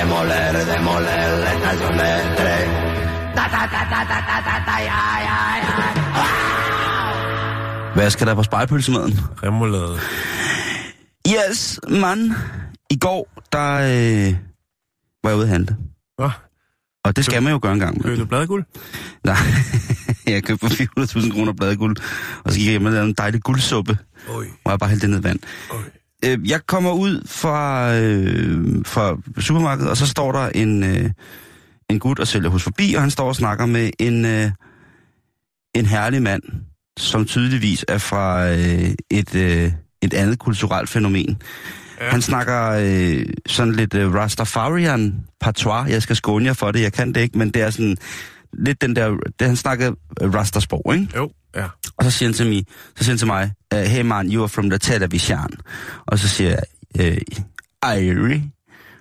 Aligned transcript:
demoler, 0.00 0.52
demoler, 0.72 1.46
estas 1.52 1.78
son 1.80 1.94
letras. 2.00 2.68
Ta 3.36 3.44
ta 3.54 3.62
ta 3.72 3.82
ta 3.92 4.00
ta 4.10 4.18
ta 4.28 4.36
ta 4.46 4.56
ta 4.66 4.76
ja 4.90 5.00
ja 5.26 5.38
ja. 5.64 5.72
Hvad 7.94 8.10
skal 8.10 8.26
der 8.26 8.34
på 8.34 8.42
spejpølsemaden? 8.42 9.18
Remoulade. 9.42 9.98
Yes, 11.28 11.80
mand. 11.88 12.32
I 12.90 12.96
går, 12.96 13.28
der 13.52 13.72
øh, 13.74 14.36
var 15.22 15.30
jeg 15.30 15.36
ude 15.36 15.42
at 15.42 15.48
handle. 15.48 15.76
Hvad? 16.18 16.30
Og 17.04 17.16
det 17.16 17.24
skal 17.24 17.36
Køb, 17.36 17.42
man 17.42 17.52
jo 17.52 17.58
gøre 17.62 17.72
en 17.72 17.78
gang. 17.80 18.02
Købte 18.02 18.26
bladguld? 18.26 18.64
Nej, 19.24 19.36
jeg 20.26 20.44
købte 20.44 20.68
for 20.68 21.20
400.000 21.20 21.32
kroner 21.32 21.52
bladguld, 21.52 21.96
og 22.44 22.52
så 22.52 22.58
gik 22.58 22.66
jeg 22.66 22.72
hjem 22.72 22.84
og 22.86 22.92
lavede 22.92 23.08
en 23.08 23.14
dejlig 23.18 23.42
guldsuppe, 23.42 23.98
Oi. 24.28 24.44
hvor 24.62 24.70
jeg 24.70 24.78
bare 24.78 24.90
hældte 24.90 25.06
det 25.06 25.10
ned 25.10 25.20
i 25.20 25.24
vand. 25.24 25.38
Oi. 25.70 25.99
Øh, 26.24 26.50
jeg 26.50 26.60
kommer 26.66 26.92
ud 26.92 27.26
fra, 27.26 27.94
øh, 27.94 28.82
fra 28.86 29.16
supermarkedet, 29.40 29.90
og 29.90 29.96
så 29.96 30.06
står 30.06 30.32
der 30.32 30.48
en, 30.48 30.84
øh, 30.84 31.10
en 31.90 31.98
gut 31.98 32.18
og 32.18 32.28
sælger 32.28 32.48
hus 32.48 32.62
forbi, 32.62 32.94
og 32.94 33.00
han 33.00 33.10
står 33.10 33.28
og 33.28 33.36
snakker 33.36 33.66
med 33.66 33.90
en, 33.98 34.24
øh, 34.24 34.50
en 35.74 35.86
herlig 35.86 36.22
mand, 36.22 36.42
som 36.98 37.24
tydeligvis 37.24 37.84
er 37.88 37.98
fra 37.98 38.50
øh, 38.50 38.90
et, 39.10 39.34
øh, 39.34 39.72
et 40.02 40.14
andet 40.14 40.38
kulturelt 40.38 40.88
fænomen. 40.88 41.42
Ja. 42.00 42.10
Han 42.10 42.22
snakker 42.22 42.70
øh, 42.70 43.26
sådan 43.46 43.74
lidt 43.74 43.94
øh, 43.94 44.14
Rastafarian 44.14 45.14
patois. 45.40 45.90
Jeg 45.90 46.02
skal 46.02 46.16
skåne 46.16 46.46
jer 46.46 46.52
for 46.52 46.70
det, 46.70 46.82
jeg 46.82 46.92
kan 46.92 47.12
det 47.12 47.20
ikke, 47.20 47.38
men 47.38 47.50
det 47.50 47.62
er 47.62 47.70
sådan 47.70 47.96
lidt 48.52 48.80
den 48.82 48.96
der... 48.96 49.16
Det, 49.38 49.46
han 49.46 49.56
snakker 49.56 49.92
øh, 50.20 50.34
Rastasprog, 50.34 50.94
ikke? 50.94 51.08
Jo, 51.16 51.30
ja. 51.56 51.66
Og 51.96 52.04
så 52.04 52.10
siger 52.10 52.28
han 52.28 52.34
til 52.34 52.46
mig, 52.46 52.64
så 52.96 53.04
siger 53.04 53.12
han 53.12 53.18
til 53.18 53.26
mig 53.26 53.52
uh, 53.74 53.80
hey 53.80 54.02
man, 54.02 54.32
you 54.32 54.42
are 54.42 54.48
from 54.48 54.70
the 54.70 54.78
television. 54.78 55.50
Og 56.06 56.18
så 56.18 56.28
siger 56.28 56.56
jeg, 56.94 57.22
Irie. 57.84 58.50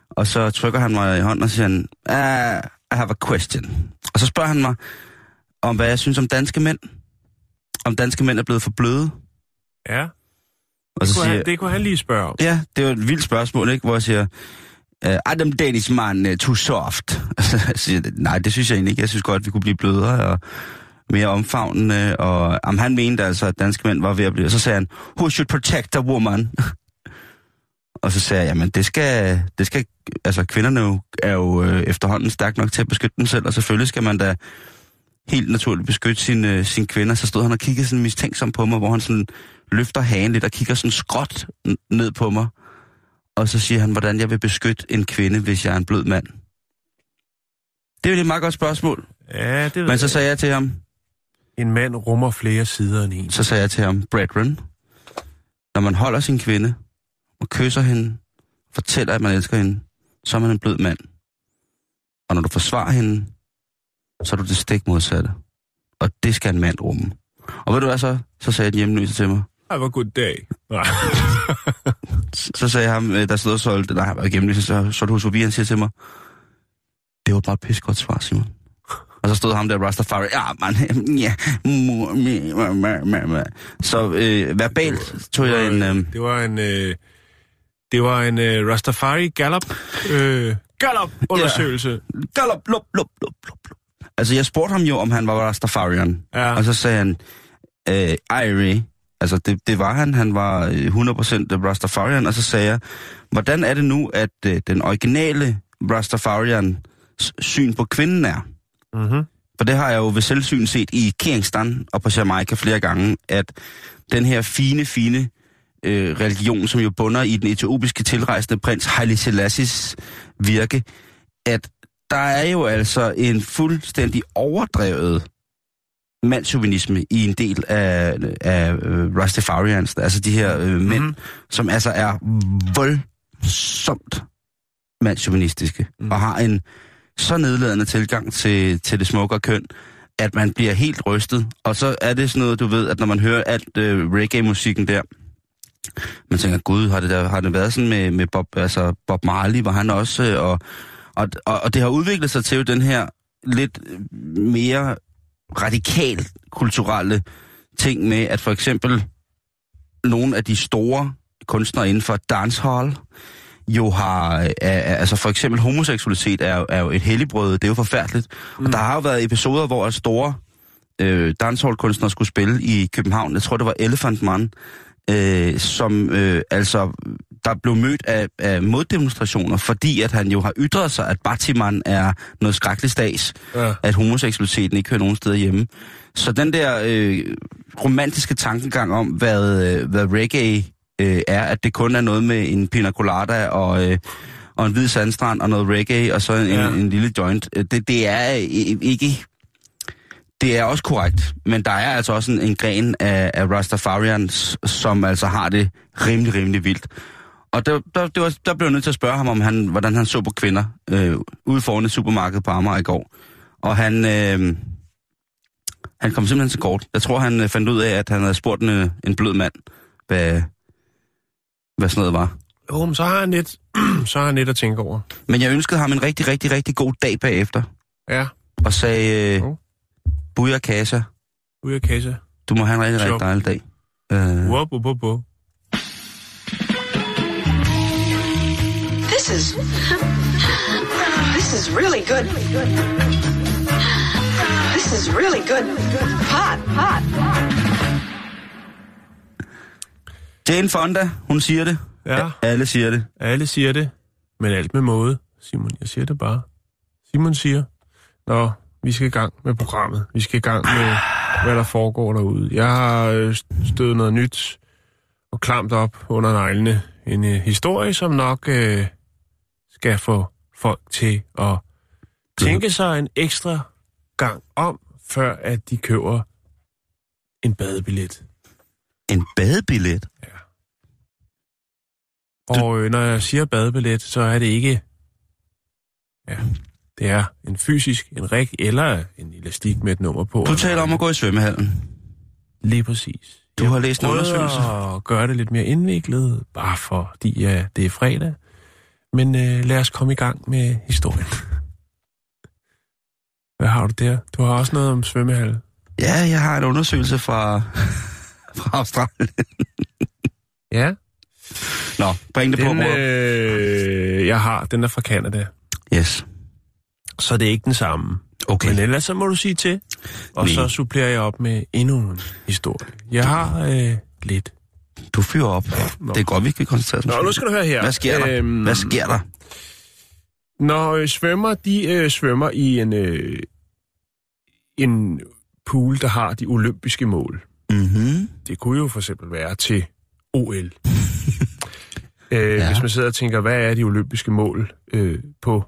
Og 0.10 0.28
så 0.28 0.52
trykker 0.52 0.80
han 0.80 0.92
mig 0.92 1.18
i 1.18 1.22
hånden, 1.22 1.44
og 1.44 1.50
siger 1.50 1.64
han, 1.68 1.88
uh, 2.10 2.70
I 2.92 2.96
have 2.96 3.10
a 3.10 3.28
question. 3.28 3.92
Og 4.14 4.20
så 4.20 4.26
spørger 4.26 4.48
han 4.48 4.62
mig, 4.62 4.76
om 5.62 5.76
hvad 5.76 5.88
jeg 5.88 6.00
synes 6.00 6.18
om 6.18 6.28
danske 6.28 6.60
mænd. 6.60 6.78
Om 7.86 7.96
danske 7.96 8.24
mænd 8.24 8.40
er 8.40 8.44
blevet 8.44 8.62
for 8.62 8.72
bløde. 8.78 9.10
Ja, 9.90 10.08
Og 10.96 11.08
så 11.08 11.16
kunne 11.16 11.24
siger 11.24 11.36
han, 11.36 11.46
det 11.46 11.60
kunne 11.60 11.72
han 11.72 11.82
lige 11.82 11.98
spørge 11.98 12.28
om. 12.28 12.36
Ja, 12.40 12.62
det 12.76 12.86
var 12.86 12.92
et 12.92 13.08
vildt 13.08 13.24
spørgsmål, 13.24 13.70
ikke? 13.70 13.88
Hvor 13.88 13.96
jeg 13.96 14.02
siger, 14.02 14.26
Øh, 15.06 15.12
uh, 15.12 15.18
are 15.26 15.36
them 15.36 15.52
Danish 15.52 15.92
man 15.92 16.26
uh, 16.26 16.32
øh, 16.32 16.38
too 16.38 16.56
soft? 16.56 17.22
Siger 17.76 18.02
nej, 18.14 18.40
det 18.40 18.54
synes 18.54 18.70
jeg 18.70 18.76
egentlig 18.76 18.92
ikke. 18.92 19.02
Jeg 19.02 19.10
synes 19.10 19.24
godt, 19.24 19.46
vi 19.46 19.52
kunne 19.52 19.62
blive 19.62 19.78
blødere 19.78 20.26
og 20.26 20.40
mere 21.12 21.28
omfavnende. 21.28 22.18
Og 22.18 22.60
om 22.64 22.78
han 22.78 22.96
mente 22.96 23.24
altså, 23.24 23.46
at 23.46 23.60
danske 23.60 23.88
mænd 23.88 24.02
var 24.02 24.14
ved 24.14 24.26
at 24.26 24.34
blive... 24.34 24.50
Så 24.50 24.60
sagde 24.60 24.74
han, 24.74 24.88
who 25.18 25.30
should 25.30 25.48
protect 25.48 25.96
a 25.96 26.00
woman? 26.00 26.50
og 28.04 28.12
så 28.12 28.20
sagde 28.20 28.44
jeg, 28.44 28.50
jamen 28.50 28.70
det 28.70 28.86
skal, 28.86 29.42
det 29.58 29.68
skal 29.68 29.86
altså 30.26 30.46
kvinderne 30.46 30.80
jo, 30.80 31.00
er 31.24 31.34
jo 31.34 31.64
øh, 31.64 31.84
efterhånden 31.84 32.30
stærkt 32.30 32.58
nok 32.58 32.72
til 32.72 32.82
at 32.82 32.88
beskytte 32.88 33.16
dem 33.18 33.26
selv, 33.26 33.46
og 33.46 33.54
selvfølgelig 33.54 33.88
skal 33.88 34.04
man 34.04 34.18
da 34.18 34.36
helt 35.30 35.52
naturligt 35.52 35.88
beskytte 35.88 36.22
sine, 36.22 36.54
øh, 36.54 36.66
sine 36.66 36.88
kvinder. 36.88 37.16
Så 37.16 37.28
stod 37.28 37.44
han 37.44 37.52
og 37.52 37.60
kiggede 37.60 37.88
sådan 37.88 38.04
mistænksom 38.04 38.52
på 38.52 38.66
mig, 38.66 38.80
hvor 38.80 38.92
han 38.92 39.02
sådan 39.02 39.28
løfter 39.72 40.02
hagen 40.02 40.32
lidt 40.32 40.44
og 40.44 40.52
kigger 40.52 40.74
sådan 40.74 40.92
skråt 40.92 41.48
ned 41.92 42.12
på 42.12 42.30
mig. 42.30 42.48
Og 43.40 43.50
så 43.50 43.60
siger 43.60 43.82
han, 43.82 43.92
hvordan 43.92 44.20
jeg 44.20 44.30
vil 44.30 44.40
beskytte 44.40 44.86
en 44.90 45.06
kvinde, 45.06 45.40
hvis 45.40 45.66
jeg 45.66 45.74
er 45.74 45.78
en 45.78 45.86
blød 45.86 46.04
mand. 46.04 46.26
Det 48.04 48.12
er 48.12 48.16
jo 48.16 48.22
et 48.22 48.28
meget 48.28 48.42
godt 48.42 48.54
spørgsmål. 48.54 49.08
Ja, 49.34 49.64
det 49.66 49.76
ved 49.76 49.88
Men 49.88 49.98
så 49.98 50.08
sagde 50.08 50.28
jeg 50.28 50.40
til 50.40 50.50
ham, 50.50 50.72
En 51.58 51.72
mand 51.72 51.96
rummer 51.96 52.32
flere 52.32 52.66
sider 52.66 53.04
end 53.04 53.14
en. 53.14 53.30
så 53.30 53.44
sagde 53.44 53.62
jeg 53.62 53.72
til 53.72 53.84
ham, 53.84 54.02
brethren, 54.12 54.60
når 55.76 55.82
man 55.82 55.96
holder 55.96 56.20
sin 56.20 56.40
kvinde 56.40 56.74
og 57.42 57.50
kysser 57.50 57.82
hende, 57.82 58.18
fortæller, 58.74 59.14
at 59.14 59.22
man 59.22 59.36
elsker 59.36 59.58
hende, 59.58 59.80
så 60.24 60.38
er 60.38 60.42
man 60.42 60.52
en 60.52 60.60
blød 60.60 60.78
mand. 60.78 60.98
Og 62.30 62.36
når 62.36 62.42
du 62.42 62.50
forsvarer 62.50 62.92
hende, 62.92 63.26
så 64.24 64.36
er 64.36 64.38
du 64.38 64.44
det 64.44 64.58
stik 64.58 64.88
modsatte. 64.88 65.30
Og 66.00 66.10
det 66.24 66.36
skal 66.36 66.56
en 66.56 66.62
mand 66.62 66.82
rumme. 66.82 67.12
Og 67.66 67.74
ved 67.74 67.82
du 67.82 67.88
hvad 67.88 67.98
så? 67.98 68.18
Så 68.40 68.52
sagde 68.52 68.72
den 68.72 68.78
hjemløse 68.78 69.14
til 69.14 69.30
mig. 69.30 69.44
Hvor 69.68 69.90
god 69.90 70.06
dag. 70.06 70.48
Nej. 70.70 70.84
Så 72.56 72.70
sagde 72.70 72.88
ham, 72.90 73.12
øh, 73.12 73.30
der 73.30 73.36
stod 73.36 73.54
og 73.54 73.60
solgte, 73.60 73.94
nej, 73.94 74.06
jeg 74.06 74.16
var 74.16 74.28
hjemløse, 74.28 74.62
så 74.62 74.92
så 74.92 75.06
du 75.06 75.14
hus 75.14 75.24
forbi, 75.24 75.42
han 75.42 75.52
siger 75.52 75.66
til 75.66 75.78
mig, 75.78 75.90
det 77.26 77.34
var 77.34 77.40
bare 77.40 77.54
et 77.54 77.60
pis 77.60 77.82
godt 77.82 77.98
svar, 77.98 78.18
Simon. 78.20 78.48
Og 79.24 79.30
så 79.30 79.36
stod 79.36 79.54
ham 79.54 79.68
der 79.68 79.78
Rastafari, 79.78 80.28
ja, 80.34 80.42
man, 80.60 80.76
ja, 81.26 81.34
mor, 81.66 82.14
mi, 82.14 82.54
ma, 82.54 82.72
ma, 82.74 83.04
ma, 83.04 83.26
ma. 83.26 83.44
Så 83.82 84.12
øh, 84.12 84.60
verbalt 84.60 85.16
tog 85.32 85.48
jeg 85.48 85.68
en... 85.68 85.84
Øh, 85.84 85.96
Det 86.14 86.22
var 86.22 86.42
en... 86.44 86.60
Øh, 86.60 86.96
det 87.92 88.04
var 88.04 88.22
en 88.22 88.38
øh, 88.38 88.68
Rastafari 88.68 89.28
Gallup, 89.30 89.74
øh, 90.12 90.56
Gallup 90.80 91.12
undersøgelse. 91.30 92.02
Galop, 92.36 92.68
lup, 92.68 92.84
lup, 92.94 93.08
lup, 93.22 93.34
lup, 93.48 93.58
lup. 93.70 93.78
Altså, 94.18 94.36
jeg 94.36 94.46
spurgte 94.46 94.72
ham 94.72 94.82
jo, 94.82 94.98
om 94.98 95.12
han 95.12 95.28
var 95.28 95.34
Rastafarian. 95.34 96.24
Ja. 96.34 96.54
Og 96.54 96.64
så 96.64 96.74
sagde 96.74 96.98
han, 96.98 97.18
øh, 97.90 98.16
Irie. 98.32 98.84
Altså, 99.22 99.38
det, 99.38 99.68
det 99.68 99.80
var 99.80 99.94
han. 99.94 100.14
Han 100.14 100.34
var 100.34 100.66
øh, 100.66 100.74
100% 100.74 101.66
Rastafarian. 101.66 102.28
Og 102.28 102.34
så 102.34 102.42
sagde 102.42 102.66
jeg, 102.66 102.80
hvordan 103.32 103.64
er 103.64 103.74
det 103.74 103.84
nu, 103.84 104.08
at 104.08 104.30
øh, 104.46 104.62
den 104.68 104.82
originale 104.82 105.60
Rastafarian 105.92 106.78
syn 107.42 107.74
på 107.74 107.84
kvinden 107.84 108.26
er? 108.26 108.46
Mm-hmm. 108.94 109.24
For 109.58 109.66
det 109.66 109.76
har 109.76 109.90
jeg 109.90 109.98
jo 109.98 110.08
ved 110.14 110.22
selvsyn 110.22 110.66
set 110.66 110.90
i 110.94 111.14
Kingston 111.20 111.86
og 111.94 112.02
på 112.02 112.10
Jamaica 112.18 112.56
flere 112.56 112.80
gange, 112.80 113.18
at 113.30 113.52
den 114.12 114.26
her 114.26 114.42
fine, 114.42 114.86
fine 114.86 115.30
øh, 115.86 116.20
religion, 116.20 116.68
som 116.68 116.82
jo 116.82 116.90
bunder 116.98 117.22
i 117.22 117.38
den 117.38 117.52
etiopiske 117.52 118.04
tilrejsende 118.04 118.60
prins 118.60 118.86
Haile 118.86 119.18
Selassies 119.18 119.96
virke, 120.40 120.84
at 121.46 121.70
der 122.10 122.18
er 122.18 122.48
jo 122.48 122.66
altså 122.66 123.14
en 123.18 123.42
fuldstændig 123.42 124.22
overdrevet 124.36 125.24
mandsjuvenisme 126.24 127.06
i 127.10 127.28
en 127.28 127.34
del 127.34 127.64
af, 127.68 128.18
af 128.42 128.74
øh, 128.74 129.16
Rastafarians, 129.16 129.96
altså 129.96 130.20
de 130.20 130.32
her 130.32 130.60
øh, 130.60 130.82
mænd, 130.82 131.04
mm. 131.04 131.16
som 131.50 131.70
altså 131.70 131.90
er 131.90 132.18
voldsomt 132.76 134.24
mandsjuvenistiske, 135.02 135.88
mm. 136.00 136.12
og 136.12 136.20
har 136.20 136.38
en 136.38 136.62
så 137.18 137.38
nedladende 137.38 137.86
tilgang 137.86 138.34
til, 138.34 138.80
til 138.80 139.00
det 139.00 139.08
smukke 139.08 139.40
køn, 139.40 139.66
at 140.20 140.36
man 140.36 140.54
bliver 140.54 140.74
helt 140.74 141.02
rystet. 141.08 141.48
Og 141.64 141.76
så 141.76 141.96
er 142.02 142.14
det 142.14 142.30
sådan 142.30 142.40
noget, 142.40 142.60
du 142.60 142.68
ved, 142.68 142.90
at 142.90 143.00
når 143.00 143.06
man 143.06 143.20
hører 143.20 143.44
alt 143.44 143.78
øh, 143.78 144.12
reggae-musikken 144.12 144.88
der, 144.88 145.02
man 146.30 146.40
tænker, 146.40 146.58
gud, 146.58 146.90
har 146.90 147.00
det, 147.00 147.10
der, 147.10 147.30
har 147.30 147.42
det 147.42 147.54
været 147.54 147.74
sådan 147.74 147.90
med, 147.90 148.12
med 148.12 148.28
Bob, 148.32 148.46
altså 148.58 148.94
Bob 149.08 149.26
Marley, 149.26 149.62
var 149.62 149.72
han 149.72 149.90
også, 149.90 150.24
øh, 150.24 150.44
og, 150.44 150.60
og, 151.16 151.28
og, 151.46 151.62
og 151.64 151.74
det 151.74 151.82
har 151.82 151.90
udviklet 151.90 152.30
sig 152.30 152.46
til 152.46 152.56
jo 152.56 152.64
den 152.64 152.82
her 152.82 153.08
lidt 153.44 153.80
mere 154.38 154.96
radikal 155.62 156.26
kulturelle 156.52 157.24
ting 157.80 158.04
med, 158.08 158.18
at 158.24 158.40
for 158.40 158.52
eksempel 158.52 159.04
nogle 160.04 160.38
af 160.38 160.44
de 160.44 160.56
store 160.56 161.14
kunstnere 161.48 161.90
inden 161.90 162.02
for 162.02 162.18
dancehall, 162.30 162.98
jo 163.68 163.90
har, 163.90 164.50
er, 164.62 164.96
altså 164.96 165.16
for 165.16 165.30
eksempel 165.30 165.60
homoseksualitet 165.62 166.42
er, 166.42 166.58
jo- 166.58 166.66
er 166.70 166.80
jo 166.80 166.90
et 166.90 167.02
helligbrød, 167.02 167.52
det 167.54 167.64
er 167.64 167.68
jo 167.68 167.74
forfærdeligt. 167.74 168.28
Mm. 168.60 168.66
Og 168.66 168.72
der 168.72 168.78
har 168.78 168.94
jo 168.94 169.00
været 169.00 169.24
episoder, 169.24 169.68
hvor 169.68 169.90
store 169.90 170.34
øh, 171.02 171.34
dancehall-kunstnere 171.40 172.10
skulle 172.10 172.28
spille 172.28 172.62
i 172.64 172.88
København, 172.94 173.34
jeg 173.34 173.42
tror 173.42 173.58
det 173.58 173.66
var 173.66 173.74
Elephant 173.80 174.22
Man, 174.22 174.52
øh, 175.10 175.60
som 175.60 176.10
øh, 176.10 176.42
altså, 176.52 176.92
der 177.46 177.56
blev 177.64 177.76
mødt 177.76 178.06
af, 178.08 178.28
af 178.40 178.64
moddemonstrationer, 178.64 179.58
fordi 179.58 180.02
at 180.02 180.12
han 180.12 180.28
jo 180.32 180.42
har 180.42 180.54
ytret 180.58 180.92
sig, 180.92 181.10
at 181.10 181.18
Batiman 181.24 181.82
er 181.86 182.14
noget 182.42 182.56
skrækkeligt 182.56 182.92
stads, 182.92 183.34
Ja. 183.56 183.74
at 183.84 183.94
homoseksualiteten 183.96 184.78
ikke 184.78 184.90
hører 184.90 185.00
nogen 185.00 185.16
steder 185.16 185.36
hjemme. 185.36 185.68
Så 186.16 186.32
den 186.32 186.54
der 186.54 186.80
øh, 186.86 187.26
romantiske 187.84 188.36
tankegang 188.36 188.94
om, 188.94 189.08
hvad, 189.08 189.64
øh, 189.74 189.90
hvad 189.90 190.06
reggae 190.14 190.64
øh, 191.02 191.22
er, 191.28 191.42
at 191.44 191.64
det 191.64 191.74
kun 191.74 191.96
er 191.96 192.02
noget 192.02 192.24
med 192.24 192.46
en 192.52 192.68
pina 192.68 192.92
colada 192.92 193.48
og, 193.48 193.92
øh, 193.92 193.98
og 194.58 194.66
en 194.66 194.74
hvid 194.74 194.88
sandstrand 194.88 195.42
og 195.42 195.50
noget 195.50 195.68
reggae 195.70 196.14
og 196.14 196.22
så 196.22 196.34
en, 196.34 196.48
Ja. 196.48 196.62
ja. 196.62 196.68
en, 196.68 196.74
en 196.74 196.90
lille 196.90 197.12
joint, 197.18 197.50
øh, 197.56 197.66
det, 197.72 197.88
det 197.88 198.08
er 198.08 198.34
øh, 198.36 198.42
ikke... 198.82 199.26
Det 200.42 200.58
er 200.58 200.64
også 200.64 200.84
korrekt, 200.84 201.34
men 201.46 201.62
der 201.62 201.72
er 201.72 201.96
altså 201.96 202.14
også 202.14 202.32
en, 202.32 202.40
en 202.42 202.56
gren 202.56 202.96
af, 203.00 203.32
af 203.34 203.46
Rastafarians, 203.50 204.58
som 204.66 205.04
altså 205.04 205.28
har 205.28 205.50
det 205.50 205.70
rimelig, 206.08 206.34
rimelig 206.34 206.64
vildt. 206.64 206.88
Og 207.52 207.66
der, 207.66 207.82
der, 207.96 208.08
det 208.08 208.24
var, 208.24 208.38
der 208.46 208.54
blev 208.54 208.66
jeg 208.66 208.72
nødt 208.72 208.84
til 208.84 208.92
at 208.92 208.96
spørge 208.96 209.18
ham, 209.18 209.28
om 209.28 209.42
han, 209.42 209.68
hvordan 209.68 209.96
han 209.96 210.06
så 210.06 210.22
på 210.22 210.32
kvinder 210.32 210.64
øh, 210.90 211.18
ude 211.46 211.62
foran 211.62 211.86
et 211.86 211.92
supermarked 211.92 212.42
på 212.42 212.52
Amager 212.52 212.78
i 212.78 212.84
går. 212.84 213.16
Og 213.62 213.78
han, 213.78 213.94
øh, 214.06 214.58
han 216.02 216.12
kom 216.12 216.28
simpelthen 216.28 216.50
til 216.50 216.60
kort. 216.60 216.88
Jeg 216.94 217.02
tror, 217.02 217.20
han 217.20 217.40
øh, 217.42 217.50
fandt 217.50 217.70
ud 217.70 217.82
af, 217.82 217.90
at 217.90 218.10
han 218.10 218.22
havde 218.22 218.34
spurgt 218.34 218.62
en, 218.64 218.70
øh, 218.70 218.90
en 219.04 219.16
blød 219.16 219.34
mand, 219.34 219.54
hvad, 220.08 220.42
hvad 221.78 221.90
sådan 221.90 222.00
noget 222.02 222.14
var. 222.14 222.38
Jo, 222.72 222.86
men 222.86 222.96
så 222.96 223.04
har 223.04 223.20
han 223.20 223.32
lidt, 223.32 223.50
så 224.12 224.20
har 224.20 224.26
han 224.26 224.36
lidt 224.36 224.50
at 224.50 224.56
tænke 224.56 224.82
over. 224.82 225.00
Men 225.28 225.42
jeg 225.42 225.52
ønskede 225.52 225.80
ham 225.80 225.92
en 225.92 226.04
rigtig, 226.04 226.28
rigtig, 226.28 226.52
rigtig 226.52 226.76
god 226.76 226.94
dag 227.02 227.20
bagefter. 227.20 227.62
Ja, 228.10 228.28
Og 228.66 228.74
sagde, 228.74 229.36
øh, 229.36 229.40
Jo. 229.42 229.58
Buja 230.36 230.60
Kasa, 230.60 231.02
af 231.74 231.82
kasse. 231.82 232.18
du 232.50 232.56
må 232.56 232.66
have 232.66 232.76
en 232.76 232.82
rigtig, 232.82 233.02
rigtig 233.02 233.20
dejlig 233.20 233.46
dag. 233.46 233.62
Øh, 234.12 234.50
Wup, 234.52 234.72
wup, 234.72 234.86
wup, 234.86 235.04
wup. 235.04 235.22
This 239.30 239.42
is. 239.42 239.56
This 241.36 241.54
is 241.54 241.76
really 241.78 242.02
good. 242.12 242.26
This 244.74 244.88
is 244.98 245.16
really 245.16 245.42
good. 245.52 245.66
Hot, 246.34 246.60
hot. 246.80 247.04
Jane 250.50 250.70
Fonda, 250.70 251.10
hun 251.28 251.42
siger 251.42 251.64
det. 251.64 251.78
Ja. 252.06 252.30
Alle 252.42 252.66
siger 252.66 252.90
det. 252.90 253.06
Alle 253.20 253.48
siger 253.48 253.74
det, 253.74 253.90
men 254.40 254.52
alt 254.52 254.74
med 254.74 254.82
måde. 254.82 255.18
Simon, 255.42 255.70
jeg 255.80 255.90
siger 255.90 256.06
det 256.06 256.18
bare. 256.18 256.42
Simon 257.12 257.34
siger, 257.36 257.64
Nå, 258.28 258.52
vi 258.84 258.92
skal 258.92 259.08
i 259.08 259.10
gang 259.10 259.34
med 259.46 259.56
programmet. 259.56 260.06
Vi 260.14 260.20
skal 260.20 260.38
i 260.38 260.42
gang 260.42 260.66
med, 260.66 260.96
hvad 261.44 261.56
der 261.56 261.64
foregår 261.64 262.14
derude. 262.14 262.50
Jeg 262.52 262.68
har 262.76 263.06
øh, 263.06 263.36
stødet 263.66 263.98
noget 263.98 264.14
nyt 264.14 264.60
og 265.32 265.40
klamt 265.40 265.74
op 265.74 266.06
under 266.10 266.34
neglene. 266.34 266.82
En 267.08 267.26
øh, 267.26 267.42
historie, 267.42 267.94
som 267.94 268.12
nok 268.12 268.48
øh, 268.48 268.86
skal 269.82 269.98
få 269.98 270.26
folk 270.58 270.80
til 270.92 271.22
at 271.38 271.58
tænke 272.38 272.70
sig 272.70 273.00
en 273.00 273.08
ekstra 273.16 273.60
gang 274.18 274.44
om, 274.56 274.80
før 275.08 275.36
at 275.36 275.70
de 275.70 275.78
køber 275.78 276.22
en 277.44 277.56
badebillet. 277.56 278.26
En 279.12 279.26
badebillet? 279.36 280.06
Og 282.48 282.80
øh, 282.80 282.92
når 282.92 283.00
jeg 283.00 283.22
siger 283.22 283.46
badebillet, 283.46 284.02
så 284.02 284.22
er 284.22 284.40
det 284.40 284.46
ikke... 284.46 284.82
Ja, 286.30 286.38
det 286.98 287.10
er 287.10 287.24
en 287.48 287.58
fysisk, 287.58 288.10
en 288.18 288.32
rig 288.32 288.50
eller 288.60 289.04
en 289.18 289.34
elastik 289.34 289.84
med 289.84 289.92
et 289.92 290.00
nummer 290.00 290.24
på. 290.24 290.44
Du 290.48 290.56
taler 290.56 290.82
om 290.82 290.94
at 290.94 291.00
gå 291.00 291.10
i 291.10 291.14
svømmehallen. 291.14 291.90
Lige 292.62 292.84
præcis. 292.84 293.46
Du 293.60 293.66
har 293.66 293.80
læst 293.80 294.04
en 294.04 294.10
undersøgelse. 294.10 294.60
at 294.60 295.04
gøre 295.04 295.28
det 295.28 295.36
lidt 295.38 295.52
mere 295.52 295.66
indviklet, 295.66 296.44
bare 296.54 296.78
fordi 296.78 297.40
ja, 297.40 297.66
det 297.76 297.86
er 297.86 297.90
fredag. 297.90 298.34
Men 299.14 299.36
øh, 299.36 299.66
lad 299.66 299.80
os 299.80 299.90
komme 299.90 300.14
i 300.14 300.16
gang 300.16 300.50
med 300.50 300.76
historien. 300.88 301.26
Hvad 303.60 303.68
har 303.68 303.88
du 303.88 303.94
der? 304.00 304.18
Du 304.38 304.44
har 304.44 304.52
også 304.54 304.76
noget 304.76 304.92
om 304.92 305.04
svømmehal. 305.04 305.58
Ja, 306.00 306.14
jeg 306.14 306.42
har 306.42 306.58
en 306.58 306.64
undersøgelse 306.64 307.20
fra, 307.20 307.62
fra 308.58 308.78
Australien. 308.78 309.30
Ja. 310.72 310.94
Nå, 312.00 312.14
bring 312.34 312.54
det 312.54 312.60
på 312.60 312.70
Den, 312.70 312.78
bordet. 312.78 312.98
øh, 313.00 314.28
jeg 314.28 314.42
har, 314.42 314.66
den 314.66 314.84
er 314.84 314.88
fra 314.88 315.02
Canada. 315.02 315.46
Yes. 315.94 316.26
Så 317.20 317.38
det 317.38 317.48
er 317.48 317.52
ikke 317.52 317.66
den 317.66 317.74
samme. 317.74 318.18
Okay. 318.48 318.70
Men 318.70 318.80
ellers 318.80 319.04
så 319.04 319.14
må 319.14 319.28
du 319.28 319.36
sige 319.36 319.56
til. 319.56 319.82
Og 320.36 320.46
Nej. 320.46 320.54
så 320.54 320.68
supplerer 320.68 321.10
jeg 321.10 321.20
op 321.20 321.40
med 321.40 321.64
endnu 321.74 322.00
en 322.00 322.20
historie. 322.48 322.90
Jeg 323.12 323.28
har 323.28 323.60
øh, 323.66 323.98
lidt. 324.24 324.54
Du 325.14 325.22
fyrer 325.22 325.46
op. 325.48 325.66
Nå. 326.00 326.14
Det 326.14 326.20
er 326.20 326.24
godt, 326.26 326.46
vi 326.46 326.52
kan 326.52 326.66
koncentrere 326.66 327.00
os. 327.00 327.06
Nå, 327.06 327.24
nu 327.26 327.32
skal 327.32 327.48
du 327.48 327.52
høre 327.52 327.66
her. 327.66 327.82
Hvad 327.82 327.92
sker 327.92 328.20
der? 328.26 328.38
Øhm, 328.38 328.64
Hvad 328.64 328.76
sker 328.76 329.06
der? 329.06 329.20
Når 330.64 330.92
øh, 330.92 331.08
svømmer, 331.08 331.54
de 331.54 331.86
øh, 331.92 332.10
svømmer 332.10 332.50
i 332.54 332.80
en, 332.80 332.94
øh, 332.94 333.40
en 334.78 335.22
pool, 335.66 335.98
der 336.02 336.08
har 336.08 336.34
de 336.34 336.46
olympiske 336.46 337.06
mål. 337.06 337.42
Mhm. 337.70 338.30
Det 338.48 338.60
kunne 338.60 338.78
jo 338.78 338.88
for 338.88 339.00
eksempel 339.00 339.32
være 339.32 339.56
til 339.56 339.86
OL. 340.34 340.56
øh, 342.32 342.58
Ja. 342.58 342.68
Hvis 342.68 342.82
man 342.82 342.90
sidder 342.90 343.08
og 343.08 343.16
tænker, 343.16 343.40
hvad 343.40 343.62
er 343.62 343.74
de 343.74 343.84
olympiske 343.84 344.32
mål 344.32 344.72
øh, 344.94 345.20
på? 345.42 345.64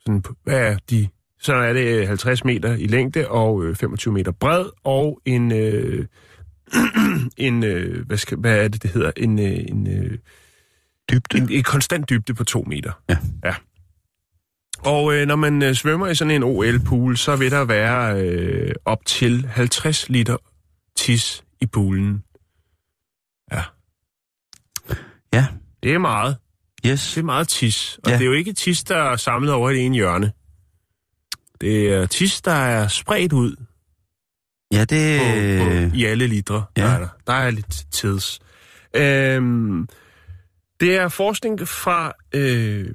Sådan, 0.00 0.24
hvad 0.44 0.60
er 0.60 0.78
de? 0.90 1.08
Så 1.40 1.54
er 1.54 1.72
det 1.72 2.00
øh, 2.00 2.08
50 2.08 2.44
meter 2.44 2.74
i 2.74 2.86
længde 2.86 3.28
og 3.28 3.64
øh, 3.64 3.76
25 3.76 4.14
meter 4.14 4.32
bred 4.32 4.64
og 4.84 5.20
en, 5.24 5.52
øh, 5.52 6.06
en 7.36 7.64
øh, 7.64 8.06
hvad, 8.06 8.16
skal, 8.16 8.38
hvad 8.38 8.64
er 8.64 8.68
det, 8.68 8.82
det 8.82 8.90
hedder? 8.90 9.10
En, 9.16 9.38
øh, 9.38 9.58
en, 9.68 9.86
øh, 9.86 10.18
Dybde? 11.10 11.38
en, 11.38 11.50
en 11.52 11.62
konstant 11.62 12.10
dybde 12.10 12.34
på 12.34 12.44
to 12.44 12.64
meter. 12.66 12.92
Ja. 13.08 13.16
ja. 13.44 13.54
Og 14.78 15.14
øh, 15.14 15.26
når 15.26 15.36
man 15.36 15.62
øh, 15.62 15.74
svømmer 15.74 16.06
i 16.06 16.14
sådan 16.14 16.30
en 16.30 16.42
OL-pool, 16.42 17.16
så 17.16 17.36
vil 17.36 17.50
der 17.50 17.64
være 17.64 18.22
øh, 18.22 18.74
op 18.84 19.04
til 19.06 19.46
50 19.46 20.08
liter 20.08 20.36
tis 20.96 21.44
i 21.60 21.66
poolen. 21.66 22.22
Ja. 23.52 23.62
Ja. 25.32 25.46
Det 25.82 25.94
er 25.94 25.98
meget. 25.98 26.36
Yes. 26.86 27.12
Det 27.14 27.20
er 27.20 27.24
meget 27.24 27.48
tis. 27.48 27.98
Og 28.04 28.10
Ja. 28.10 28.16
det 28.16 28.22
er 28.22 28.26
jo 28.26 28.32
ikke 28.32 28.52
tis, 28.52 28.84
der 28.84 28.96
er 28.96 29.16
samlet 29.16 29.52
over 29.52 29.70
i 29.70 29.74
det 29.74 29.86
ene 29.86 29.94
hjørne. 29.94 30.32
Det 31.60 31.92
er 31.92 32.06
tis, 32.06 32.40
der 32.40 32.52
er 32.52 32.88
spredt 32.88 33.32
ud 33.32 33.56
Ja, 34.72 34.84
det... 34.84 35.20
på, 35.60 35.64
på, 35.64 35.96
i 35.96 36.04
alle 36.04 36.26
litre. 36.26 36.64
ja. 36.76 36.82
Der, 36.82 36.88
er 36.88 36.98
der. 36.98 37.08
der 37.26 37.32
er 37.32 37.50
lidt 37.50 37.84
tids. 37.92 38.40
Øhm, 38.96 39.88
det 40.80 40.96
er 40.96 41.08
forskning 41.08 41.68
fra 41.68 42.12
øh, 42.34 42.86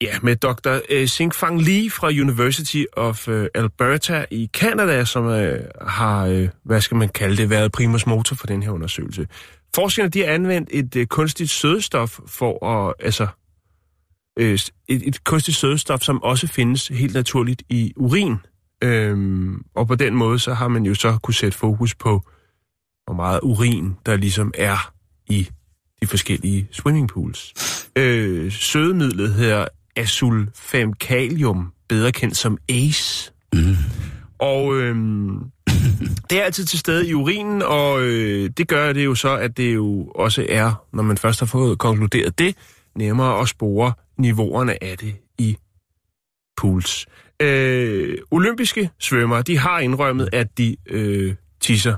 ja, 0.00 0.18
med 0.22 0.36
Dr. 0.36 0.78
øh, 0.90 1.06
Xingfang 1.06 1.62
Li 1.62 1.90
fra 1.90 2.08
University 2.08 2.84
of 2.92 3.28
øh, 3.28 3.48
Alberta 3.54 4.24
i 4.30 4.50
Canada, 4.52 5.04
som 5.04 5.26
øh, 5.26 5.64
har, 5.80 6.26
øh, 6.26 6.48
hvad 6.64 6.80
skal 6.80 6.96
man 6.96 7.08
kalde 7.08 7.36
det, 7.36 7.50
været 7.50 7.72
primus 7.72 8.06
motor 8.06 8.36
for 8.36 8.46
den 8.46 8.62
her 8.62 8.70
undersøgelse. 8.70 9.26
Forskerne 9.74 10.08
de 10.08 10.20
har 10.20 10.32
anvendt 10.32 10.68
et 10.72 10.96
øh, 10.96 11.06
kunstigt 11.06 11.50
sødestof 11.50 12.18
for 12.26 12.66
at, 12.66 12.94
altså, 13.00 13.26
øh, 14.38 14.58
et, 14.88 15.08
et 15.08 15.24
kunstigt 15.24 15.56
sødestof, 15.56 16.00
som 16.00 16.22
også 16.22 16.46
findes 16.46 16.88
helt 16.88 17.14
naturligt 17.14 17.62
i 17.68 17.92
urin. 17.96 18.36
Øhm, 18.84 19.62
og 19.74 19.86
på 19.86 19.94
den 19.94 20.14
måde, 20.14 20.38
så 20.38 20.54
har 20.54 20.68
man 20.68 20.86
jo 20.86 20.94
så 20.94 21.18
kunne 21.22 21.34
sætte 21.34 21.58
fokus 21.58 21.94
på, 21.94 22.22
hvor 23.06 23.14
meget 23.14 23.40
urin, 23.42 23.96
der 24.06 24.16
ligesom 24.16 24.52
er 24.54 24.92
i 25.26 25.48
de 26.02 26.06
forskellige 26.06 26.68
swimmingpools. 26.70 27.54
Øh, 27.96 28.52
sødemidlet 28.52 29.34
hedder 29.34 29.66
asulfamkalium, 29.96 31.72
bedre 31.88 32.12
kendt 32.12 32.36
som 32.36 32.58
ACE. 32.68 33.32
Mm. 33.52 33.76
Og 34.38 34.76
øhm, 34.76 35.50
det 36.30 36.40
er 36.40 36.44
altid 36.44 36.64
til 36.64 36.78
stede 36.78 37.08
i 37.08 37.14
urinen, 37.14 37.62
og 37.62 38.02
øh, 38.02 38.50
det 38.56 38.68
gør 38.68 38.92
det 38.92 39.04
jo 39.04 39.14
så, 39.14 39.36
at 39.36 39.56
det 39.56 39.74
jo 39.74 40.12
også 40.14 40.46
er, 40.48 40.84
når 40.92 41.02
man 41.02 41.16
først 41.16 41.40
har 41.40 41.46
fået 41.46 41.78
konkluderet 41.78 42.38
det, 42.38 42.56
nemmere 42.96 43.40
at 43.40 43.48
spore 43.48 43.92
niveauerne 44.18 44.82
af 44.84 44.98
det 44.98 45.14
i 45.38 45.56
pools. 46.56 47.06
Øh, 47.42 48.18
olympiske 48.30 48.90
svømmere, 48.98 49.42
de 49.42 49.58
har 49.58 49.78
indrømmet, 49.78 50.28
at 50.32 50.58
de 50.58 50.76
øh, 50.86 51.34
tisser 51.60 51.96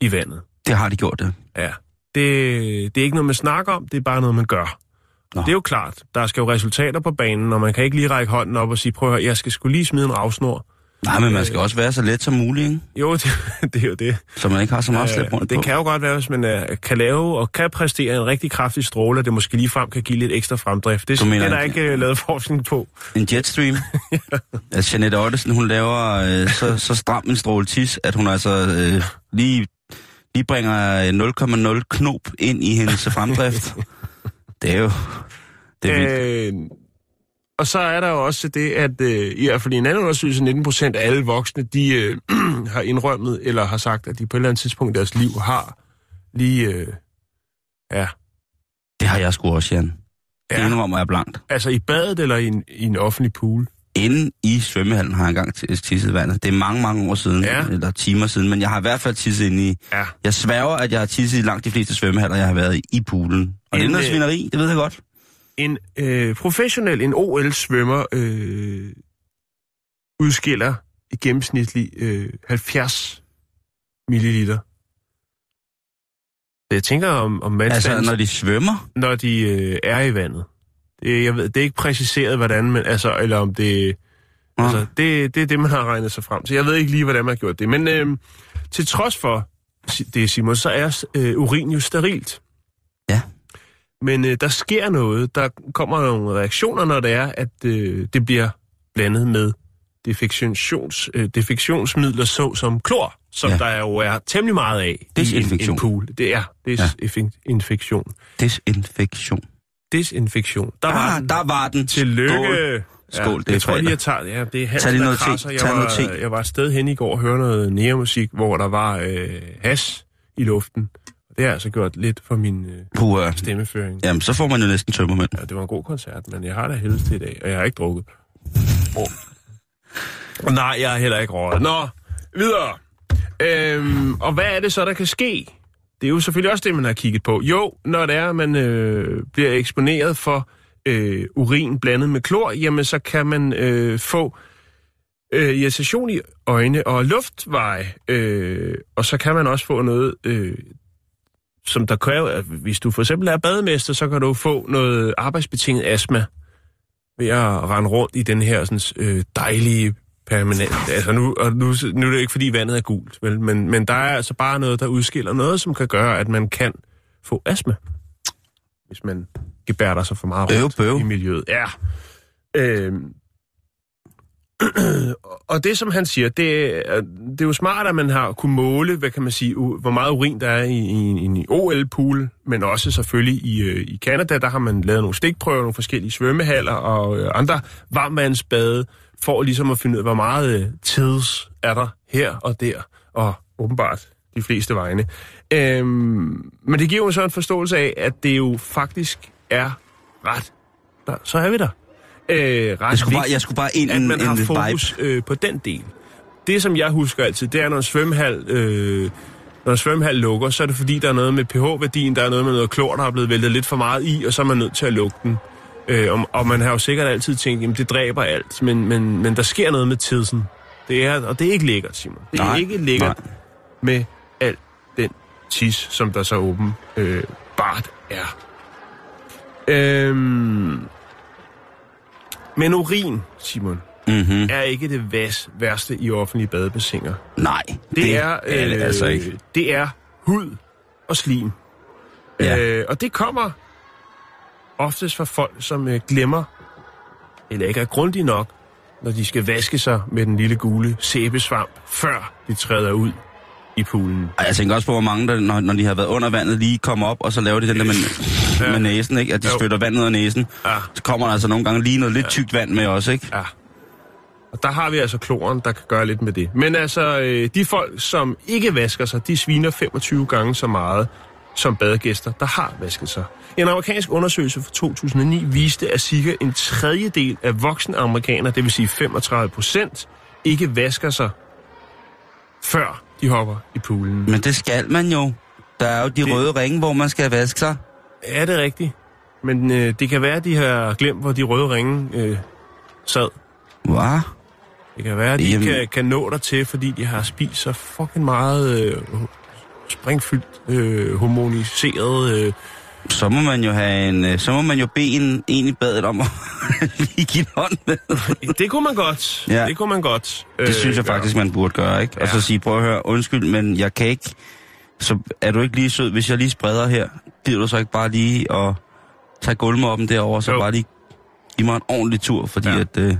i 0.00 0.12
vandet. 0.12 0.40
Det 0.66 0.76
har 0.76 0.88
de 0.88 0.96
gjort, 0.96 1.18
det. 1.18 1.34
Ja. 1.56 1.72
Det, 2.14 2.94
det 2.94 3.00
er 3.00 3.04
ikke 3.04 3.14
noget, 3.16 3.26
man 3.26 3.34
snakker 3.34 3.72
om, 3.72 3.88
det 3.88 3.96
er 3.96 4.02
bare 4.02 4.20
noget, 4.20 4.34
man 4.36 4.44
gør. 4.44 4.78
Nå. 5.34 5.40
Det 5.40 5.48
er 5.48 5.52
jo 5.52 5.60
klart, 5.60 6.02
der 6.14 6.26
skal 6.26 6.40
jo 6.40 6.50
resultater 6.50 7.00
på 7.00 7.10
banen, 7.10 7.52
og 7.52 7.60
man 7.60 7.72
kan 7.72 7.84
ikke 7.84 7.96
lige 7.96 8.08
række 8.08 8.30
hånden 8.30 8.56
op 8.56 8.70
og 8.70 8.78
sige, 8.78 8.92
prøv 8.92 9.08
at 9.08 9.12
høre, 9.12 9.24
jeg 9.24 9.36
skal 9.36 9.52
skulle 9.52 9.72
lige 9.72 9.84
smide 9.84 10.04
en 10.04 10.18
ravsnor. 10.18 10.66
Nej, 11.04 11.18
men 11.20 11.32
man 11.32 11.44
skal 11.44 11.58
også 11.58 11.76
være 11.76 11.92
så 11.92 12.02
let 12.02 12.22
som 12.22 12.34
muligt, 12.34 12.64
ikke? 12.66 12.80
Jo, 12.96 13.12
det, 13.12 13.24
det 13.72 13.84
er 13.84 13.88
jo 13.88 13.94
det. 13.94 14.16
Så 14.36 14.48
man 14.48 14.60
ikke 14.60 14.74
har 14.74 14.80
så 14.80 14.92
meget 14.92 15.08
Øh, 15.08 15.14
slæb 15.14 15.32
rundt 15.32 15.50
det 15.50 15.56
på. 15.56 15.62
kan 15.62 15.74
jo 15.74 15.82
godt 15.82 16.02
være, 16.02 16.14
hvis 16.14 16.30
man 16.30 16.44
uh, 16.44 16.60
kan 16.82 16.98
lave 16.98 17.38
og 17.38 17.52
kan 17.52 17.70
præstere 17.70 18.16
en 18.16 18.26
rigtig 18.26 18.50
kraftig 18.50 18.84
stråle, 18.84 19.22
det 19.22 19.32
måske 19.32 19.56
lige 19.56 19.68
frem 19.68 19.90
kan 19.90 20.02
give 20.02 20.18
lidt 20.18 20.32
ekstra 20.32 20.56
fremdrift. 20.56 21.08
Det, 21.08 21.18
Du 21.18 21.24
det 21.24 21.30
mener 21.30 21.46
er 21.46 21.50
der 21.50 21.60
ikke- 21.60 21.92
uh, 21.92 21.98
lavet 22.00 22.18
forskning 22.18 22.64
på. 22.64 22.88
En 23.14 23.28
jetstream. 23.32 23.76
altså, 24.72 24.90
Jeanette 24.96 25.16
Ottesen, 25.18 25.54
hun 25.54 25.68
laver 25.68 26.10
øh, 26.42 26.48
så, 26.48 26.78
så 26.78 26.94
stram 26.94 27.24
en 27.28 27.36
stråle 27.36 27.66
tis, 27.66 28.00
at 28.04 28.14
hun 28.14 28.26
altså 28.26 28.50
øh, 28.50 29.02
lige, 29.32 29.66
lige 30.34 30.44
bringer 30.44 31.74
0,0 31.78 31.80
knop 31.90 32.20
ind 32.38 32.64
i 32.64 32.76
hendes 32.76 33.04
fremdrift. 33.04 33.74
Det 34.62 34.70
er 34.74 34.78
jo... 34.78 34.90
Det 35.82 35.90
er 35.90 35.98
vildt. 35.98 36.10
Øh, 36.10 36.52
og 37.58 37.66
så 37.66 37.78
er 37.78 38.00
der 38.00 38.08
jo 38.08 38.26
også 38.26 38.48
det, 38.48 38.70
at 38.72 39.00
øh, 39.00 39.32
i 39.36 39.46
hvert 39.46 39.62
fald 39.62 39.74
i 39.74 39.76
en 39.76 39.86
anden 39.86 40.02
undersøgelse, 40.02 40.44
19 40.44 40.62
procent 40.62 40.96
af 40.96 41.06
alle 41.06 41.24
voksne, 41.24 41.62
de 41.62 41.88
øh, 41.94 42.16
har 42.74 42.80
indrømmet, 42.80 43.40
eller 43.42 43.64
har 43.64 43.76
sagt, 43.76 44.06
at 44.06 44.18
de 44.18 44.26
på 44.26 44.36
et 44.36 44.38
eller 44.38 44.48
andet 44.48 44.60
tidspunkt 44.60 44.96
i 44.96 44.98
deres 44.98 45.14
liv 45.14 45.30
har 45.40 45.78
lige, 46.34 46.66
øh, 46.66 46.86
ja, 47.92 48.06
Det 49.00 49.08
har 49.08 49.18
jeg 49.18 49.34
sgu 49.34 49.48
også, 49.54 49.74
Jan. 49.74 49.92
Det 50.50 50.56
ja, 50.58 50.66
indrømmer 50.66 50.98
jeg 50.98 51.06
blankt. 51.06 51.40
altså 51.50 51.70
i 51.70 51.78
badet 51.78 52.18
eller 52.20 52.36
i 52.36 52.46
en, 52.46 52.64
i 52.68 52.84
en 52.84 52.96
offentlig 52.96 53.32
pool. 53.32 53.66
inde 53.96 54.30
i 54.42 54.60
svømmehallen 54.60 55.14
har 55.14 55.22
jeg 55.24 55.28
engang 55.28 55.54
tisset 55.54 56.14
vandet. 56.14 56.42
Det 56.42 56.48
er 56.48 56.52
mange, 56.52 56.82
mange 56.82 57.10
år 57.10 57.14
siden, 57.14 57.44
Ja. 57.44 57.64
eller 57.70 57.90
timer 57.90 58.26
siden, 58.26 58.48
men 58.50 58.60
jeg 58.60 58.68
har 58.68 58.78
i 58.78 58.80
hvert 58.80 59.00
fald 59.00 59.14
tisset 59.14 59.46
inde 59.46 59.68
i... 59.68 59.76
Ja. 59.92 60.04
Jeg 60.24 60.34
sværger, 60.34 60.76
at 60.76 60.92
jeg 60.92 60.98
har 61.00 61.06
tisset 61.06 61.38
i 61.38 61.42
langt 61.42 61.64
de 61.64 61.70
fleste 61.70 61.94
svømmehaller, 61.94 62.36
jeg 62.36 62.46
har 62.46 62.54
været 62.54 62.76
i, 62.76 62.82
i 62.92 63.00
poolen. 63.00 63.54
Og 63.72 63.78
det 63.78 63.84
er 63.86 63.90
noget 63.90 64.06
svineri, 64.06 64.48
det 64.52 64.60
ved 64.60 64.66
jeg 64.68 64.76
godt. 64.76 65.00
En 65.58 65.78
øh, 65.96 66.34
professionel, 66.34 67.02
en 67.02 67.14
OL-svømmer, 67.14 68.06
øh, 68.12 68.92
udskiller 70.20 70.74
i 71.12 71.16
gennemsnitlig 71.16 71.90
øh, 71.96 72.28
70 72.48 73.22
milliliter. 74.08 74.58
Så 76.64 76.68
jeg 76.76 76.82
tænker 76.82 77.08
om, 77.08 77.42
om 77.42 77.60
Altså, 77.60 77.74
vandstanden, 77.74 78.04
når 78.04 78.16
de 78.16 78.26
svømmer, 78.26 78.88
når 78.96 79.14
de 79.14 79.40
øh, 79.40 79.78
er 79.82 80.00
i 80.00 80.14
vandet. 80.14 80.44
Det, 81.02 81.24
jeg 81.24 81.36
ved, 81.36 81.48
det 81.48 81.56
er 81.56 81.64
ikke 81.64 81.76
præciseret, 81.76 82.36
hvordan, 82.36 82.72
men 82.72 82.82
altså, 82.86 83.18
eller 83.18 83.36
om 83.36 83.54
det... 83.54 83.96
Nå. 84.58 84.64
Altså, 84.64 84.86
det, 84.96 85.34
det 85.34 85.42
er 85.42 85.46
det, 85.46 85.60
man 85.60 85.70
har 85.70 85.84
regnet 85.84 86.12
sig 86.12 86.24
frem 86.24 86.42
til. 86.42 86.54
Jeg 86.54 86.64
ved 86.64 86.74
ikke 86.74 86.90
lige, 86.90 87.04
hvordan 87.04 87.24
man 87.24 87.32
har 87.32 87.36
gjort 87.36 87.58
det. 87.58 87.68
Men 87.68 87.88
øh, 87.88 88.16
til 88.70 88.86
trods 88.86 89.16
for 89.16 89.48
det, 90.14 90.30
Simon, 90.30 90.56
så 90.56 90.70
er 90.70 91.04
øh, 91.16 91.38
urin 91.38 91.70
jo 91.70 91.80
sterilt. 91.80 92.40
Ja. 94.04 94.18
Men 94.18 94.24
øh, 94.24 94.36
der 94.40 94.48
sker 94.48 94.90
noget. 94.90 95.34
Der 95.34 95.48
kommer 95.74 96.02
nogle 96.02 96.30
reaktioner, 96.38 96.84
når 96.84 97.00
det 97.00 97.12
er, 97.12 97.32
at 97.36 97.48
øh, 97.64 98.06
det 98.12 98.24
bliver 98.24 98.48
blandet 98.94 99.28
med 99.28 99.52
defektions, 100.04 101.10
øh, 101.14 101.28
defektionsmidler, 101.34 102.24
så 102.24 102.54
som 102.54 102.80
klor, 102.80 103.14
som 103.32 103.50
Ja. 103.50 103.56
ja. 103.66 103.70
der 103.72 103.78
jo 103.78 103.96
er 103.96 104.18
temmelig 104.26 104.54
meget 104.54 104.80
af 104.80 104.86
i 104.88 104.90
en, 105.04 105.06
Desinfektion. 105.16 105.74
en 105.74 105.78
pool. 105.80 106.08
Det 106.18 106.34
er 106.34 106.42
desinfektion. 106.66 108.12
desinfektion. 108.40 109.40
Desinfektion. 109.92 110.70
Der 110.82 110.88
var 110.88 110.94
Ah, 111.14 111.20
den. 111.20 111.28
der 111.28 111.44
var 111.46 111.68
den. 111.68 111.86
Tillykke. 111.86 112.84
Skål, 113.10 113.40
det 113.40 113.48
er 113.48 113.52
jeg 113.52 113.62
tror 113.62 113.76
lige, 113.76 113.90
jeg 113.90 113.98
tager... 113.98 114.24
Ja, 114.24 114.44
det 114.44 114.62
er 114.62 114.66
Hans, 114.66 114.82
Tag 114.82 114.92
lige 114.92 115.04
noget 115.04 115.18
te. 115.18 115.30
Jeg, 115.50 115.60
Tag 115.60 115.70
var, 115.70 115.76
noget 115.76 115.90
te. 115.92 116.20
jeg 116.20 116.30
var 116.30 116.40
et 116.40 116.46
sted 116.46 116.72
hen 116.72 116.88
i 116.88 116.94
går 116.94 117.12
og 117.12 117.18
hørte 117.18 117.38
noget 117.38 117.72
næremusik, 117.72 118.28
hvor 118.32 118.56
der 118.56 118.68
var 118.68 118.98
øh, 118.98 119.28
has 119.62 120.06
i 120.36 120.44
luften. 120.44 120.90
Det 121.36 121.44
har 121.44 121.52
altså 121.52 121.70
gjort 121.70 121.96
lidt 121.96 122.20
for 122.24 122.36
min 122.36 122.66
øh, 122.66 123.36
stemmeføring. 123.36 124.00
Jamen, 124.04 124.20
så 124.20 124.32
får 124.32 124.48
man 124.48 124.60
jo 124.60 124.66
næsten 124.66 124.92
tømmermænd. 124.92 125.28
Ja, 125.38 125.44
det 125.44 125.56
var 125.56 125.62
en 125.62 125.68
god 125.68 125.84
koncert, 125.84 126.28
men 126.32 126.44
jeg 126.44 126.54
har 126.54 126.68
da 126.68 126.74
helst 126.74 127.10
i 127.10 127.18
dag, 127.18 127.40
og 127.42 127.48
jeg 127.48 127.56
har 127.56 127.64
ikke 127.64 127.74
drukket. 127.74 128.04
Oh. 128.96 130.54
Nej, 130.54 130.76
jeg 130.80 130.90
har 130.90 130.98
heller 130.98 131.18
ikke 131.18 131.32
råd. 131.32 131.60
Nå, 131.60 131.88
videre. 132.36 132.72
Øhm, 133.42 134.14
og 134.14 134.32
hvad 134.32 134.44
er 134.44 134.60
det 134.60 134.72
så, 134.72 134.84
der 134.84 134.92
kan 134.92 135.06
ske? 135.06 135.46
Det 136.00 136.06
er 136.06 136.10
jo 136.10 136.20
selvfølgelig 136.20 136.52
også 136.52 136.62
det, 136.66 136.74
man 136.74 136.84
har 136.84 136.92
kigget 136.92 137.22
på. 137.22 137.40
Jo, 137.42 137.72
når 137.84 138.06
det 138.06 138.16
er, 138.16 138.28
at 138.28 138.36
man 138.36 138.56
øh, 138.56 139.22
bliver 139.32 139.52
eksponeret 139.52 140.16
for 140.16 140.48
øh, 140.86 141.26
urin 141.36 141.80
blandet 141.80 142.08
med 142.10 142.20
klor, 142.20 142.52
jamen 142.52 142.84
så 142.84 142.98
kan 142.98 143.26
man 143.26 143.52
øh, 143.52 143.98
få 143.98 144.36
øh, 145.34 145.54
irritation 145.54 146.10
i 146.10 146.20
øjne 146.46 146.86
og 146.86 147.04
luftveje. 147.04 147.92
Øh, 148.08 148.74
og 148.96 149.04
så 149.04 149.16
kan 149.16 149.34
man 149.34 149.46
også 149.46 149.66
få 149.66 149.82
noget, 149.82 150.14
øh, 150.24 150.54
som 151.66 151.86
der 151.86 151.96
kræver, 151.96 152.28
at 152.28 152.44
hvis 152.44 152.80
du 152.80 152.90
for 152.90 153.02
eksempel 153.02 153.28
er 153.28 153.36
bademester, 153.36 153.92
så 153.92 154.08
kan 154.08 154.20
du 154.20 154.34
få 154.34 154.66
noget 154.68 155.14
arbejdsbetinget 155.18 155.86
astma 155.86 156.24
ved 157.18 157.28
at 157.28 157.62
rende 157.68 157.90
rundt 157.90 158.16
i 158.16 158.22
den 158.22 158.42
her 158.42 158.64
sådan, 158.64 159.06
øh, 159.06 159.24
dejlige 159.36 159.94
permanent. 160.26 160.88
Altså 160.88 161.12
nu, 161.12 161.34
og 161.40 161.52
nu, 161.52 161.74
nu 161.94 162.06
er 162.06 162.10
det 162.10 162.18
ikke, 162.18 162.32
fordi 162.32 162.50
vandet 162.52 162.76
er 162.76 162.80
gult, 162.80 163.18
vel? 163.22 163.40
Men, 163.40 163.70
men 163.70 163.84
der 163.84 163.94
er 163.94 164.16
altså 164.16 164.34
bare 164.34 164.58
noget, 164.58 164.80
der 164.80 164.86
udskiller 164.86 165.32
noget, 165.32 165.60
som 165.60 165.74
kan 165.74 165.88
gøre, 165.88 166.18
at 166.18 166.28
man 166.28 166.48
kan 166.48 166.72
få 167.24 167.42
astma, 167.46 167.74
hvis 168.86 169.04
man 169.04 169.26
gebærder 169.66 170.02
sig 170.02 170.16
for 170.16 170.26
meget 170.26 170.62
rundt 170.62 170.76
Bøv, 170.76 170.86
bøv. 170.86 171.00
i 171.00 171.02
miljøet. 171.02 171.44
Ja. 171.48 171.64
Øhm. 172.56 173.14
og 175.48 175.64
det, 175.64 175.78
som 175.78 175.90
han 175.90 176.06
siger, 176.06 176.28
det, 176.28 176.76
er- 176.88 177.00
det 177.30 177.40
er 177.40 177.44
jo 177.44 177.52
smart, 177.52 177.86
at 177.86 177.94
man 177.94 178.10
har 178.10 178.32
kunne 178.32 178.52
måle, 178.54 178.96
hvad 178.96 179.10
kan 179.10 179.22
man 179.22 179.32
sige, 179.32 179.54
hvor 179.54 179.90
meget 179.90 180.10
urin 180.10 180.40
der 180.40 180.48
er 180.48 180.62
i, 180.64 180.72
i, 180.78 181.18
i 181.20 181.24
en 181.24 181.46
OL-pool, 181.48 182.28
men 182.46 182.62
også 182.64 182.90
selvfølgelig 182.90 183.46
i, 183.46 183.60
øh, 183.62 183.80
i 183.80 183.98
Canada, 184.04 184.38
der 184.38 184.48
har 184.48 184.58
man 184.58 184.80
lavet 184.80 185.00
nogle 185.02 185.14
stikprøver, 185.14 185.58
nogle 185.58 185.74
forskellige 185.74 186.10
svømmehaller 186.10 186.72
og 186.72 187.18
øh, 187.18 187.30
andre 187.34 187.60
varmvandsbade, 187.90 188.84
for 189.22 189.42
ligesom 189.42 189.70
at 189.70 189.78
finde 189.78 189.94
ud 189.94 189.98
af, 189.98 190.04
hvor 190.04 190.14
meget 190.14 190.60
øh, 190.60 190.66
tids 190.82 191.50
er 191.62 191.74
der 191.74 191.88
her 192.08 192.36
og 192.36 192.60
der, 192.60 192.82
og 193.14 193.34
åbenbart 193.58 194.08
de 194.36 194.42
fleste 194.42 194.74
vegne. 194.74 195.04
Øhm, 195.52 196.50
men 196.62 196.78
det 196.78 196.88
giver 196.88 197.04
jo 197.04 197.10
så 197.10 197.24
en 197.24 197.30
forståelse 197.30 197.76
af, 197.78 197.94
at 197.96 198.22
det 198.22 198.36
jo 198.36 198.56
faktisk 198.58 199.18
er 199.50 199.70
ret... 200.26 200.52
Der, 201.06 201.16
så 201.24 201.38
er 201.38 201.50
vi 201.50 201.56
der. 201.56 201.68
Øh, 202.28 202.36
ret 202.80 202.90
Jeg 202.90 202.98
skulle 202.98 203.14
bare, 203.16 203.24
jeg 203.30 203.40
skulle 203.40 203.56
bare 203.56 203.70
ind 203.76 203.90
at 203.90 203.96
en, 203.96 204.08
man 204.08 204.20
en 204.20 204.26
har 204.26 204.34
vibe. 204.34 204.46
fokus 204.46 204.94
øh, 204.98 205.22
på 205.24 205.34
den 205.34 205.58
del. 205.58 205.82
Det, 206.46 206.62
som 206.62 206.76
jeg 206.76 206.90
husker 206.90 207.24
altid, 207.24 207.48
det 207.48 207.60
er, 207.62 207.68
når 207.68 207.76
en 207.76 207.82
svømmehal, 207.82 208.44
øh, 208.48 209.10
når 209.64 209.72
en 209.72 209.78
svømmehal 209.78 210.16
lukker, 210.16 210.50
så 210.50 210.62
er 210.62 210.66
det 210.66 210.76
fordi, 210.76 210.98
der 210.98 211.08
er 211.08 211.12
noget 211.12 211.34
med 211.34 211.44
pH-værdien, 211.44 212.16
der 212.16 212.22
er 212.22 212.30
noget 212.30 212.44
med 212.44 212.52
noget 212.52 212.70
klor, 212.70 212.96
der 212.96 213.04
er 213.04 213.10
blevet 213.10 213.28
væltet 213.30 213.50
lidt 213.52 213.66
for 213.66 213.76
meget 213.76 214.02
i, 214.06 214.24
og 214.26 214.32
så 214.32 214.42
er 214.42 214.46
man 214.46 214.56
nødt 214.58 214.76
til 214.76 214.86
at 214.86 214.92
lukke 214.92 215.16
den. 215.22 215.36
Øh, 215.88 216.12
og, 216.12 216.28
og 216.32 216.46
man 216.46 216.60
har 216.60 216.70
jo 216.70 216.78
sikkert 216.78 217.06
altid 217.06 217.34
tænkt, 217.36 217.62
jamen 217.62 217.76
det 217.76 217.90
dræber 217.90 218.22
alt, 218.22 218.62
men, 218.62 218.88
men, 218.88 219.22
men 219.22 219.36
der 219.36 219.42
sker 219.42 219.70
noget 219.70 219.88
med 219.88 219.96
tidsen. 219.96 220.44
Det 220.88 221.06
er, 221.06 221.22
og 221.26 221.38
det 221.38 221.48
er 221.48 221.52
ikke 221.52 221.66
lækkert, 221.66 221.96
Simon. 221.96 222.18
Det 222.32 222.40
er 222.40 222.44
Nej, 222.44 222.56
ikke 222.56 222.76
lækkert 222.76 223.18
nej. 223.24 223.34
med 223.80 224.04
al 224.40 224.56
den 224.96 225.10
tis, 225.50 225.74
som 225.90 226.12
der 226.12 226.22
så 226.22 226.36
åben 226.36 226.72
øh, 226.96 227.22
bart 227.56 227.90
er. 228.10 228.36
Øhm, 229.68 230.80
men 232.56 232.74
urin, 232.74 233.22
Simon, 233.38 233.80
Mm-hmm. 234.06 234.48
er 234.50 234.60
ikke 234.60 234.88
det 234.88 235.12
værste 235.60 235.96
i 236.00 236.10
offentlige 236.10 236.46
badebassiner. 236.48 237.14
Nej, 237.36 237.62
Det, 237.68 237.78
det 237.96 238.16
er, 238.16 238.32
øh, 238.46 238.54
er 238.54 238.68
det 238.68 238.82
altså 238.82 239.06
ikke. 239.06 239.38
Det 239.54 239.74
er 239.74 239.88
hud 240.22 240.56
og 241.08 241.16
slim. 241.16 241.50
Ja. 242.40 242.58
Øh, 242.58 242.84
og 242.88 243.00
det 243.00 243.12
kommer 243.12 243.50
oftest 244.78 245.16
fra 245.16 245.24
folk, 245.24 245.52
som 245.58 245.88
øh, 245.88 246.00
glemmer, 246.08 246.44
eller 247.50 247.66
ikke 247.66 247.80
er 247.80 247.84
grundige 247.84 248.22
nok, 248.22 248.46
når 249.02 249.10
de 249.10 249.24
skal 249.24 249.46
vaske 249.46 249.78
sig 249.78 250.00
med 250.12 250.26
den 250.26 250.36
lille 250.36 250.56
gule 250.56 250.96
sæbesvamp, 251.00 251.70
før 251.86 252.32
de 252.48 252.54
træder 252.54 252.92
ud 252.92 253.10
i 253.76 253.82
poolen. 253.84 254.28
Jeg 254.46 254.56
tænker 254.56 254.74
også 254.74 254.86
på, 254.86 254.92
hvor 254.92 255.00
mange, 255.00 255.28
der, 255.28 255.40
når, 255.40 255.60
når 255.60 255.74
de 255.74 255.84
har 255.84 255.94
været 255.94 256.06
under 256.06 256.30
vandet, 256.30 256.58
lige 256.58 256.78
kommer 256.78 257.06
op, 257.06 257.16
og 257.20 257.32
så 257.32 257.40
laver 257.40 257.60
de 257.60 257.68
den 257.68 257.76
der 257.78 257.84
med, 257.84 257.94
Ja. 258.66 258.72
med 258.72 258.80
næsen, 258.80 259.18
ikke? 259.18 259.34
At 259.34 259.42
de 259.42 259.48
Jo. 259.48 259.58
spytter 259.58 259.78
vand 259.78 259.98
ud 259.98 260.04
af 260.04 260.12
næsen. 260.12 260.46
Ja. 260.66 260.76
Så 260.94 261.02
kommer 261.02 261.26
der 261.26 261.32
altså 261.32 261.48
nogle 261.48 261.64
gange 261.64 261.82
lige 261.82 261.98
noget 261.98 262.14
lidt 262.14 262.28
tykt 262.28 262.52
vand 262.52 262.70
med 262.70 262.86
også, 262.86 263.12
ikke? 263.12 263.28
Ja. 263.32 263.42
Og 264.52 264.62
der 264.62 264.70
har 264.70 264.90
vi 264.90 264.98
altså 264.98 265.18
kloren, 265.18 265.60
der 265.64 265.72
kan 265.72 265.84
gøre 265.88 266.06
lidt 266.06 266.22
med 266.22 266.32
det. 266.32 266.50
Men 266.54 266.74
altså, 266.76 267.20
øh, 267.20 267.48
de 267.54 267.64
folk, 267.64 267.92
som 268.00 268.36
ikke 268.46 268.74
vasker 268.74 269.04
sig, 269.04 269.26
de 269.26 269.36
sviner 269.36 269.70
25 269.70 270.26
gange 270.26 270.54
så 270.54 270.66
meget 270.66 271.08
som 271.56 271.76
badegæster, 271.76 272.32
der 272.32 272.46
har 272.46 272.72
vasket 272.80 273.08
sig. 273.08 273.24
En 273.56 273.68
amerikansk 273.68 274.10
undersøgelse 274.12 274.62
fra 274.62 274.70
2009 274.72 275.44
viste, 275.44 275.92
at 275.92 276.00
cirka 276.00 276.34
en 276.40 276.52
tredjedel 276.52 277.36
af 277.42 277.62
voksne 277.62 277.96
amerikanere, 277.96 278.52
det 278.52 278.62
vil 278.64 278.72
sige 278.72 278.88
35 278.88 279.48
procent, 279.48 280.08
ikke 280.44 280.76
vasker 280.76 281.10
sig, 281.10 281.30
før 282.64 283.02
de 283.20 283.28
hopper 283.28 283.56
i 283.74 283.78
poolen. 283.78 284.24
Men 284.30 284.40
det 284.40 284.56
skal 284.56 284.90
man 284.90 285.06
jo. 285.12 285.32
Der 285.80 285.86
er 285.86 286.02
jo 286.02 286.08
de 286.08 286.24
Det- 286.24 286.32
røde 286.32 286.50
ringe, 286.50 286.78
hvor 286.78 286.92
man 286.92 287.08
skal 287.08 287.30
vaske 287.30 287.60
sig. 287.60 287.76
Er 288.26 288.44
det 288.44 288.58
rigtigt? 288.58 288.90
Men 289.44 289.70
øh, 289.70 289.94
det 289.98 290.08
kan 290.08 290.22
være, 290.22 290.36
at 290.36 290.44
de 290.44 290.56
har 290.56 290.94
glemt, 290.94 291.20
hvor 291.20 291.32
de 291.32 291.42
røde 291.42 291.68
ringe 291.68 292.08
øh, 292.14 292.36
sad. 293.06 293.28
Hvad? 293.84 294.20
Det 294.96 295.04
kan 295.04 295.16
være, 295.16 295.32
at 295.34 295.38
de 295.40 295.44
Jamen- 295.50 295.68
kan, 295.68 295.88
kan 295.92 296.04
nå 296.04 296.30
dig 296.30 296.42
til, 296.42 296.64
fordi 296.64 296.90
de 296.90 297.04
har 297.04 297.22
spist 297.22 297.56
så 297.56 297.72
fucking 297.72 298.24
meget 298.24 298.80
øh, 298.84 299.02
springfyldt, 299.88 300.44
øh, 300.68 301.14
hormoniseret... 301.16 302.38
Øh, 302.38 302.52
Så 303.08 303.28
må 303.28 303.40
man 303.40 303.64
jo 303.64 303.72
have 303.72 304.08
en, 304.08 304.24
øh, 304.24 304.38
så 304.38 304.52
må 304.52 304.62
man 304.62 304.78
jo 304.78 304.86
bede 304.94 305.06
en, 305.16 305.44
en 305.46 305.68
i 305.68 305.72
badet 305.72 306.04
om 306.04 306.20
at 306.20 306.26
lige 306.98 307.24
give 307.26 307.40
en 307.42 307.48
hånd 307.56 307.72
med. 307.86 307.96
det 308.58 308.70
kunne 308.70 308.84
man 308.84 308.94
godt. 308.94 309.44
Ja. 309.48 309.66
Det 309.66 309.76
kunne 309.76 309.88
man 309.88 310.00
godt. 310.00 310.46
Det 310.58 310.74
synes 310.74 310.96
jeg 310.96 311.04
gøre. 311.04 311.14
faktisk, 311.16 311.36
man 311.36 311.52
burde 311.52 311.74
gøre, 311.74 312.02
ikke? 312.02 312.22
Og 312.22 312.28
så 312.28 312.34
Ja. 312.36 312.40
sige, 312.40 312.58
prøv 312.60 312.76
at 312.76 312.82
høre, 312.82 313.06
undskyld, 313.06 313.46
men 313.46 313.76
jeg 313.78 313.94
kan 313.94 314.06
ikke... 314.06 314.34
Så 315.00 315.18
er 315.40 315.50
du 315.52 315.60
ikke 315.60 315.76
lige 315.76 315.90
sød, 315.90 316.10
hvis 316.10 316.30
jeg 316.30 316.38
lige 316.38 316.50
spreder 316.50 316.86
her? 316.88 317.08
Gider 317.46 317.58
du 317.60 317.66
så 317.66 317.76
ikke 317.76 317.90
bare 317.90 318.08
lige 318.08 318.52
at 318.52 318.74
tage 319.42 319.54
gulvmoppen 319.54 320.08
derover, 320.08 320.40
så 320.40 320.52
Jo. 320.52 320.58
bare 320.58 320.70
lige 320.72 320.84
give 321.58 321.66
mig 321.66 321.76
en 321.76 321.82
ordentlig 321.88 322.20
tur, 322.20 322.46
fordi 322.46 322.68
Ja. 322.68 322.78
at... 322.80 322.96
Øh, 322.98 323.14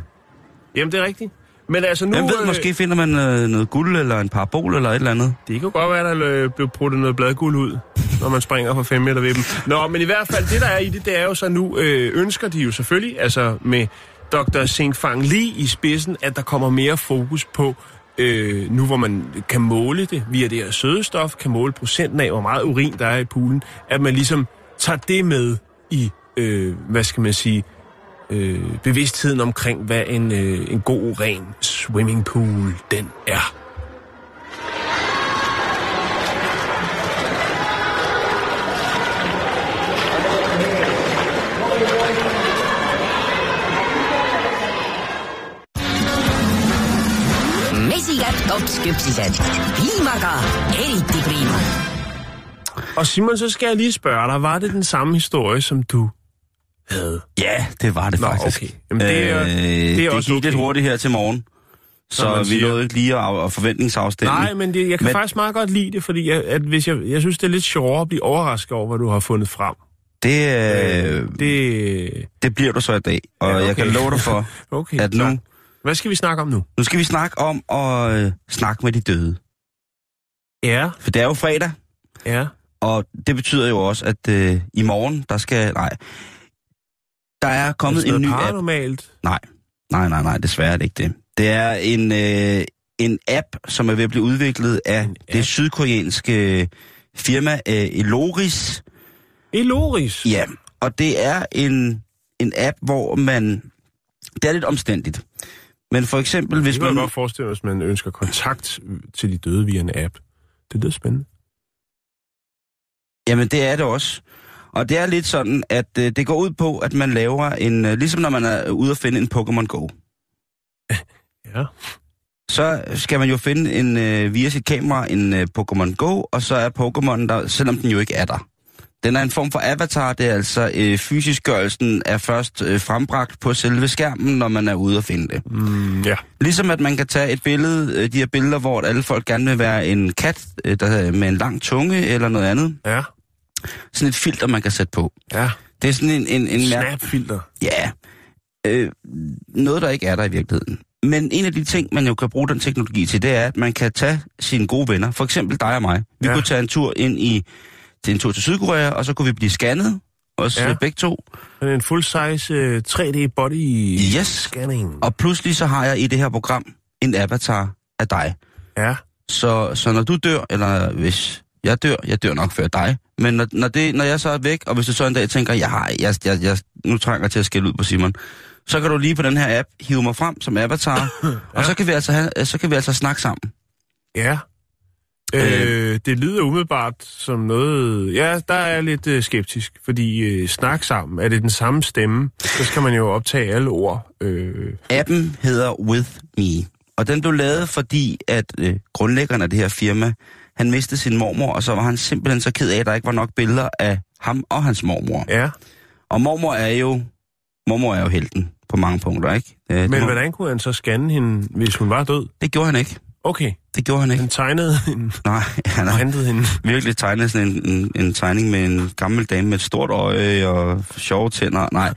Jamen, 0.76 0.92
det 0.92 1.00
er 1.00 1.04
rigtigt. 1.04 1.32
Men 1.68 1.84
altså 1.84 2.06
nu... 2.06 2.12
hvem 2.12 2.24
ved, 2.24 2.40
øh, 2.40 2.46
måske 2.46 2.74
finder 2.74 2.96
man 2.96 3.14
øh, 3.14 3.48
noget 3.48 3.70
guld 3.70 3.96
eller 3.96 4.20
en 4.20 4.28
parabol 4.28 4.74
eller 4.74 4.90
et 4.90 4.94
eller 4.94 5.10
andet. 5.10 5.34
Det 5.48 5.60
kan 5.60 5.70
godt 5.70 5.90
være, 5.92 6.04
der 6.20 6.44
øh, 6.44 6.50
blev 6.56 6.68
pruttet 6.68 7.00
noget 7.00 7.16
bladguld 7.16 7.56
ud, 7.56 7.78
når 8.20 8.28
man 8.28 8.40
springer 8.40 8.74
fra 8.74 8.82
5 8.82 9.02
meter 9.02 9.20
ved 9.20 9.34
dem. 9.34 9.42
Nå, 9.66 9.86
men 9.88 10.00
i 10.00 10.04
hvert 10.04 10.26
fald, 10.32 10.46
det 10.52 10.60
der 10.60 10.66
er 10.66 10.78
i 10.78 10.88
det, 10.88 11.04
det 11.04 11.18
er 11.18 11.24
jo 11.24 11.34
så 11.34 11.48
nu, 11.48 11.78
øh, 11.78 12.10
ønsker 12.14 12.48
de 12.48 12.58
jo 12.58 12.72
selvfølgelig, 12.72 13.20
altså 13.20 13.58
med 13.60 13.86
Dr. 14.32 14.64
Sing 14.66 14.96
Fang 14.96 15.22
Li 15.22 15.48
i 15.56 15.66
spidsen, 15.66 16.16
at 16.22 16.36
der 16.36 16.42
kommer 16.42 16.70
mere 16.70 16.96
fokus 16.96 17.44
på, 17.44 17.74
øh, 18.18 18.70
nu 18.70 18.86
hvor 18.86 18.96
man 18.96 19.24
kan 19.48 19.60
måle 19.60 20.04
det 20.04 20.24
via 20.30 20.48
det 20.48 20.58
her 20.58 20.70
sødestof, 20.70 21.36
kan 21.36 21.50
måle 21.50 21.72
procenten 21.72 22.20
af, 22.20 22.30
hvor 22.30 22.40
meget 22.40 22.62
urin 22.62 22.94
der 22.98 23.06
er 23.06 23.18
i 23.18 23.24
poolen, 23.24 23.62
at 23.90 24.00
man 24.00 24.14
ligesom 24.14 24.46
tager 24.78 24.96
det 24.96 25.24
med 25.24 25.56
i, 25.90 26.10
øh, 26.36 26.74
hvad 26.88 27.04
skal 27.04 27.20
man 27.20 27.32
sige, 27.32 27.64
øh, 28.30 28.78
bevidstheden 28.82 29.40
omkring, 29.40 29.82
hvad 29.82 30.02
en, 30.06 30.32
øh, 30.32 30.66
en 30.70 30.80
god, 30.80 31.20
ren 31.20 31.46
swimmingpool 31.60 32.74
den 32.90 33.10
er. 33.26 33.63
Mesikätt 48.14 48.48
topsküpsised. 48.50 49.34
piimaga 49.76 50.32
eriti 50.78 51.18
priima. 51.28 51.58
Og 52.96 53.06
Simon, 53.06 53.38
så 53.38 53.50
skal 53.50 53.66
jeg 53.66 53.76
lige 53.76 53.92
spørge 53.92 54.32
dig, 54.32 54.42
var 54.42 54.58
det 54.58 54.70
den 54.72 54.84
samme 54.84 55.14
historie, 55.14 55.62
som 55.62 55.82
du 55.82 56.10
havde? 56.90 57.20
Ja, 57.38 57.66
det 57.82 57.94
var 57.94 58.10
det 58.10 58.20
Nå, 58.20 58.26
faktisk. 58.26 58.62
okay. 58.62 58.72
Jamen, 58.90 59.00
det 59.06 59.30
er- 59.30 59.40
øh, 59.42 59.46
det 59.48 59.90
er 59.92 59.96
det 59.96 60.10
også 60.10 60.32
gik 60.32 60.44
lidt 60.44 60.54
okay. 60.54 60.64
hurtigt 60.64 60.86
her 60.86 60.96
til 60.96 61.10
morgen. 61.10 61.44
Så 62.10 62.46
vi 62.50 62.60
nåede 62.60 62.82
ikke 62.82 62.94
lige 62.94 63.16
at, 63.18 63.44
at 63.44 63.52
forventningsafstemme. 63.52 64.34
Nej, 64.34 64.54
men 64.54 64.74
det, 64.74 64.90
jeg 64.90 64.98
kan 64.98 65.04
Men- 65.04 65.12
faktisk 65.12 65.36
meget 65.36 65.54
godt 65.54 65.70
lide 65.70 65.90
det, 65.92 66.04
fordi 66.04 66.30
jeg, 66.30 66.44
at 66.44 66.62
hvis 66.62 66.88
jeg, 66.88 66.96
jeg 67.04 67.20
synes, 67.20 67.38
det 67.38 67.46
er 67.46 67.50
lidt 67.50 67.64
sjovere 67.64 68.00
at 68.00 68.08
blive 68.08 68.22
overrasket 68.22 68.72
over, 68.72 68.86
hvad 68.88 68.98
du 68.98 69.08
har 69.08 69.20
fundet 69.20 69.48
frem. 69.48 69.74
Det, 70.22 70.48
øh, 71.04 71.28
Det... 71.38 72.24
det 72.42 72.54
bliver 72.54 72.72
du 72.72 72.80
så 72.80 72.92
i 72.94 73.00
dag. 73.00 73.20
Og 73.40 73.48
Ja, 73.50 73.56
okay. 73.56 73.66
jeg 73.66 73.76
kan 73.76 73.86
love 73.86 74.10
dig 74.10 74.20
for, 74.20 74.46
Okay, 74.70 75.00
at 75.00 75.14
nu, 75.14 75.18
klar. 75.24 75.36
Hvad 75.84 75.94
skal 75.94 76.10
vi 76.10 76.14
snakke 76.14 76.42
om 76.42 76.48
nu? 76.48 76.64
nu 76.78 76.84
skal 76.84 76.98
vi 76.98 77.04
snakke 77.04 77.38
om 77.38 77.62
at 77.68 78.10
øh, 78.10 78.32
snakke 78.48 78.84
med 78.84 78.92
de 78.92 79.00
døde. 79.00 79.36
Ja, 80.62 80.90
For 81.00 81.10
det 81.10 81.22
er 81.22 81.26
jo 81.26 81.34
fredag, 81.34 81.70
ja. 82.26 82.46
og 82.80 83.04
det 83.26 83.36
betyder 83.36 83.68
jo 83.68 83.78
også, 83.78 84.04
at 84.04 84.28
øh, 84.28 84.60
i 84.74 84.82
morgen, 84.82 85.24
der 85.28 85.38
skal... 85.38 85.74
Nej, 85.74 85.90
der 87.42 87.48
er 87.48 87.72
kommet 87.72 88.08
Er 88.08 88.14
en 88.14 88.22
ny 88.22 88.26
app. 88.26 88.36
paranormalt? 88.36 89.12
Nej, 89.22 89.38
nej, 89.92 90.08
nej, 90.08 90.22
nej, 90.22 90.38
desværre 90.38 90.72
er 90.72 90.76
det 90.76 90.84
ikke 90.84 91.02
det. 91.02 91.12
Det 91.38 91.48
er 91.48 91.72
en, 91.72 92.12
øh, 92.12 92.64
en 92.98 93.18
app, 93.28 93.46
som 93.68 93.88
er 93.88 93.94
ved 93.94 94.04
at 94.04 94.10
blive 94.10 94.22
udviklet 94.24 94.80
af 94.86 95.08
det 95.32 95.46
sydkoreanske 95.46 96.68
firma 97.16 97.52
øh, 97.68 97.74
Eloris. 97.74 98.82
Eloris? 99.52 100.26
Ja, 100.26 100.44
og 100.80 100.98
det 100.98 101.24
er 101.24 101.46
en, 101.52 102.02
en 102.40 102.52
app, 102.56 102.76
hvor 102.82 103.14
man... 103.16 103.62
Det 104.34 104.44
er 104.44 104.52
lidt 104.52 104.64
omstændigt. 104.64 105.26
Men 105.92 106.04
for 106.04 106.18
eksempel, 106.18 106.62
hvis 106.62 106.74
Det 106.74 106.82
kan 106.82 106.94
man... 106.94 107.02
godt 107.02 107.12
forestille 107.12 107.46
mig, 107.46 107.54
hvis 107.54 107.64
man 107.64 107.82
ønsker 107.82 108.10
kontakt 108.10 108.80
til 109.14 109.32
de 109.32 109.38
døde 109.38 109.66
via 109.66 109.80
en 109.80 109.90
app. 109.94 110.18
Det 110.72 110.80
lyder 110.80 110.90
spændende. 110.90 111.24
Jamen, 113.28 113.48
det 113.48 113.62
er 113.62 113.76
det 113.76 113.84
også. 113.84 114.20
Og 114.72 114.88
det 114.88 114.98
er 114.98 115.06
lidt 115.06 115.26
sådan, 115.26 115.62
at 115.68 115.98
øh, 115.98 116.12
det 116.16 116.26
går 116.26 116.36
ud 116.36 116.50
på, 116.50 116.78
at 116.78 116.92
man 116.92 117.10
laver 117.14 117.50
en... 117.50 117.84
Øh, 117.84 117.98
ligesom 117.98 118.20
når 118.20 118.30
man 118.30 118.44
er 118.44 118.70
ude 118.70 118.90
at 118.90 118.98
finde 118.98 119.18
en 119.18 119.28
Pokémon 119.34 119.66
Go. 119.66 119.88
Ja. 121.54 121.64
Så 122.50 122.84
skal 122.94 123.18
man 123.18 123.28
jo 123.28 123.36
finde 123.36 123.72
en, 123.72 123.96
øh, 123.96 124.34
via 124.34 124.48
sit 124.48 124.64
kamera 124.64 125.12
en 125.12 125.32
øh, 125.32 125.46
Pokémon 125.58 125.94
Go, 125.94 126.22
og 126.32 126.42
så 126.42 126.54
er 126.54 126.70
Pokémon 126.78 127.26
der, 127.28 127.46
selvom 127.46 127.76
den 127.76 127.90
jo 127.90 127.98
ikke 127.98 128.14
er 128.14 128.24
der. 128.24 128.48
Den 129.04 129.16
er 129.16 129.22
en 129.22 129.30
form 129.30 129.50
for 129.50 129.60
avatar, 129.64 130.12
det 130.12 130.26
er 130.26 130.34
altså 130.34 130.70
øh, 130.74 130.98
fysiskgørelsen 130.98 132.02
er 132.06 132.18
først 132.18 132.62
øh, 132.62 132.80
frembragt 132.80 133.40
på 133.40 133.54
selve 133.54 133.88
skærmen, 133.88 134.38
når 134.38 134.48
man 134.48 134.68
er 134.68 134.74
ude 134.74 134.98
at 134.98 135.04
finde 135.04 135.28
det. 135.28 135.42
Mm, 135.50 136.02
ja. 136.02 136.14
Ligesom 136.40 136.70
at 136.70 136.80
man 136.80 136.96
kan 136.96 137.06
tage 137.06 137.32
et 137.32 137.42
billede, 137.42 138.02
øh, 138.02 138.12
de 138.12 138.18
her 138.18 138.26
billeder, 138.26 138.58
hvor 138.58 138.80
alle 138.80 139.02
folk 139.02 139.24
gerne 139.24 139.44
vil 139.44 139.58
være 139.58 139.86
en 139.86 140.12
kat 140.12 140.46
øh, 140.64 140.76
der, 140.80 141.12
med 141.12 141.28
en 141.28 141.36
lang 141.36 141.62
tunge 141.62 142.06
eller 142.06 142.28
noget 142.28 142.46
andet. 142.46 142.76
Ja. 142.86 143.02
Sådan 143.92 144.08
et 144.08 144.14
filter, 144.14 144.46
man 144.46 144.62
kan 144.62 144.70
sætte 144.70 144.90
på. 144.90 145.12
Ja. 145.32 145.50
Det 145.82 145.88
er 145.88 145.92
sådan 145.92 146.10
en... 146.10 146.26
en, 146.26 146.48
en 146.48 146.66
Snapfilter. 146.66 147.40
Ja. 147.62 147.90
Øh, 148.66 148.90
noget, 149.48 149.82
der 149.82 149.88
ikke 149.88 150.06
er 150.06 150.16
der 150.16 150.24
i 150.24 150.30
virkeligheden. 150.30 150.78
Men 151.02 151.28
en 151.32 151.44
af 151.44 151.52
de 151.52 151.64
ting, 151.64 151.88
man 151.92 152.06
jo 152.06 152.14
kan 152.14 152.30
bruge 152.30 152.48
den 152.48 152.60
teknologi 152.60 153.06
til, 153.06 153.22
det 153.22 153.34
er, 153.34 153.46
at 153.46 153.56
man 153.56 153.72
kan 153.72 153.92
tage 153.92 154.20
sine 154.40 154.66
gode 154.66 154.88
venner, 154.88 155.10
for 155.10 155.24
eksempel 155.24 155.60
dig 155.60 155.76
og 155.76 155.82
mig. 155.82 156.02
Vi 156.20 156.26
ja. 156.26 156.32
kunne 156.32 156.42
tage 156.42 156.60
en 156.60 156.68
tur 156.68 156.92
ind 156.96 157.18
i 157.18 157.44
til 158.04 158.12
en 158.12 158.18
tur 158.18 158.32
til 158.32 158.42
Sydkorea, 158.42 158.90
og 158.90 159.04
så 159.04 159.14
kunne 159.14 159.26
vi 159.26 159.32
blive 159.32 159.50
scannet, 159.50 160.00
os 160.38 160.56
Ja. 160.60 160.68
ja. 160.68 160.74
begge 160.80 160.94
to. 160.96 161.24
En 161.62 161.80
full-size 161.82 162.54
uh, 162.76 162.82
3D 162.88 163.26
body 163.36 163.98
Yes. 164.18 164.26
scanning. 164.26 165.04
Og 165.04 165.16
pludselig 165.16 165.56
så 165.56 165.66
har 165.66 165.84
jeg 165.84 166.00
i 166.00 166.06
det 166.06 166.18
her 166.18 166.28
program 166.28 166.64
en 167.02 167.14
avatar 167.14 167.72
af 167.98 168.08
dig. 168.08 168.34
Ja. 168.76 168.94
Så, 169.30 169.74
så 169.74 169.92
når 169.92 170.02
du 170.02 170.16
dør, 170.16 170.40
eller 170.50 170.92
hvis 170.92 171.42
jeg 171.64 171.82
dør, 171.82 171.96
jeg 172.06 172.22
dør 172.22 172.34
nok 172.34 172.52
før 172.52 172.68
dig, 172.68 172.96
men 173.18 173.34
når, 173.34 173.46
når, 173.52 173.68
det, 173.68 173.94
når 173.94 174.04
jeg 174.04 174.20
så 174.20 174.28
er 174.30 174.38
væk, 174.38 174.60
og 174.66 174.74
hvis 174.74 174.86
du 174.86 174.92
så 174.92 175.06
en 175.06 175.14
dag 175.14 175.28
tænker, 175.30 175.52
jeg 175.52 175.70
har, 175.70 175.90
jeg, 176.00 176.14
jeg, 176.24 176.42
jeg, 176.42 176.58
nu 176.84 176.98
trænger 176.98 177.28
til 177.28 177.38
at 177.38 177.46
skælde 177.46 177.68
ud 177.68 177.72
på 177.72 177.84
Simon, 177.84 178.12
så 178.66 178.80
kan 178.80 178.90
du 178.90 178.96
lige 178.98 179.14
på 179.14 179.22
den 179.22 179.36
her 179.36 179.58
app 179.58 179.68
hive 179.80 180.02
mig 180.02 180.16
frem 180.16 180.40
som 180.40 180.56
avatar, 180.56 180.98
ja. 181.22 181.28
og 181.52 181.64
så 181.64 181.74
kan, 181.74 181.86
vi 181.86 181.92
altså 181.92 182.12
have, 182.12 182.30
så 182.44 182.58
kan 182.58 182.70
vi 182.70 182.74
altså 182.74 182.92
snakke 182.92 183.22
sammen. 183.22 183.52
Ja. 184.16 184.38
Øh, 185.34 186.00
det 186.06 186.18
lyder 186.18 186.42
umiddelbart 186.42 186.94
som 187.00 187.38
noget... 187.40 188.14
Ja, 188.14 188.40
der 188.48 188.54
er 188.54 188.74
jeg 188.74 188.84
lidt 188.84 189.06
øh, 189.06 189.22
skeptisk, 189.22 189.72
fordi 189.84 190.18
øh, 190.20 190.48
snak 190.48 190.82
sammen, 190.84 191.24
er 191.24 191.28
det 191.28 191.42
den 191.42 191.50
samme 191.50 191.82
stemme, 191.82 192.30
så 192.40 192.64
skal 192.64 192.82
man 192.82 192.94
jo 192.94 193.08
optage 193.10 193.54
alle 193.54 193.70
ord. 193.70 194.10
Øh, 194.20 194.72
Appen 194.90 195.36
hedder 195.42 195.80
With 195.80 196.08
Me, 196.38 196.66
og 196.96 197.06
den 197.06 197.20
blev 197.20 197.32
lavet, 197.32 197.68
fordi 197.68 198.18
at 198.28 198.44
øh, 198.58 198.76
grundlæggeren 198.92 199.42
af 199.42 199.50
det 199.50 199.58
her 199.58 199.68
firma, 199.68 200.12
han 200.56 200.70
mistede 200.70 201.00
sin 201.00 201.16
mormor, 201.16 201.52
og 201.52 201.62
så 201.62 201.74
var 201.74 201.82
han 201.82 201.96
simpelthen 201.96 202.40
så 202.40 202.52
ked 202.52 202.70
af, 202.70 202.78
at 202.78 202.86
der 202.86 202.94
ikke 202.94 203.06
var 203.06 203.12
nok 203.12 203.30
billeder 203.36 203.68
af 203.78 203.98
ham 204.20 204.44
og 204.48 204.64
hans 204.64 204.82
mormor. 204.82 205.24
ja, 205.28 205.50
Og 206.10 206.20
mormor 206.20 206.54
er 206.54 206.68
jo, 206.68 207.00
mormor 207.68 207.94
er 207.94 208.00
jo 208.00 208.08
helten 208.08 208.50
på 208.68 208.76
mange 208.76 208.98
punkter, 208.98 209.32
ikke? 209.32 209.56
Øh, 209.70 209.90
men 209.90 210.02
hvordan 210.02 210.32
kunne 210.32 210.48
han 210.48 210.58
så 210.58 210.72
scanne 210.72 211.12
hende, 211.12 211.48
hvis 211.50 211.76
hun 211.76 211.90
var 211.90 212.04
død? 212.04 212.26
Det 212.40 212.52
gjorde 212.52 212.66
han 212.66 212.76
ikke. 212.76 212.96
Okay, 213.24 213.52
Det 213.76 213.84
gjorde 213.84 214.00
han 214.00 214.10
ikke. 214.10 214.20
han 214.20 214.28
tegnede 214.28 214.78
hende 214.86 215.10
Nej, 215.24 215.42
han 215.66 215.86
har 215.86 215.96
hentede 215.98 216.26
hende. 216.26 216.42
virkelig 216.64 216.96
tegnet 216.96 217.30
sådan 217.30 217.48
en, 217.48 217.68
en, 217.68 217.90
en 217.94 218.14
tegning 218.14 218.50
med 218.50 218.64
en 218.64 218.90
gammel 218.96 219.24
dame 219.24 219.48
med 219.48 219.54
et 219.58 219.62
stort 219.62 219.90
øje 219.90 220.46
og 220.46 220.84
sjove 220.96 221.30
tænder. 221.30 221.68
Nej, 221.72 221.92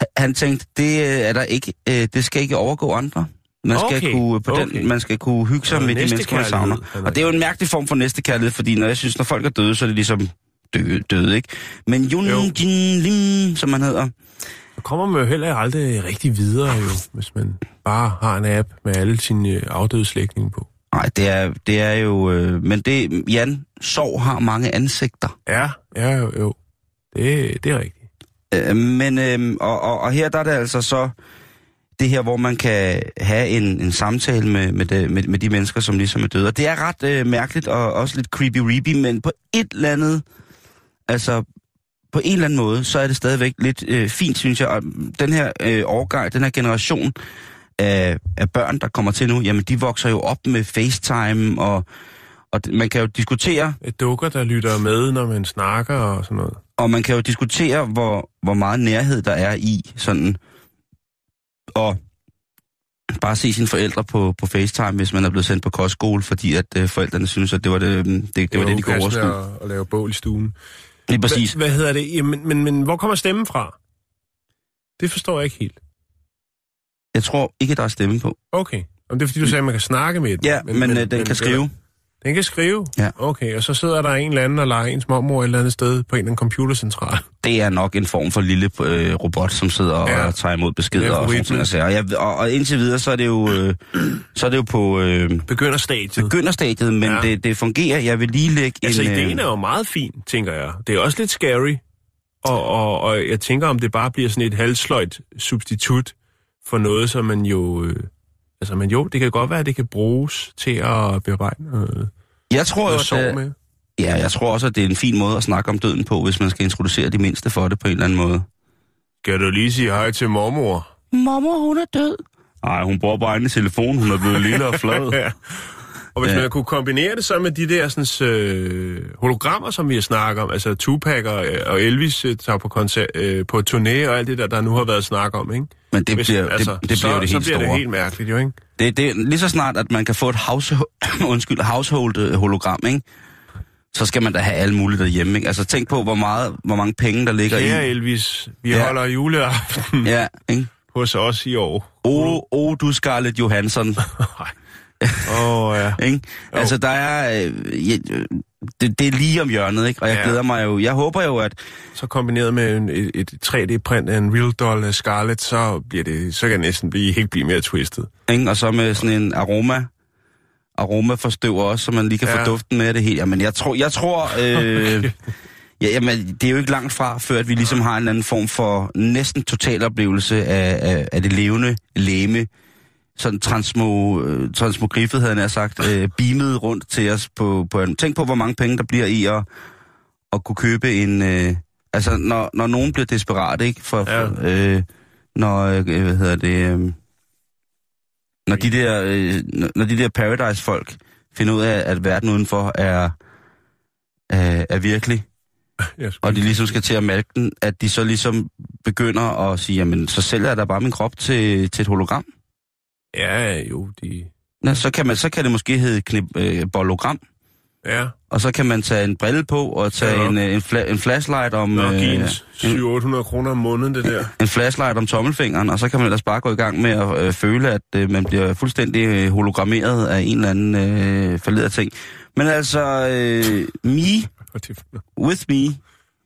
Ha- 0.00 0.04
han 0.16 0.34
tænkte, 0.34 0.66
det 0.76 1.00
øh, 1.00 1.06
er 1.06 1.32
der 1.32 1.42
ikke, 1.42 1.72
øh, 1.88 2.08
det 2.14 2.24
skal 2.24 2.42
ikke 2.42 2.56
overgå 2.56 2.92
andre. 2.92 3.26
Man 3.64 3.78
skal, 3.78 3.96
Okay, 3.96 4.12
kunne, 4.12 4.40
på 4.42 4.54
den, 4.56 4.68
okay. 4.68 4.82
man 4.84 5.00
skal 5.00 5.18
kunne 5.18 5.46
hygge 5.46 5.66
sig 5.66 5.78
Og 5.78 5.84
med 5.84 5.94
de 5.94 6.00
mennesker, 6.00 6.36
man 6.36 6.44
savner. 6.44 6.76
han 6.92 7.02
er- 7.02 7.06
Og 7.06 7.14
det 7.14 7.20
er 7.20 7.26
jo 7.26 7.32
en 7.32 7.38
mærkelig 7.40 7.68
form 7.68 7.86
for 7.86 7.94
næstekærlighed, 7.94 8.50
fordi 8.50 8.74
når 8.74 8.86
jeg 8.86 8.96
synes, 8.96 9.18
når 9.18 9.24
folk 9.24 9.46
er 9.46 9.50
døde, 9.50 9.74
så 9.74 9.84
er 9.84 9.86
det 9.86 9.94
ligesom 9.94 10.28
døde, 10.74 11.00
døde 11.10 11.36
ikke? 11.36 11.48
Men 11.86 12.04
Jo. 12.04 12.20
Jin 12.60 13.00
Lim, 13.00 13.56
som 13.56 13.68
man 13.70 13.82
hedder, 13.82 14.08
Så 14.80 14.84
kommer 14.84 15.06
man 15.06 15.20
jo 15.20 15.26
heller 15.26 15.54
aldrig 15.54 16.04
rigtig 16.04 16.36
videre, 16.36 16.74
jo, 16.74 16.88
hvis 17.12 17.34
man 17.34 17.58
bare 17.84 18.12
har 18.22 18.36
en 18.36 18.44
app 18.44 18.68
med 18.84 18.96
alle 18.96 19.20
sine 19.20 19.48
øh, 19.48 19.62
afdøde 19.66 20.04
slægtninge 20.04 20.50
på. 20.50 20.66
nej, 20.94 21.10
det 21.16 21.28
er, 21.28 21.52
det 21.66 21.80
er 21.80 21.92
jo, 21.92 22.30
øh, 22.30 22.62
men 22.62 22.80
det, 22.80 23.24
Jan, 23.28 23.64
sorg 23.80 24.22
har 24.22 24.38
mange 24.38 24.74
ansigter. 24.74 25.38
Ja, 25.48 25.68
ja, 25.96 26.16
jo, 26.16 26.32
jo. 26.38 26.54
Det, 27.16 27.64
det 27.64 27.72
er 27.72 27.78
rigtigt. 27.78 28.12
Øh, 28.54 28.76
men, 28.76 29.18
øh, 29.18 29.56
og, 29.60 29.80
og, 29.80 30.00
og 30.00 30.12
her 30.12 30.28
der 30.28 30.38
er 30.38 30.42
det 30.42 30.50
altså 30.50 30.82
så 30.82 31.08
det 31.98 32.08
her, 32.08 32.22
hvor 32.22 32.36
man 32.36 32.56
kan 32.56 33.02
have 33.16 33.48
en, 33.48 33.80
en 33.80 33.92
samtale 33.92 34.48
med, 34.48 34.72
med, 34.72 34.86
det, 34.86 35.10
med, 35.10 35.22
med 35.22 35.38
de 35.38 35.48
mennesker, 35.48 35.80
som 35.80 35.98
ligesom 35.98 36.22
er 36.22 36.26
døde. 36.26 36.46
Og 36.46 36.56
det 36.56 36.66
er 36.66 36.88
ret 36.88 37.02
øh, 37.02 37.26
mærkeligt 37.26 37.68
og 37.68 37.92
også 37.92 38.16
lidt 38.16 38.28
creepy-reepy, 38.36 38.96
men 38.96 39.20
på 39.22 39.32
et 39.54 39.68
eller 39.72 39.92
andet, 39.92 40.22
altså 41.08 41.44
på 42.12 42.20
en 42.24 42.32
eller 42.32 42.44
anden 42.44 42.56
måde, 42.56 42.84
så 42.84 42.98
er 42.98 43.06
det 43.06 43.16
stadigvæk 43.16 43.54
lidt 43.58 43.84
øh, 43.88 44.08
fint, 44.08 44.38
synes 44.38 44.60
jeg. 44.60 44.68
Og 44.68 44.82
den 45.18 45.32
her 45.32 45.52
øh, 45.60 45.82
årgang, 45.86 46.32
den 46.32 46.42
her 46.42 46.50
generation 46.50 47.12
af, 47.78 48.18
af 48.36 48.50
børn, 48.50 48.78
der 48.78 48.88
kommer 48.88 49.12
til 49.12 49.28
nu, 49.28 49.40
jamen 49.40 49.62
de 49.62 49.80
vokser 49.80 50.10
jo 50.10 50.20
op 50.20 50.38
med 50.46 50.64
FaceTime, 50.64 51.62
og, 51.62 51.84
og 52.52 52.60
man 52.72 52.88
kan 52.88 53.00
jo 53.00 53.06
diskutere, 53.06 53.74
Et 53.84 54.00
dukker, 54.00 54.28
der 54.28 54.44
lytter 54.44 54.78
med, 54.78 55.12
når 55.12 55.26
man 55.26 55.44
snakker 55.44 55.94
og 55.94 56.24
sådan 56.24 56.36
noget. 56.36 56.54
og 56.76 56.90
man 56.90 57.02
kan 57.02 57.14
jo 57.14 57.20
diskutere, 57.20 57.84
hvor, 57.84 58.30
hvor 58.42 58.54
meget 58.54 58.80
nærhed 58.80 59.22
der 59.22 59.32
er 59.32 59.54
i 59.54 59.92
sådan 59.96 60.36
at 61.76 61.96
bare 63.20 63.36
se 63.36 63.52
sine 63.52 63.66
forældre 63.66 64.04
på, 64.04 64.34
på 64.38 64.46
FaceTime, 64.46 64.92
hvis 64.92 65.12
man 65.12 65.24
er 65.24 65.30
blevet 65.30 65.44
sendt 65.44 65.62
på 65.62 65.70
kostskole, 65.70 66.22
fordi 66.22 66.54
at 66.54 66.66
øh, 66.76 66.88
forældrene 66.88 67.26
synes, 67.26 67.52
at 67.52 67.64
det 67.64 67.72
var 67.72 67.78
det, 67.78 68.04
det, 68.04 68.36
det, 68.36 68.52
det, 68.52 68.60
var 68.60 68.66
det 68.66 68.76
de 68.76 68.82
kunne 68.82 69.00
overskue. 69.00 69.22
at, 69.22 69.44
at 69.62 69.68
lave 69.68 69.86
bål 69.86 70.10
i 70.10 70.12
stuen. 70.12 70.54
Lige 71.10 71.20
præcis. 71.20 71.52
Hvad, 71.52 71.66
hvad 71.66 71.76
hedder 71.76 71.92
det? 71.92 72.14
Jamen, 72.14 72.48
men, 72.48 72.64
men 72.64 72.82
hvor 72.82 72.96
kommer 72.96 73.14
stemmen 73.14 73.46
fra? 73.46 73.78
Det 75.00 75.10
forstår 75.10 75.38
jeg 75.40 75.44
ikke 75.44 75.56
helt. 75.60 75.80
Jeg 77.14 77.22
tror 77.22 77.54
ikke, 77.60 77.74
der 77.74 77.82
er 77.82 77.88
stemme 77.88 78.20
på. 78.20 78.38
Okay. 78.52 78.84
Om 79.10 79.18
det 79.18 79.26
er 79.26 79.28
fordi, 79.28 79.40
du 79.40 79.46
sagde, 79.46 79.58
at 79.58 79.64
man 79.64 79.74
kan 79.74 79.80
snakke 79.80 80.20
med 80.20 80.30
den. 80.30 80.44
Ja, 80.44 80.62
men, 80.62 80.78
men, 80.78 80.94
men 80.94 81.10
den 81.10 81.24
kan 81.24 81.34
skrive. 81.34 81.70
Den 82.24 82.34
kan 82.34 82.42
skrive? 82.42 82.86
Ja. 82.98 83.10
Okay, 83.18 83.56
og 83.56 83.62
så 83.62 83.74
sidder 83.74 84.02
der 84.02 84.14
en 84.14 84.28
eller 84.28 84.42
anden 84.42 84.58
og 84.58 84.66
leger 84.66 84.86
ens 84.86 85.08
mormor 85.08 85.40
et 85.40 85.44
eller 85.44 85.58
andet 85.58 85.72
sted 85.72 86.02
på 86.02 86.16
en 86.16 86.18
eller 86.18 86.26
anden 86.28 86.36
computercentral. 86.36 87.18
Det 87.44 87.60
er 87.62 87.70
nok 87.70 87.96
en 87.96 88.06
form 88.06 88.30
for 88.30 88.40
lille 88.40 88.70
øh, 88.82 89.14
robot, 89.14 89.52
som 89.52 89.70
sidder 89.70 89.92
og, 89.94 90.08
Ja. 90.08 90.26
og 90.26 90.34
tager 90.34 90.54
imod 90.54 90.72
beskeder 90.72 91.12
og 91.12 91.30
sådan 91.30 91.44
noget. 91.56 91.74
Og, 91.74 91.92
jeg, 91.92 92.18
og, 92.18 92.36
og 92.36 92.50
indtil 92.50 92.78
videre, 92.78 92.98
så 92.98 93.10
er 93.10 93.16
det 93.16 93.26
jo, 93.26 93.50
øh, 93.52 93.74
så 94.34 94.46
er 94.46 94.50
det 94.50 94.56
jo 94.56 94.62
på 94.62 95.00
øh, 95.00 95.30
Begynder 95.46 95.78
stadiet. 95.78 96.24
begynderstadiet, 96.24 96.92
men 96.92 97.10
Ja. 97.10 97.18
det, 97.22 97.44
det 97.44 97.56
fungerer. 97.56 97.98
Jeg 97.98 98.20
vil 98.20 98.28
lige 98.28 98.50
lægge 98.54 98.80
Altså, 98.82 99.02
en... 99.02 99.08
ideen 99.12 99.38
er 99.38 99.44
jo 99.44 99.56
meget 99.56 99.86
fin, 99.86 100.10
tænker 100.26 100.52
jeg. 100.52 100.72
Det 100.86 100.94
er 100.94 100.98
også 100.98 101.18
lidt 101.18 101.30
scary. 101.30 101.74
Og, 102.44 102.64
og, 102.64 103.00
og 103.00 103.28
jeg 103.28 103.40
tænker, 103.40 103.66
om 103.68 103.78
det 103.78 103.92
bare 103.92 104.10
bliver 104.10 104.28
sådan 104.28 104.42
et 104.42 104.54
halvsløjt 104.54 105.20
substitut 105.38 106.12
for 106.66 106.78
noget, 106.78 107.10
som 107.10 107.24
man 107.24 107.40
jo... 107.46 107.84
Øh, 107.84 107.96
altså, 108.60 108.74
men 108.74 108.90
jo, 108.90 109.04
det 109.04 109.20
kan 109.20 109.30
godt 109.30 109.50
være, 109.50 109.58
at 109.60 109.66
det 109.66 109.76
kan 109.76 109.86
bruges 109.86 110.52
til 110.56 110.74
at 110.74 111.22
bearbejde 111.24 111.64
noget, 111.72 112.08
Jeg 112.52 112.66
tror 112.66 112.82
jo, 112.82 112.86
noget 112.88 113.00
at, 113.00 113.06
sorg 113.06 113.34
med. 113.34 113.50
ja, 113.98 114.14
jeg 114.16 114.30
tror 114.30 114.52
også, 114.52 114.66
at 114.66 114.74
det 114.74 114.84
er 114.84 114.88
en 114.88 114.96
fin 114.96 115.18
måde 115.18 115.36
at 115.36 115.42
snakke 115.42 115.70
om 115.70 115.78
døden 115.78 116.04
på, 116.04 116.22
hvis 116.22 116.40
man 116.40 116.50
skal 116.50 116.64
introducere 116.64 117.08
de 117.08 117.18
mindste 117.18 117.50
for 117.50 117.68
det 117.68 117.78
på 117.78 117.88
en 117.88 117.92
eller 117.92 118.04
anden 118.04 118.18
måde. 118.18 118.42
Kan 119.24 119.40
du 119.40 119.50
lige 119.50 119.72
sige 119.72 119.88
hej 119.90 120.10
til 120.10 120.28
mormor? 120.28 120.88
Mormor, 121.12 121.58
hun 121.66 121.78
er 121.78 121.84
død. 121.94 122.16
Nej, 122.64 122.82
hun 122.84 122.98
bruger 122.98 123.16
bare 123.18 123.36
en 123.36 123.48
telefon. 123.48 123.98
Hun 123.98 124.10
er 124.10 124.18
blevet 124.18 124.40
lille 124.40 124.66
og 124.66 124.74
flad. 124.74 125.12
Og 126.20 126.26
hvis 126.26 126.34
Ja. 126.36 126.40
man 126.40 126.50
kunne 126.50 126.64
kombinere 126.64 127.16
det 127.16 127.24
så 127.24 127.38
med 127.38 127.50
de 127.50 127.68
der 127.68 127.88
sådan, 127.88 128.28
øh, 128.28 129.02
hologrammer, 129.18 129.70
som 129.70 129.88
vi 129.88 129.94
har 129.94 130.00
snakket 130.02 130.42
om, 130.44 130.50
altså 130.50 130.74
Tupac 130.74 131.24
og, 131.24 131.44
og 131.66 131.82
Elvis 131.82 132.24
øh, 132.24 132.36
tager 132.36 132.58
på, 132.58 132.68
koncert, 132.68 133.06
øh, 133.14 133.46
på 133.48 133.62
turné 133.70 134.08
og 134.08 134.18
alt 134.18 134.26
det 134.26 134.38
der, 134.38 134.46
der 134.46 134.60
nu 134.60 134.70
har 134.76 134.84
været 134.84 135.04
snak 135.04 135.34
om, 135.34 135.52
ikke? 135.54 135.66
Men 135.92 136.04
det 136.04 136.14
Hvis- 136.14 136.26
bliver, 136.26 136.48
altså, 136.48 136.78
det, 136.82 136.90
det 136.90 136.98
så, 136.98 137.06
bliver 137.06 137.14
jo 137.16 137.20
det 137.20 137.28
så 137.30 137.34
helt 137.36 137.44
bliver 137.44 137.58
store. 137.58 137.68
det 137.68 137.76
helt 137.76 137.90
mærkeligt, 137.90 138.30
jo, 138.30 138.36
ikke? 138.36 138.50
Det, 138.78 138.96
det, 138.96 139.16
lige 139.16 139.38
så 139.38 139.48
snart, 139.48 139.76
at 139.76 139.92
man 139.92 140.04
kan 140.04 140.14
få 140.14 140.28
et 140.28 140.36
house, 140.36 140.76
undskyld, 141.32 141.60
household 141.62 142.16
øh, 142.18 142.34
hologram, 142.34 142.78
ikke? 142.86 143.00
så 143.94 144.06
skal 144.06 144.22
man 144.22 144.32
da 144.32 144.38
have 144.38 144.56
alle 144.56 144.74
mulige 144.74 144.98
derhjemme. 144.98 145.34
Ikke? 145.38 145.46
Altså 145.46 145.64
tænk 145.64 145.88
på, 145.88 146.02
hvor, 146.02 146.14
meget, 146.14 146.56
hvor 146.64 146.76
mange 146.76 146.94
penge, 146.98 147.26
der 147.26 147.32
ligger 147.32 147.58
Kære 147.58 147.86
i. 147.86 147.90
Elvis, 147.90 148.48
vi 148.62 148.70
Ja. 148.70 148.84
holder 148.86 149.04
juleaften 149.04 150.06
ja. 150.06 150.26
Ikke? 150.48 150.66
hos 150.96 151.14
os 151.14 151.46
i 151.46 151.54
år. 151.56 152.00
Oh, 152.04 152.38
oh, 152.50 152.76
du 152.80 152.92
Scarlett 152.92 153.38
Johansson. 153.38 153.86
Åh, 155.02 155.68
oh, 155.68 155.76
ja. 155.76 155.92
Ikke? 156.06 156.20
Altså, 156.52 156.78
der 156.78 156.88
er... 156.88 157.44
Øh, 157.46 157.88
ja, 157.90 157.96
øh, 158.10 158.24
det, 158.80 158.98
det 158.98 159.06
er 159.06 159.10
lige 159.12 159.42
om 159.42 159.48
hjørnet, 159.48 159.88
ikke? 159.88 160.02
Og 160.02 160.08
jeg 160.08 160.16
Ja. 160.16 160.22
glæder 160.22 160.42
mig 160.42 160.64
jo... 160.64 160.78
Jeg 160.78 160.92
håber 160.92 161.22
jo, 161.22 161.36
at... 161.36 161.54
Så 161.94 162.06
kombineret 162.06 162.54
med 162.54 162.76
en, 162.76 162.88
et, 162.88 163.10
et 163.14 163.34
3D-print 163.46 164.08
af 164.10 164.18
en 164.18 164.34
real 164.34 164.50
doll 164.52 164.84
af 164.84 164.94
Scarlett, 164.94 165.42
så, 165.42 165.80
bliver 165.88 166.04
det, 166.04 166.34
så 166.34 166.40
kan 166.40 166.50
det 166.50 166.60
næsten 166.60 166.90
blive, 166.90 167.12
helt 167.12 167.30
blive 167.30 167.46
mere 167.46 167.60
twistet. 167.60 168.06
Ikke? 168.30 168.50
Og 168.50 168.56
så 168.56 168.70
med 168.70 168.94
sådan 168.94 169.22
en 169.22 169.34
aroma 169.34 169.84
aromaforstøver 170.78 171.62
også, 171.62 171.84
så 171.84 171.90
man 171.92 172.08
lige 172.08 172.18
kan 172.18 172.28
ja. 172.28 172.40
Få 172.40 172.44
duften 172.44 172.78
med 172.78 172.94
det 172.94 173.02
hele. 173.02 173.16
Jamen, 173.16 173.40
jeg 173.40 173.54
tror... 173.54 173.74
Jeg 173.74 173.92
tror 173.92 174.30
øh, 174.42 175.10
ja, 175.80 175.88
jamen, 175.88 176.36
det 176.40 176.44
er 176.44 176.50
jo 176.50 176.56
ikke 176.56 176.70
langt 176.70 176.92
fra, 176.92 177.18
før 177.18 177.38
at 177.38 177.48
vi 177.48 177.54
ligesom 177.54 177.80
har 177.80 177.96
en 177.96 178.08
anden 178.08 178.24
form 178.24 178.48
for 178.48 178.90
næsten 178.94 179.42
total 179.42 179.82
oplevelse 179.84 180.44
af, 180.44 180.90
af, 180.90 181.08
af 181.12 181.22
det 181.22 181.32
levende 181.32 181.76
læme. 181.96 182.46
Sådan 183.20 183.40
transmo, 183.40 184.20
øh, 184.22 184.50
transmogriffet, 184.54 185.20
havde 185.20 185.30
jeg 185.30 185.36
nær 185.42 185.48
sagt, 185.48 185.86
øh, 185.88 186.08
beamet 186.18 186.62
rundt 186.62 186.88
til 186.88 187.10
os 187.10 187.28
på, 187.36 187.66
på 187.70 187.82
en... 187.82 187.96
Tænk 187.96 188.16
på, 188.16 188.24
hvor 188.24 188.34
mange 188.34 188.54
penge 188.54 188.76
der 188.76 188.84
bliver 188.84 189.06
i 189.06 189.24
at, 189.24 189.44
at 190.32 190.44
kunne 190.44 190.56
købe 190.56 190.94
en... 190.94 191.22
Øh, 191.22 191.56
altså, 191.92 192.16
når, 192.16 192.50
når 192.54 192.66
nogen 192.66 192.92
bliver 192.92 193.06
desperat, 193.06 193.60
ikke? 193.60 193.80
For, 193.80 193.98
Ja. 194.10 194.24
for, 194.24 194.36
øh, 194.42 194.82
når, 195.36 195.64
øh, 195.66 195.84
hvad 195.84 196.16
hedder 196.16 196.36
det... 196.36 196.72
Øh, 196.72 196.92
når 198.46 198.56
de 198.56 198.70
der, 198.70 199.02
øh, 199.06 199.34
når- 199.76 199.84
de 199.84 199.98
der 199.98 200.08
Paradise-folk 200.08 200.96
finder 201.34 201.54
ud 201.54 201.62
af, 201.62 201.82
at 201.90 202.04
verden 202.04 202.28
udenfor 202.28 202.72
er, 202.74 203.10
er, 204.30 204.66
er 204.70 204.78
virkelig, 204.78 205.24
og 206.22 206.36
de 206.36 206.40
ligesom 206.40 206.66
skal 206.66 206.82
til 206.82 206.94
at 206.94 207.04
malke 207.04 207.28
den, 207.36 207.52
at 207.62 207.80
de 207.80 207.88
så 207.88 208.04
ligesom 208.04 208.48
begynder 208.84 209.22
at 209.52 209.60
sige, 209.60 209.76
jamen, 209.76 210.08
så 210.08 210.22
sælger 210.22 210.48
jeg 210.48 210.56
da 210.56 210.64
bare 210.64 210.80
min 210.80 210.90
krop 210.90 211.16
til, 211.18 211.70
til 211.70 211.82
et 211.82 211.88
hologram. 211.88 212.24
Ja, 213.16 213.62
jo, 213.70 213.88
de... 214.02 214.24
Ja, 214.66 214.74
så, 214.74 214.90
kan 214.90 215.06
man, 215.06 215.16
så 215.16 215.30
kan 215.30 215.44
det 215.44 215.52
måske 215.52 215.78
hedde 215.78 216.00
knip, 216.02 216.24
øh, 216.36 216.62
bollogram, 216.72 217.18
Ja, 217.86 218.06
og 218.30 218.40
så 218.40 218.52
kan 218.52 218.66
man 218.66 218.82
tage 218.82 219.04
en 219.04 219.16
brille 219.16 219.44
på 219.44 219.66
og 219.68 219.92
tage 219.92 220.20
Ja. 220.22 220.28
en, 220.28 220.38
øh, 220.38 220.54
en, 220.54 220.62
fla, 220.62 220.84
en 220.90 220.98
flashlight 220.98 221.54
om... 221.54 221.68
Nå, 221.70 221.90
en, 221.90 222.22
700-800 222.22 223.22
kroner 223.22 223.50
om 223.50 223.56
måneden, 223.56 223.94
det 223.94 224.04
der. 224.04 224.24
en 224.40 224.48
flashlight 224.48 224.98
om 224.98 225.06
tommelfingeren, 225.06 225.70
og 225.70 225.78
så 225.78 225.88
kan 225.88 225.98
man 226.00 226.04
ellers 226.06 226.22
bare 226.22 226.40
gå 226.40 226.52
i 226.52 226.56
gang 226.56 226.80
med 226.80 226.90
at 226.90 227.18
øh, 227.24 227.32
føle, 227.32 227.70
at 227.70 227.80
øh, 227.96 228.10
man 228.10 228.24
bliver 228.24 228.54
fuldstændig 228.54 229.06
øh, 229.06 229.30
hologrammeret 229.32 230.06
af 230.06 230.20
en 230.20 230.36
eller 230.36 230.50
anden 230.50 230.74
øh, 230.74 231.38
forledet 231.38 231.72
ting. 231.72 231.92
Men 232.36 232.46
altså, 232.46 233.08
øh, 233.10 233.68
Me? 233.84 234.28
With 235.20 235.42
Me 235.48 235.74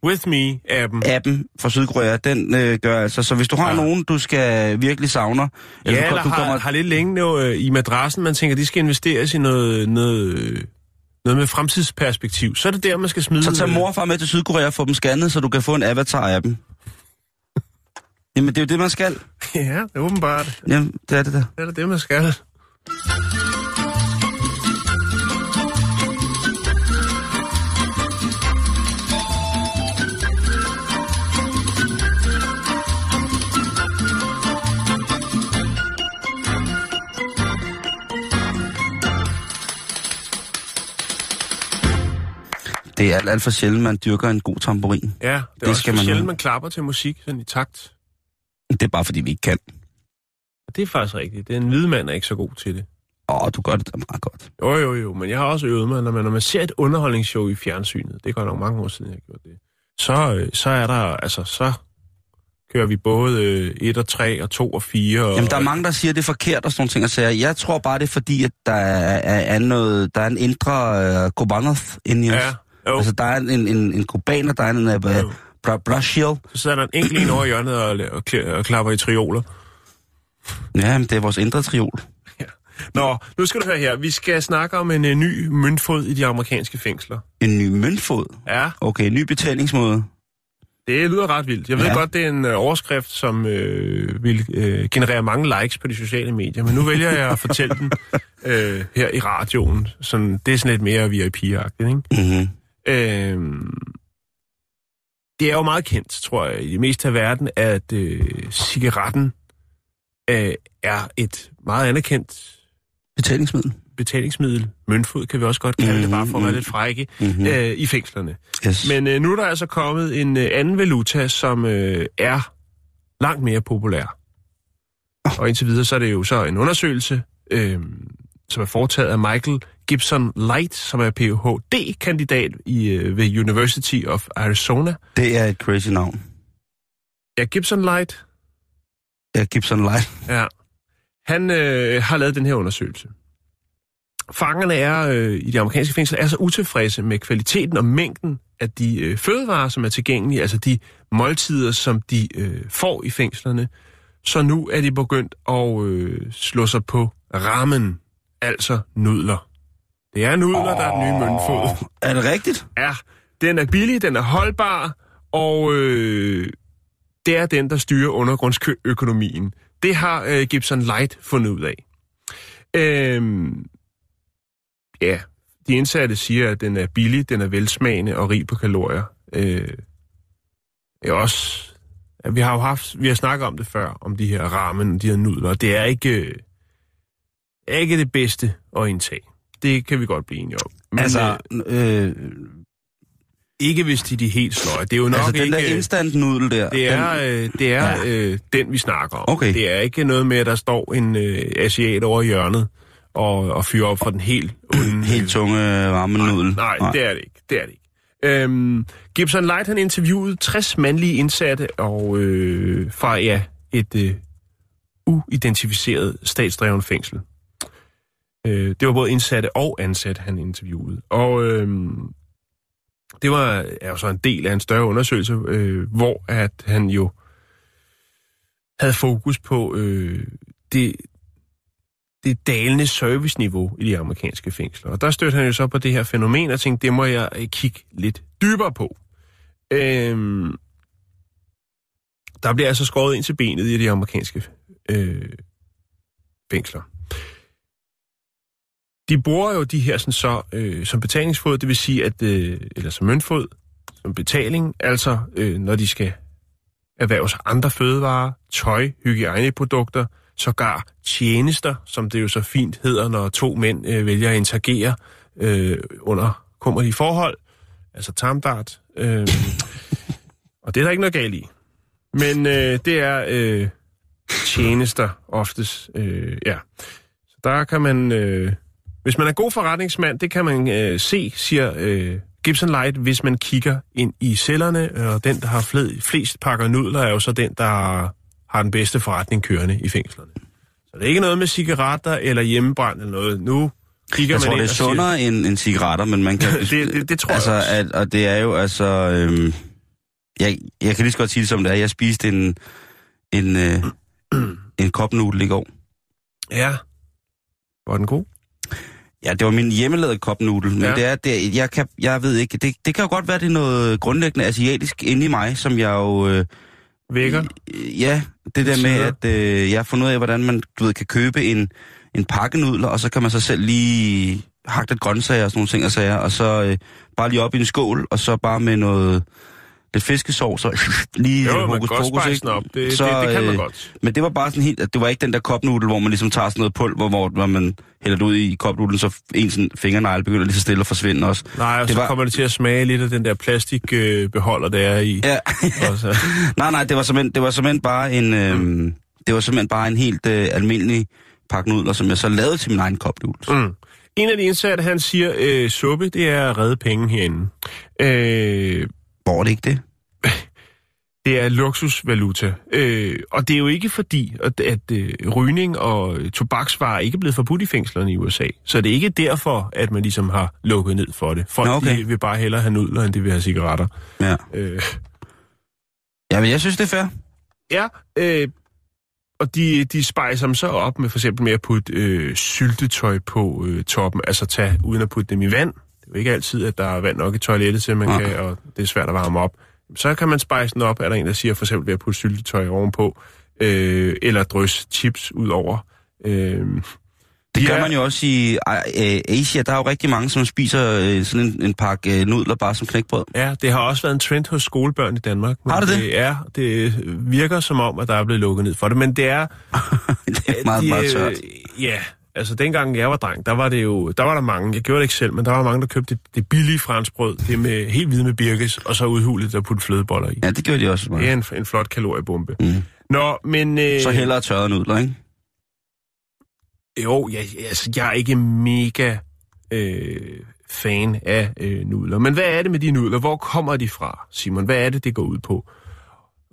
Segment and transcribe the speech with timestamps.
[0.05, 1.03] With Me-appen.
[1.11, 3.77] appen fra Sydkorea, den øh, gør altså, så hvis du har ja.
[3.77, 5.49] Nogen, du skal virkelig savner,
[5.87, 8.67] Ja, du, eller du har, har lidt længe nu, øh, i madrassen, man tænker, de
[8.67, 10.67] skal investeres i noget, noget,
[11.25, 12.55] noget med fremtidsperspektiv.
[12.57, 13.43] Så er det der, man skal smide...
[13.45, 15.49] så tag øh, mor og far med til Sydkorea og få dem scannet, så du
[15.49, 16.57] kan få en avatar af dem.
[18.37, 19.17] Jamen, det er jo det, man skal.
[19.55, 20.63] Ja, åbenbart.
[20.69, 21.45] Jamen, det er det der.
[21.59, 22.35] Det er det, man skal.
[43.05, 45.15] Det er alt, alt for sjældent, man dyrker en god tamburin.
[45.23, 47.45] Ja, det er Det også skal skal man sjældent, man klapper til musik sådan i
[47.45, 47.93] takt.
[48.71, 49.59] Det er bare, fordi vi ikke kan.
[50.77, 51.49] Det er faktisk rigtigt.
[51.49, 52.85] Det er en hvide mand, er ikke så god til det.
[53.29, 54.51] Åh, du gør det da meget godt.
[54.63, 56.73] Jo, jo, jo, men jeg har også øvet mig, når man, når man ser et
[56.77, 59.59] underholdningsshow i fjernsynet, det går nok mange år siden, jeg har gjort det,
[59.99, 61.73] så, øh, så er der, altså, så
[62.73, 65.25] kører vi både øh, 1 og 3 og 2 og 4.
[65.25, 67.05] Og, Jamen, der er mange, der siger, at det er forkert og sådan nogle ting.
[67.05, 70.27] Og siger, jeg tror bare, det er fordi, at der er, er, noget, der er
[70.27, 72.35] en indre uh, Kubanov inde i os.
[72.35, 72.53] Ja,
[72.89, 72.97] jo.
[72.97, 75.31] Altså, der er en, en, en kubaner, der er en uh, Jo.
[75.63, 76.23] bra, Brasil.
[76.23, 78.23] Så sidder der en enkelt en over i hjørnet og, og,
[78.57, 79.43] og klapper i trioler.
[80.77, 82.01] Ja, men det er vores indre triol.
[82.95, 83.97] Nå, nu skal du høre her.
[83.97, 87.19] Vi skal snakke om en uh, ny møntfod i de amerikanske fængsler.
[87.41, 88.25] En ny møntfod.
[88.49, 90.05] Ja, Okay, en ny betalingsmåde.
[90.89, 91.69] det lyder ret vildt.
[91.69, 91.91] Jeg ved Ja.
[91.93, 91.99] ja.
[91.99, 95.95] godt, det er en uh, overskrift, som øh, vil øh, generere mange likes på de
[95.97, 97.93] sociale medier, men nu vælger jeg at fortælle den
[98.47, 99.89] øh, her i radioen.
[100.01, 102.03] Sådan, det er sådan lidt mere VIP-agtigt, ikke?
[102.31, 102.49] Mm-hmm.
[102.89, 103.75] Øhm,
[105.41, 109.33] det er jo meget kendt, tror jeg, i det meste af verden, at øh, cigaretten
[110.31, 112.61] øh, er et meget anerkendt
[113.17, 113.73] Betalingsmiddel.
[113.97, 114.69] betalingsmiddel.
[114.89, 117.47] Møntfod kan vi også godt kalde mm, det, bare for at være lidt frække, Mm-hmm.
[117.47, 118.37] øh, i fængslerne.
[118.67, 118.89] Yes.
[118.89, 122.53] Men øh, nu er der altså kommet en øh, anden valuta, som øh, er
[123.21, 124.19] langt mere populær.
[125.39, 127.81] Og indtil videre, så er det jo så en undersøgelse, øh,
[128.49, 134.29] som er foretaget af Michael Gibson Light, som er Ph.D.-kandidat i, øh, ved University of
[134.37, 134.95] Arizona.
[135.17, 136.23] Det er et crazy navn.
[137.39, 138.25] Ja, Gibson Light,
[139.37, 140.11] Ja, Gibson Light.
[140.29, 140.47] ja,
[141.27, 143.09] han øh, har lavet den her undersøgelse.
[144.33, 148.71] Fangerne er øh, i de amerikanske fængsler er så utilfredse med kvaliteten og mængden af
[148.71, 150.79] de øh, fødevarer, som er tilgængelige, altså de
[151.13, 153.69] måltider, som de øh, får i fængslerne.
[154.25, 158.01] Så nu er de begyndt at øh, slå sig på ramen,
[158.45, 159.49] altså nudler.
[160.15, 160.67] Det er nudler, oh.
[160.67, 161.89] der er den nye møntfod.
[162.03, 162.67] Er det rigtigt?
[162.79, 162.93] Ja,
[163.41, 164.97] den er billig, den er holdbar,
[165.33, 166.47] Og øh,
[167.27, 169.55] det er den, der styrer undergrundsøkonomien.
[169.83, 171.85] Det har øh, Gibson Light fundet ud af.
[172.77, 173.67] Øhm,
[175.03, 175.21] ja,
[175.69, 179.03] de indsatte siger, at den er billig, den er velsmagende og rig på kalorier.
[179.33, 179.69] Øh,
[181.03, 181.73] er også,
[182.25, 184.99] ja, vi har jo haft, vi har snakket om det før, om de her ramen,
[184.99, 186.35] de her nudler, det er ikke, øh,
[187.69, 189.21] er ikke det bedste at indtage.
[189.63, 190.71] Det kan vi godt blive enige om.
[190.93, 192.13] Men, Altså, øh, øh,
[193.61, 194.85] ikke hvis de er de helt sløje.
[194.85, 195.57] Det er jo nok altså den ikke...
[195.57, 196.71] der instant nudel der.
[196.71, 198.05] Det er, den, øh, det er Ja.
[198.07, 199.25] øh, den, vi snakker om.
[199.29, 199.55] Okay.
[199.55, 202.69] Det er ikke noget med, at der står en øh, asiat over hjørnet
[203.15, 205.05] og, og fyrer op for den helt onde...
[205.15, 205.57] helt tunge
[205.91, 206.55] varme nudel.
[206.57, 207.43] Nej, nej, det er det ikke.
[207.51, 207.81] Det er det ikke.
[208.43, 214.15] Øhm, Gibson Light han interviewede 60 mandlige indsatte og øh, fra ja, et øh,
[215.07, 217.21] uidentificeret statsdreven fængsel.
[218.47, 221.03] Øh, det var både indsatte og ansatte, han interviewede.
[221.09, 221.69] Og øh,
[223.23, 226.91] det var er jo så en del af en større undersøgelse, øh, hvor at han
[226.91, 227.11] jo
[228.81, 230.27] havde fokus på øh,
[230.73, 230.97] det,
[232.25, 234.91] det dalende serviceniveau i de amerikanske fængsler.
[234.91, 237.29] Og der stødte han jo så på det her fænomen, og tænkte, det må jeg
[237.37, 238.97] øh, kigge lidt dybere på.
[239.71, 240.55] Øhm,
[242.43, 244.43] der bliver altså skåret ind til benet i de amerikanske
[244.91, 245.33] øh,
[246.51, 246.83] fængsler.
[249.09, 252.61] De bruger jo de her sådan så, øh, som betalingsfod, det vil sige, at, øh,
[252.77, 253.47] eller som møntfod,
[254.03, 256.13] som betaling, altså øh, når de skal
[257.01, 263.29] erhverve sig andre fødevarer, tøj, hygiejneprodukter, sågar tjenester, som det jo så fint hedder, når
[263.29, 264.95] to mænd øh, vælger at interagere
[265.41, 267.37] øh, under kummerlige forhold,
[267.95, 268.81] altså tamdart.
[268.97, 269.29] Øh,
[270.63, 271.47] og det er der ikke noget galt i.
[272.15, 273.69] Men øh, det er øh,
[274.29, 276.59] tjenester oftest, øh, ja.
[277.29, 278.53] Så der kan man, øh,
[279.05, 283.25] hvis man er god forretningsmand, det kan man øh, se, siger øh, Gibson Light, hvis
[283.25, 287.19] man kigger ind i cellerne, og den, der har fled, flest pakker nudler, er jo
[287.21, 287.65] så den, der
[288.51, 290.31] har den bedste forretning kørende i fængslerne.
[290.87, 293.41] Så det er ikke noget med cigaretter eller hjemmebrand eller noget.
[293.41, 293.71] Nu
[294.13, 296.49] kigger Jeg man tror, det er og siger, sundere end, end cigaretter, men man kan...
[296.71, 297.71] Det- det- det tror jeg altså, også.
[297.71, 298.85] At, og det er jo altså...
[298.85, 299.53] Øhm,
[300.41, 301.77] jeg, jeg kan lige så godt sige det som det er.
[301.77, 302.57] Jeg spiste en,
[303.33, 303.83] en, øh,
[304.85, 305.67] en kop nudel i går.
[306.51, 306.77] ja,
[307.87, 308.25] var den god?
[309.25, 310.95] Ja, det var min hjemmelavede kop nudel, men Ja.
[310.95, 313.47] det er, det, jeg, kan, jeg ved ikke, det, det kan jo godt være, det
[313.47, 316.29] er noget grundlæggende asiatisk inde i mig, som jeg jo...
[316.29, 316.45] Øh,
[317.13, 317.43] Vækker?
[317.99, 318.23] Ja,
[318.55, 321.07] det der med, at øh, jeg har fundet ud af, hvordan man du ved, kan
[321.07, 321.69] købe en,
[322.15, 325.59] en pakke nudler, og så kan man så selv lige hakke lidt grøntsager og sådan
[325.59, 326.79] nogle ting og sager, og så øh,
[327.17, 329.23] bare lige op i en skål, og så bare med noget
[329.95, 330.73] lidt fiskesovs og
[331.17, 332.51] lige Jo, hokus pokus, ikke?
[332.51, 332.63] op.
[332.75, 333.93] Det, Så, det, det kan man øh, godt.
[334.03, 336.31] Men det var bare sådan helt, det var ikke den der kopnudel, hvor man ligesom
[336.31, 339.71] tager sådan noget pulver, hvor, hvor man hælder det ud i kopnudelen, så en sådan
[339.77, 341.45] fingernegle begynder lige så stille at forsvinde også.
[341.59, 344.69] Nej, og det så var- kommer det til at smage lidt af den der plastikbeholder,
[344.69, 345.21] der er i.
[345.25, 345.37] Ja,
[345.97, 346.17] så,
[346.59, 348.93] nej, nej, det var simpelthen, det var simpelthen bare en, øh,
[349.27, 351.07] det var simpelthen bare en helt øh, almindelig
[351.51, 353.53] pakke nudler, som jeg så lavede til min egen kopnudel.
[353.57, 353.71] mm.
[354.17, 357.47] En af de indsatte, han siger, øh, suppe, det er at redde penge herinde.
[358.01, 358.87] Øh,
[359.27, 359.81] Er det ikke det?
[361.25, 362.55] det er luksusvaluta.
[362.73, 367.21] Øh, og det er jo ikke fordi, at, at øh, rygning og tobaksvarer ikke er
[367.21, 368.47] blevet forbudt i fængslerne i USA.
[368.65, 371.45] Så det er ikke derfor, at man ligesom har lukket ned for det.
[371.49, 371.99] Folk Nå, okay.
[371.99, 373.87] de vil bare hellere have nudler, end de vil have cigaretter.
[374.21, 374.37] Ja.
[374.55, 374.83] Øh,
[376.35, 377.07] Ja, men jeg synes, det er fair.
[377.71, 378.49] Ja, øh,
[379.41, 383.19] og de, de spejser dem så op med for eksempel med at putte øh, syltetøj
[383.19, 385.75] på øh, toppen, altså tage uden at putte dem i vand.
[386.05, 388.23] Det er jo ikke altid, at der er vand nok i toilettet til, man Nej.
[388.25, 389.51] kan, og det er svært at varme op.
[389.97, 392.01] Så kan man spejse den op, er der en, der siger for eksempel ved at
[392.01, 393.19] putte syltetøj ovenpå,
[393.61, 395.79] øh, eller drys chips ud over.
[396.27, 396.61] Øh,
[397.55, 398.53] Det de gør er- man jo også i
[398.99, 399.63] øh, Asia.
[399.63, 402.75] Der er jo rigtig mange, som spiser øh, sådan en, en pakke øh, nudler bare
[402.75, 403.25] som knækbrød.
[403.35, 405.57] Ja, det har også været en trend hos skolebørn i Danmark.
[405.65, 406.09] men Har det det?
[406.09, 406.95] Ja, det
[407.31, 409.47] virker som om, at der er blevet lukket ned for det, men det er...
[410.27, 411.33] det er meget, de, meget tørt.
[411.81, 411.99] Ja,
[412.35, 414.99] altså dengang jeg var dreng, der var det jo, der var der mange, jeg gjorde
[414.99, 417.91] det ikke selv, men der var mange, der købte det, det billige franskbrød, det med
[417.91, 420.39] helt hvide med birkes, og så udhulet der putte flødeboller i.
[420.43, 421.05] Ja, det gjorde de også.
[421.05, 421.29] Det Meget.
[421.29, 422.57] er en, en flot kaloriebombe.
[422.61, 422.67] Mm.
[423.11, 423.79] Nå, men...
[423.79, 425.15] Øh, Så hellere tørrede nudler, ikke?
[427.05, 429.17] Jo, jeg, altså, jeg er ikke mega
[429.71, 432.19] øh, fan af øh, nudler.
[432.19, 433.19] Men hvad er det med de nudler?
[433.19, 434.65] Hvor kommer de fra, Simon?
[434.65, 435.65] Hvad er det, det går ud på?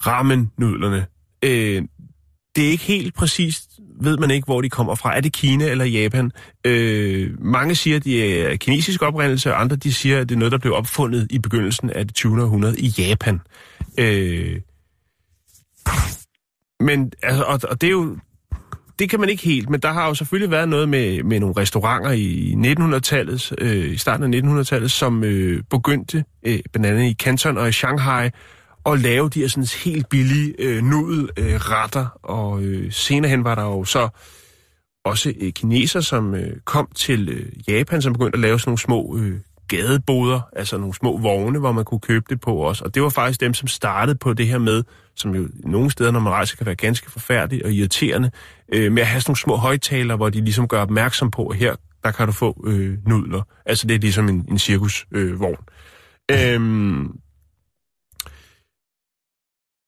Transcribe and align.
Ramen-nudlerne. 0.07 1.05
Øh, 1.43 1.81
det 2.55 2.67
er 2.67 2.71
ikke 2.71 2.83
helt 2.83 3.15
præcist, 3.15 3.69
ved 4.03 4.17
man 4.17 4.31
ikke, 4.31 4.45
hvor 4.45 4.61
de 4.61 4.69
kommer 4.69 4.95
fra. 4.95 5.17
Er 5.17 5.21
det 5.21 5.33
Kina 5.33 5.65
eller 5.65 5.85
Japan? 5.85 6.31
Øh, 6.65 7.31
mange 7.39 7.75
siger, 7.75 7.95
at 7.97 8.03
de 8.03 8.23
er 8.23 8.55
kinesisk 8.55 9.01
oprindelse, 9.01 9.53
og 9.53 9.61
andre 9.61 9.75
de 9.75 9.93
siger, 9.93 10.19
at 10.19 10.29
det 10.29 10.35
er 10.35 10.39
noget, 10.39 10.51
der 10.51 10.57
blev 10.57 10.73
opfundet 10.73 11.27
i 11.29 11.39
begyndelsen 11.39 11.89
af 11.89 12.05
det 12.07 12.15
20. 12.15 12.43
århundrede 12.43 12.79
i 12.79 12.87
Japan. 12.87 13.41
Øh, 13.97 14.61
men, 16.79 17.11
altså, 17.23 17.43
og, 17.43 17.59
og 17.69 17.81
det 17.81 17.87
er 17.87 17.91
jo 17.91 18.17
det 18.99 19.09
kan 19.09 19.19
man 19.19 19.29
ikke 19.29 19.43
helt, 19.43 19.69
men 19.69 19.79
der 19.79 19.91
har 19.91 20.07
jo 20.07 20.13
selvfølgelig 20.13 20.51
været 20.51 20.69
noget 20.69 20.89
med, 20.89 21.23
med 21.23 21.39
nogle 21.39 21.55
restauranter 21.57 22.11
i 22.11 22.53
1900-tallet, 22.57 23.53
øh, 23.57 23.91
i 23.93 23.97
starten 23.97 24.33
af 24.33 24.39
1900-tallet, 24.39 24.91
som 24.91 25.23
øh, 25.23 25.63
begyndte 25.69 26.23
øh, 26.43 26.59
blandt 26.73 26.87
andet 26.87 27.09
i 27.09 27.13
Canton 27.13 27.57
og 27.57 27.69
i 27.69 27.71
Shanghai, 27.71 28.29
at 28.85 28.99
lave 28.99 29.29
de 29.29 29.39
her 29.39 29.47
sådan 29.47 29.67
helt 29.83 30.09
billige 30.09 30.55
øh, 30.59 30.83
nudelretter. 30.83 31.53
Øh, 31.53 31.55
retter. 31.55 32.07
og 32.23 32.63
øh, 32.63 32.91
senere 32.91 33.29
hen 33.29 33.43
var 33.43 33.55
der 33.55 33.63
jo 33.63 33.83
så 33.83 34.09
også 35.05 35.33
øh, 35.41 35.53
kineser, 35.53 36.01
som 36.01 36.35
øh, 36.35 36.57
kom 36.65 36.89
til 36.95 37.29
øh, 37.29 37.45
Japan, 37.67 38.01
som 38.01 38.13
begyndte 38.13 38.35
at 38.35 38.39
lave 38.39 38.59
sådan 38.59 38.69
nogle 38.69 38.79
små 38.79 39.17
øh, 39.17 39.39
gadeboder, 39.67 40.41
altså 40.55 40.77
nogle 40.77 40.93
små 40.93 41.17
vogne, 41.17 41.59
hvor 41.59 41.71
man 41.71 41.85
kunne 41.85 41.99
købe 41.99 42.25
det 42.29 42.41
på 42.41 42.55
også. 42.55 42.83
Og 42.83 42.95
det 42.95 43.03
var 43.03 43.09
faktisk 43.09 43.41
dem, 43.41 43.53
som 43.53 43.67
startede 43.67 44.17
på 44.17 44.33
det 44.33 44.47
her 44.47 44.57
med, 44.57 44.83
som 45.15 45.35
jo 45.35 45.47
nogle 45.63 45.91
steder, 45.91 46.11
når 46.11 46.19
man 46.19 46.33
rejser, 46.33 46.57
kan 46.57 46.65
være 46.65 46.75
ganske 46.75 47.11
forfærdeligt 47.11 47.63
og 47.63 47.71
irriterende, 47.71 48.31
øh, 48.73 48.91
med 48.91 49.01
at 49.01 49.07
have 49.07 49.21
sådan 49.21 49.29
nogle 49.29 49.39
små 49.39 49.55
højtalere, 49.55 50.17
hvor 50.17 50.29
de 50.29 50.41
ligesom 50.41 50.67
gør 50.67 50.81
opmærksom 50.81 51.31
på, 51.31 51.47
at 51.47 51.57
her, 51.57 51.75
der 52.03 52.11
kan 52.11 52.25
du 52.25 52.31
få 52.31 52.63
øh, 52.67 52.97
nudler. 53.07 53.41
Altså 53.65 53.87
det 53.87 53.95
er 53.95 53.99
ligesom 53.99 54.29
en, 54.29 54.45
en 54.49 54.59
cirkusvogn. 54.59 55.65
Øh, 56.31 56.53
øhm, 56.53 57.11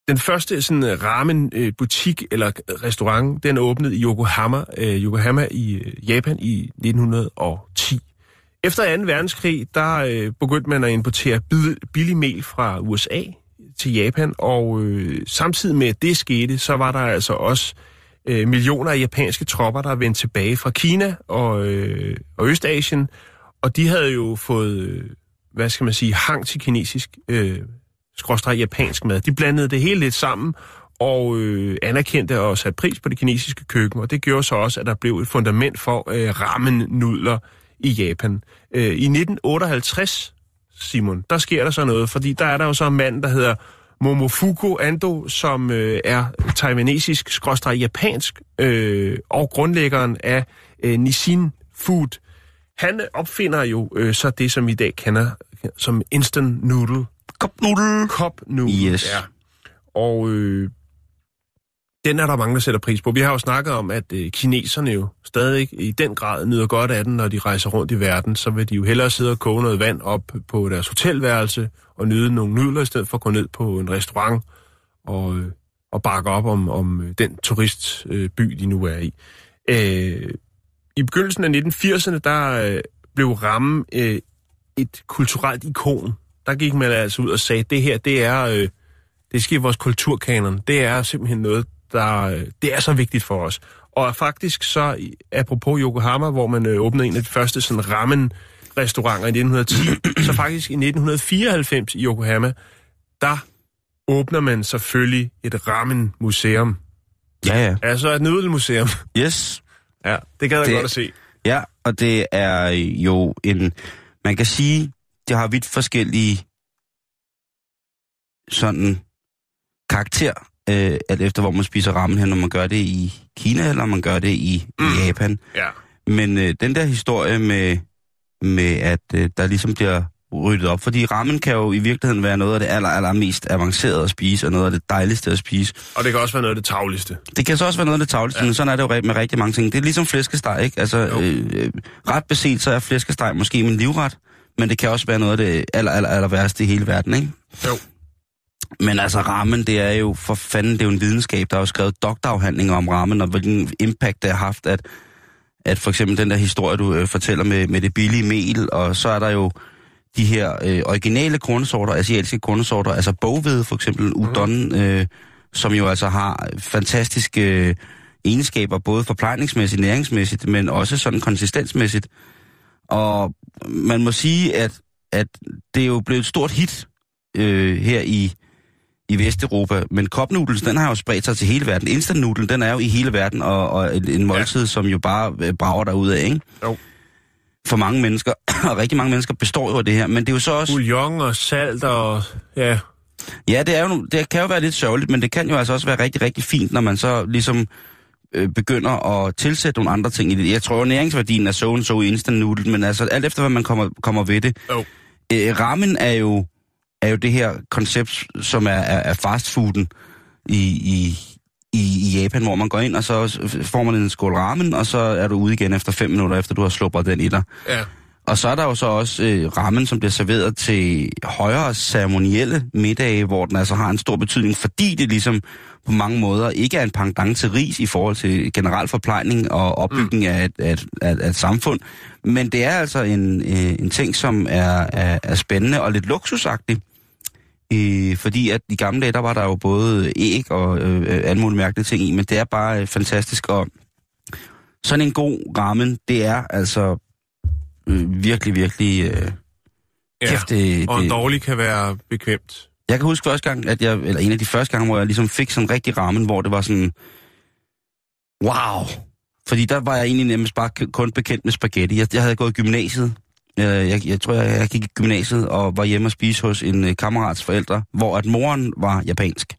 den 0.07 0.17
første 0.17 0.61
sådan 0.61 0.83
øh, 0.83 1.03
ramen 1.03 1.51
øh, 1.55 1.73
butik 1.77 2.23
eller 2.31 2.47
øh, 2.47 2.75
restaurant, 2.83 3.43
den 3.43 3.57
åbnede 3.57 3.95
i 3.95 4.03
Yokohama, 4.03 4.63
øh, 4.77 5.03
Yokohama 5.03 5.47
i 5.51 5.73
øh, 5.73 6.09
Japan 6.09 6.39
i 6.39 6.63
1910. 6.63 7.99
Efter 8.63 8.97
2. 8.97 9.03
verdenskrig, 9.03 9.67
der 9.73 9.95
øh, 9.95 10.31
begyndte 10.39 10.69
man 10.69 10.83
at 10.83 10.91
importere 10.91 11.41
billig 11.93 12.17
mel 12.17 12.43
fra 12.43 12.79
USA 12.79 13.21
til 13.79 13.93
Japan, 13.93 14.33
og 14.37 14.81
øh, 14.81 15.21
samtidig 15.27 15.75
med 15.75 15.87
at 15.87 16.01
det 16.01 16.17
skete, 16.17 16.57
så 16.57 16.77
var 16.77 16.91
der 16.91 16.99
altså 16.99 17.33
også 17.33 17.73
øh, 18.27 18.47
millioner 18.47 18.91
af 18.91 18.99
japanske 18.99 19.45
tropper, 19.45 19.81
der 19.81 19.95
vendte 19.95 20.19
tilbage 20.19 20.57
fra 20.57 20.69
Kina 20.69 21.15
og, 21.27 21.67
øh, 21.67 22.17
og 22.37 22.47
Østasien, 22.47 23.09
og 23.61 23.75
de 23.75 23.87
havde 23.87 24.13
jo 24.13 24.35
fået, 24.35 24.77
øh, 24.77 25.09
hvad 25.53 25.69
skal 25.69 25.83
man 25.83 25.93
sige, 25.93 26.13
hang 26.13 26.47
til 26.47 26.59
kinesisk, 26.59 27.17
øh, 27.29 27.59
skråstrej 28.17 28.53
japansk 28.53 29.05
mad. 29.05 29.21
De 29.21 29.35
blandede 29.35 29.67
det 29.67 29.81
hele 29.81 29.99
lidt 29.99 30.13
sammen, 30.13 30.53
og 30.99 31.37
øh, 31.37 31.77
anerkendte 31.81 32.39
og 32.39 32.57
satte 32.57 32.75
pris 32.75 32.99
på 32.99 33.09
det 33.09 33.17
kinesiske 33.17 33.65
køkken, 33.65 33.99
og 33.99 34.11
det 34.11 34.21
gjorde 34.21 34.43
så 34.43 34.55
også, 34.55 34.79
at 34.79 34.85
der 34.85 34.93
blev 34.93 35.19
et 35.19 35.27
fundament 35.27 35.79
for 35.79 36.11
øh, 36.11 36.41
ramen-nudler 36.41 37.37
i 37.79 37.89
Japan. 37.89 38.43
Øh, 38.75 38.83
I 38.83 38.87
1958, 38.87 40.33
Simon, 40.75 41.25
der 41.29 41.37
sker 41.37 41.63
der 41.63 41.71
så 41.71 41.85
noget, 41.85 42.09
fordi 42.09 42.33
der 42.33 42.45
er 42.45 42.57
der 42.57 42.65
jo 42.65 42.73
så 42.73 42.87
en 42.87 42.93
mand, 42.93 43.23
der 43.23 43.29
hedder 43.29 43.55
Momofuku 44.01 44.77
Ando, 44.77 45.27
som 45.27 45.71
øh, 45.71 45.99
er 46.05 46.25
taiwanesisk, 46.55 47.29
skråstrej 47.29 47.73
japansk, 47.73 48.41
øh, 48.59 49.17
og 49.29 49.49
grundlæggeren 49.49 50.17
af 50.23 50.45
øh, 50.83 50.99
Nissin 50.99 51.51
Food. 51.75 52.19
Han 52.77 53.01
opfinder 53.13 53.63
jo 53.63 53.89
øh, 53.95 54.13
så 54.13 54.29
det, 54.29 54.51
som 54.51 54.67
vi 54.67 54.71
i 54.71 54.75
dag 54.75 54.95
kender 54.95 55.29
som 55.77 56.01
instant 56.11 56.63
noodle. 56.63 57.05
Cup 58.07 58.41
noodle, 58.47 58.91
Yes. 58.91 59.05
ja. 59.13 59.19
Og 59.95 60.29
øh, 60.29 60.69
den 62.05 62.19
er 62.19 62.27
der 62.27 62.35
mange, 62.35 62.53
der 62.53 62.59
sætter 62.59 62.79
pris 62.79 63.01
på. 63.01 63.11
Vi 63.11 63.19
har 63.19 63.31
jo 63.31 63.37
snakket 63.37 63.73
om, 63.73 63.91
at 63.91 64.13
øh, 64.13 64.31
kineserne 64.31 64.91
jo 64.91 65.07
stadig 65.23 65.69
i 65.71 65.91
den 65.91 66.15
grad 66.15 66.45
nyder 66.45 66.67
godt 66.67 66.91
af 66.91 67.03
den, 67.03 67.17
når 67.17 67.27
de 67.27 67.39
rejser 67.39 67.69
rundt 67.69 67.91
i 67.91 67.99
verden. 67.99 68.35
Så 68.35 68.49
vil 68.49 68.69
de 68.69 68.75
jo 68.75 68.83
hellere 68.83 69.09
sidde 69.09 69.31
og 69.31 69.39
koge 69.39 69.61
noget 69.63 69.79
vand 69.79 70.01
op 70.01 70.31
på 70.47 70.69
deres 70.69 70.87
hotelværelse 70.87 71.69
og 71.97 72.07
nyde 72.07 72.35
nogle 72.35 72.53
nudler, 72.53 72.81
i 72.81 72.85
stedet 72.85 73.07
for 73.07 73.17
at 73.17 73.21
gå 73.21 73.29
ned 73.29 73.47
på 73.47 73.79
en 73.79 73.89
restaurant 73.91 74.43
og, 75.07 75.37
øh, 75.37 75.51
og 75.91 76.01
bakke 76.01 76.29
op 76.29 76.45
om, 76.45 76.69
om 76.69 77.01
øh, 77.01 77.13
den 77.17 77.37
turistby, 77.37 78.43
de 78.59 78.65
nu 78.65 78.83
er 78.85 78.97
i. 78.97 79.13
Øh, 79.69 80.33
I 80.97 81.03
begyndelsen 81.03 81.43
af 81.43 81.49
1980'erne, 81.49 82.17
der 82.17 82.51
øh, 82.75 82.81
blev 83.15 83.31
ramme 83.31 83.85
øh, 83.93 84.19
et 84.77 85.03
kulturelt 85.07 85.63
ikon. 85.63 86.13
Der 86.45 86.55
gik 86.55 86.73
man 86.73 86.91
altså 86.91 87.21
ud 87.21 87.29
og 87.29 87.39
sagde, 87.39 87.63
det 87.63 87.81
her, 87.81 87.97
det 87.97 88.23
er... 88.23 88.45
Øh, 88.45 88.69
det 89.31 89.51
i 89.51 89.55
vores 89.57 89.75
kulturkanon. 89.75 90.59
Det 90.67 90.83
er 90.83 91.03
simpelthen 91.03 91.41
noget, 91.41 91.65
der 91.91 92.21
øh, 92.21 92.41
det 92.61 92.73
er 92.75 92.79
så 92.79 92.93
vigtigt 92.93 93.23
for 93.23 93.45
os. 93.45 93.59
Og 93.91 94.15
faktisk 94.15 94.63
så, 94.63 94.97
apropos 95.31 95.79
Yokohama, 95.81 96.29
hvor 96.29 96.47
man 96.47 96.65
øh, 96.65 96.81
åbnede 96.81 97.07
en 97.07 97.15
af 97.15 97.23
de 97.23 97.29
første 97.29 97.61
sådan 97.61 97.89
ramen 97.89 98.31
restauranter 98.77 99.25
i 99.25 99.29
1910, 99.29 100.23
så 100.25 100.33
faktisk 100.33 100.69
i 100.69 100.73
1994 100.73 101.95
i 101.95 102.03
Yokohama, 102.03 102.53
der 103.21 103.37
åbner 104.07 104.39
man 104.39 104.63
selvfølgelig 104.63 105.31
et 105.43 105.67
ramen-museum. 105.67 106.77
Ja, 107.45 107.65
ja. 107.65 107.75
Altså 107.81 108.09
et 108.13 108.21
nudelmuseum. 108.21 108.87
Yes. 109.17 109.63
Ja, 110.05 110.17
det 110.39 110.49
gad 110.49 110.57
jeg 110.57 110.67
Det- 110.67 110.75
godt 110.75 110.83
at 110.85 110.91
se. 110.91 111.11
Ja, 111.45 111.61
og 111.83 111.99
det 111.99 112.25
er 112.31 112.67
jo 112.77 113.33
en... 113.43 113.73
Man 114.25 114.35
kan 114.35 114.45
sige, 114.45 114.91
det 115.27 115.37
har 115.37 115.47
vidt 115.47 115.65
forskellige 115.65 116.45
sådan 118.51 118.99
karakter, 119.89 120.33
øh, 120.69 120.99
alt 121.09 121.21
efter 121.21 121.41
hvor 121.41 121.51
man 121.51 121.63
spiser 121.63 121.91
rammen 121.91 122.19
hen, 122.19 122.29
når 122.29 122.35
man 122.35 122.49
gør 122.49 122.67
det 122.67 122.75
i 122.75 123.23
Kina, 123.37 123.69
eller 123.69 123.85
man 123.85 124.01
gør 124.01 124.19
det 124.19 124.29
i, 124.29 124.65
mm. 124.79 124.85
i 124.85 125.05
Japan. 125.05 125.39
Ja. 125.55 125.67
Men 126.07 126.37
øh, 126.37 126.53
den 126.59 126.75
der 126.75 126.83
historie 126.83 127.39
med, 127.39 127.77
med 128.41 128.75
at 128.79 128.99
øh, 129.13 129.29
der 129.37 129.47
ligesom 129.47 129.73
bliver 129.73 130.03
ryddet 130.33 130.67
op, 130.67 130.81
fordi 130.81 131.05
rammen 131.05 131.39
kan 131.39 131.53
jo 131.53 131.73
i 131.73 131.79
virkeligheden 131.79 132.23
være 132.23 132.37
noget 132.37 132.53
af 132.53 132.59
det 132.59 132.67
aller, 132.67 132.89
aller 132.89 133.13
mest 133.13 133.47
avancerede 133.49 134.03
at 134.03 134.09
spise, 134.09 134.47
og 134.47 134.51
noget 134.51 134.65
af 134.65 134.71
det 134.71 134.81
dejligste 134.89 135.31
at 135.31 135.37
spise. 135.37 135.73
Og 135.95 136.03
det 136.03 136.11
kan 136.11 136.21
også 136.21 136.33
være 136.33 136.41
noget 136.41 136.55
af 136.55 136.55
det 136.55 136.65
tavligste. 136.65 137.17
Det 137.37 137.45
kan 137.45 137.57
så 137.57 137.65
også 137.65 137.79
være 137.79 137.85
noget 137.85 137.99
af 137.99 138.05
det 138.05 138.09
tavligste, 138.09 138.39
ja. 138.39 138.45
men 138.45 138.53
sådan 138.53 138.71
er 138.71 138.75
det 138.75 138.83
jo 138.83 138.87
med 138.87 139.15
rigtig 139.15 139.39
mange 139.39 139.53
ting. 139.53 139.71
Det 139.71 139.77
er 139.77 139.83
ligesom 139.83 140.05
flæskesteg, 140.05 140.63
ikke? 140.63 140.79
Altså, 140.79 140.97
Jo. 140.97 141.21
øh, 141.21 141.49
øh, 141.53 141.71
ret 142.07 142.23
beset, 142.29 142.61
så 142.61 142.71
er 142.71 142.79
flæskesteg 142.79 143.35
måske 143.35 143.63
min 143.63 143.77
livret, 143.77 144.17
men 144.57 144.69
det 144.69 144.77
kan 144.77 144.89
også 144.89 145.05
være 145.05 145.19
noget 145.19 145.31
af 145.31 145.37
det 145.37 145.65
aller, 145.73 145.91
aller, 145.91 146.09
aller 146.09 146.27
værste 146.27 146.63
i 146.63 146.67
hele 146.67 146.87
verden, 146.87 147.13
ikke? 147.13 147.31
Jo. 147.65 147.77
Men 148.79 148.99
altså, 148.99 149.21
rammen, 149.21 149.63
det 149.63 149.79
er 149.79 149.91
jo 149.91 150.13
for 150.13 150.35
fanden, 150.35 150.73
det 150.73 150.81
er 150.81 150.85
jo 150.85 150.91
en 150.91 151.01
videnskab. 151.01 151.47
Der 151.51 151.55
er 151.55 151.61
jo 151.61 151.65
skrevet 151.65 152.03
doktorafhandlinger 152.03 152.75
om 152.75 152.87
rammen, 152.87 153.21
og 153.21 153.27
hvilken 153.27 153.73
impact 153.79 154.23
det 154.23 154.31
har 154.31 154.37
haft, 154.37 154.67
at, 154.67 154.87
at 155.65 155.79
for 155.79 155.89
eksempel 155.89 156.17
den 156.17 156.29
der 156.29 156.35
historie, 156.35 156.77
du 156.77 156.93
øh, 156.93 157.07
fortæller 157.07 157.43
med, 157.43 157.67
med 157.67 157.81
det 157.81 157.93
billige 157.93 158.23
mel, 158.23 158.69
og 158.71 158.95
så 158.95 159.09
er 159.09 159.19
der 159.19 159.29
jo 159.29 159.51
de 160.17 160.25
her 160.25 160.55
øh, 160.63 160.81
originale 160.85 161.39
kornsorter, 161.39 161.93
asiatiske 161.93 162.39
kornsorter, 162.39 162.91
altså 162.91 163.13
boghvede 163.21 163.63
for 163.63 163.75
eksempel, 163.75 164.13
udon, 164.13 164.75
øh, 164.75 165.05
som 165.53 165.73
jo 165.73 165.87
altså 165.87 166.09
har 166.09 166.47
fantastiske 166.57 167.41
øh, 167.41 167.75
egenskaber, 168.25 168.79
både 168.79 169.03
forplejningsmæssigt, 169.03 169.81
næringsmæssigt, 169.81 170.47
men 170.47 170.69
også 170.69 170.97
sådan 170.97 171.19
konsistensmæssigt. 171.19 172.07
Og 172.87 173.33
man 173.67 174.03
må 174.03 174.11
sige, 174.11 174.55
at, 174.55 174.79
at 175.11 175.27
det 175.73 175.83
er 175.83 175.87
jo 175.87 175.99
blevet 176.05 176.19
et 176.19 176.25
stort 176.25 176.51
hit 176.51 176.87
øh, 177.37 177.77
her 177.77 178.01
i, 178.01 178.33
i 179.09 179.19
Vesteuropa, 179.19 179.83
men 179.91 180.07
cup 180.07 180.31
noodles, 180.31 180.61
den 180.61 180.77
har 180.77 180.89
jo 180.89 180.95
spredt 180.95 181.25
sig 181.25 181.37
til 181.37 181.47
hele 181.47 181.65
verden. 181.65 181.87
Instant 181.87 182.19
noodle, 182.19 182.47
den 182.47 182.61
er 182.61 182.71
jo 182.71 182.79
i 182.79 182.87
hele 182.87 183.13
verden, 183.13 183.41
og, 183.41 183.69
og 183.69 183.97
en, 183.97 184.09
en 184.09 184.23
måltid, 184.23 184.61
ja. 184.61 184.67
som 184.67 184.85
jo 184.85 184.99
bare 184.99 185.33
øh, 185.39 185.53
brager 185.53 185.83
derud 185.83 186.09
af, 186.09 186.23
ikke? 186.23 186.39
Jo. 186.63 186.77
For 187.67 187.77
mange 187.77 188.01
mennesker, 188.01 188.33
og 188.69 188.77
rigtig 188.77 188.97
mange 188.97 189.09
mennesker 189.09 189.33
består 189.33 189.71
jo 189.71 189.77
af 189.77 189.85
det 189.85 189.93
her, 189.93 190.07
men 190.07 190.25
det 190.25 190.29
er 190.29 190.35
jo 190.35 190.39
så 190.39 190.51
også... 190.51 190.73
Bouillon 190.73 191.21
og 191.21 191.35
salt 191.35 191.83
og... 191.83 192.21
Ja, 192.55 192.79
Ja, 193.47 193.63
det, 193.63 193.75
er 193.75 193.89
jo, 193.89 194.05
det 194.05 194.29
kan 194.29 194.41
jo 194.41 194.47
være 194.47 194.61
lidt 194.61 194.73
sørgeligt, 194.73 195.11
men 195.11 195.21
det 195.21 195.31
kan 195.31 195.49
jo 195.49 195.55
altså 195.55 195.73
også 195.73 195.85
være 195.85 195.99
rigtig, 195.99 196.21
rigtig 196.21 196.43
fint, 196.43 196.71
når 196.71 196.81
man 196.81 196.97
så 196.97 197.25
ligesom 197.25 197.67
øh, 198.33 198.49
begynder 198.49 198.89
at 198.89 199.35
tilsætte 199.35 199.79
nogle 199.79 199.91
andre 199.91 200.09
ting 200.09 200.31
i 200.31 200.35
det. 200.35 200.51
Jeg 200.51 200.63
tror 200.63 200.77
jo, 200.77 200.85
næringsværdien 200.85 201.47
er 201.47 201.51
so 201.51 201.75
and 201.75 201.83
so 201.83 202.01
i 202.01 202.07
instant 202.07 202.39
noodle, 202.39 202.71
men 202.71 202.83
altså 202.83 203.05
alt 203.05 203.25
efter, 203.25 203.41
hvad 203.41 203.49
man 203.49 203.63
kommer, 203.63 203.89
kommer 204.03 204.23
ved 204.23 204.41
det. 204.41 204.57
Jo. 204.69 204.85
Øh, 205.33 205.59
ramen 205.59 205.97
er 205.97 206.11
jo, 206.11 206.45
er 207.01 207.07
jo 207.07 207.15
det 207.15 207.31
her 207.31 207.53
koncept, 207.71 208.25
som 208.41 208.65
er, 208.65 208.71
er, 208.71 208.99
er 208.99 209.13
fastfooden 209.13 209.87
i, 210.49 210.63
i, 210.65 211.17
i, 211.73 212.17
i 212.17 212.21
Japan, 212.21 212.43
hvor 212.43 212.55
man 212.55 212.69
går 212.69 212.79
ind, 212.79 212.95
og 212.95 213.03
så 213.03 213.39
får 213.63 213.83
man 213.83 213.95
en 213.95 214.09
skål 214.09 214.33
ramen, 214.33 214.73
og 214.73 214.85
så 214.85 214.97
er 214.97 215.27
du 215.27 215.35
ude 215.35 215.53
igen 215.53 215.73
efter 215.73 215.91
fem 215.91 216.09
minutter, 216.09 216.37
efter 216.37 216.55
du 216.55 216.61
har 216.61 216.69
sluppet 216.69 217.05
den 217.05 217.19
i 217.19 217.27
dig. 217.27 217.43
ja. 217.69 217.83
Og 218.27 218.37
så 218.37 218.47
er 218.47 218.55
der 218.55 218.63
jo 218.63 218.75
så 218.75 218.85
også 218.85 219.23
øh, 219.23 219.57
rammen, 219.57 219.85
som 219.85 219.99
bliver 219.99 220.11
serveret 220.11 220.57
til 220.57 221.11
højere 221.23 221.73
ceremonielle 221.73 222.65
middage, 222.73 223.25
hvor 223.25 223.45
den 223.45 223.55
altså 223.55 223.75
har 223.75 223.89
en 223.89 223.97
stor 223.97 224.15
betydning, 224.15 224.57
fordi 224.57 224.95
det 224.95 225.09
ligesom 225.09 225.41
på 225.85 225.91
mange 225.91 226.19
måder 226.19 226.49
ikke 226.49 226.77
er 226.77 226.83
en 226.83 226.91
pendant 226.91 227.37
til 227.37 227.49
ris 227.49 227.79
i 227.79 227.85
forhold 227.85 228.15
til 228.15 228.53
generel 228.53 228.87
forplejning 228.87 229.51
og 229.51 229.77
opbygning 229.77 230.23
mm. 230.23 230.29
af, 230.29 230.45
et, 230.45 230.51
af, 230.59 230.73
et, 230.73 230.87
af, 231.01 231.29
et- 231.29 231.35
samfund. 231.35 231.79
Men 232.23 232.49
det 232.49 232.63
er 232.63 232.71
altså 232.71 233.03
en, 233.03 233.41
øh, 233.41 233.75
en 233.79 233.89
ting, 233.89 234.15
som 234.15 234.47
er, 234.49 234.87
er, 234.93 235.19
er 235.23 235.35
spændende 235.35 235.81
og 235.81 235.91
lidt 235.91 236.05
luksusagtig. 236.05 236.77
Øh, 237.73 238.17
fordi 238.17 238.49
at 238.49 238.61
i 238.69 238.75
gamle 238.75 239.01
dage, 239.01 239.11
der 239.11 239.19
var 239.19 239.33
der 239.33 239.43
jo 239.43 239.55
både 239.55 240.13
æg 240.15 240.51
og 240.51 240.79
øh, 240.79 241.21
alle 241.23 241.41
mulige 241.41 241.57
mærkelige 241.57 241.83
ting 241.83 242.01
i, 242.01 242.11
men 242.11 242.25
det 242.25 242.37
er 242.37 242.43
bare 242.43 242.81
øh, 242.81 242.87
fantastisk. 242.87 243.49
Og 243.49 243.67
sådan 244.85 245.05
en 245.05 245.11
god 245.13 245.39
ramen, 245.57 245.97
det 246.07 246.25
er 246.25 246.43
altså 246.49 247.02
øh, 247.87 248.23
virkelig, 248.23 248.55
virkelig... 248.55 249.11
Øh, 249.11 249.31
ja. 250.21 250.27
kæft, 250.29 250.49
det, 250.49 250.89
Og 250.89 251.01
det, 251.01 251.09
dårlig 251.11 251.41
kan 251.41 251.57
være 251.57 251.97
bekvemt. 252.09 252.69
jeg 252.89 252.97
kan 252.97 253.05
huske 253.05 253.29
første 253.29 253.49
gang, 253.49 253.67
at 253.67 253.81
jeg, 253.81 253.93
eller 253.93 254.21
en 254.21 254.31
af 254.31 254.39
de 254.39 254.45
første 254.45 254.71
gange, 254.71 254.87
hvor 254.87 254.97
jeg 254.97 255.05
ligesom 255.05 255.29
fik 255.29 255.51
sådan 255.51 255.69
rigtig 255.69 255.97
ramen, 255.97 256.25
hvor 256.25 256.41
det 256.41 256.51
var 256.51 256.61
sådan, 256.61 256.91
wow. 258.43 258.85
Fordi 259.47 259.65
der 259.65 259.79
var 259.79 259.95
jeg 259.95 260.05
egentlig 260.05 260.25
nemmest 260.27 260.55
bare 260.55 260.69
kun 260.91 261.11
bekendt 261.11 261.45
med 261.45 261.51
spaghetti. 261.51 261.97
Jeg, 261.97 262.13
jeg 262.13 262.21
havde 262.21 262.35
gået 262.35 262.49
i 262.49 262.61
gymnasiet, 262.61 263.15
Øh, 263.59 263.65
jeg, 263.65 264.05
jeg 264.05 264.21
tror, 264.21 264.33
jeg, 264.33 264.59
jeg 264.59 264.69
gik 264.69 264.83
i 264.83 264.87
gymnasiet 264.95 265.47
og 265.47 265.77
var 265.77 265.83
hjemme 265.83 266.07
og 266.07 266.11
spise 266.11 266.41
hos 266.41 266.63
en 266.63 266.83
øh, 266.83 266.95
kammerats 266.95 267.43
forældre, 267.43 267.83
hvor 267.93 268.17
at 268.17 268.25
moren 268.25 268.73
var 268.77 269.03
japansk. 269.05 269.53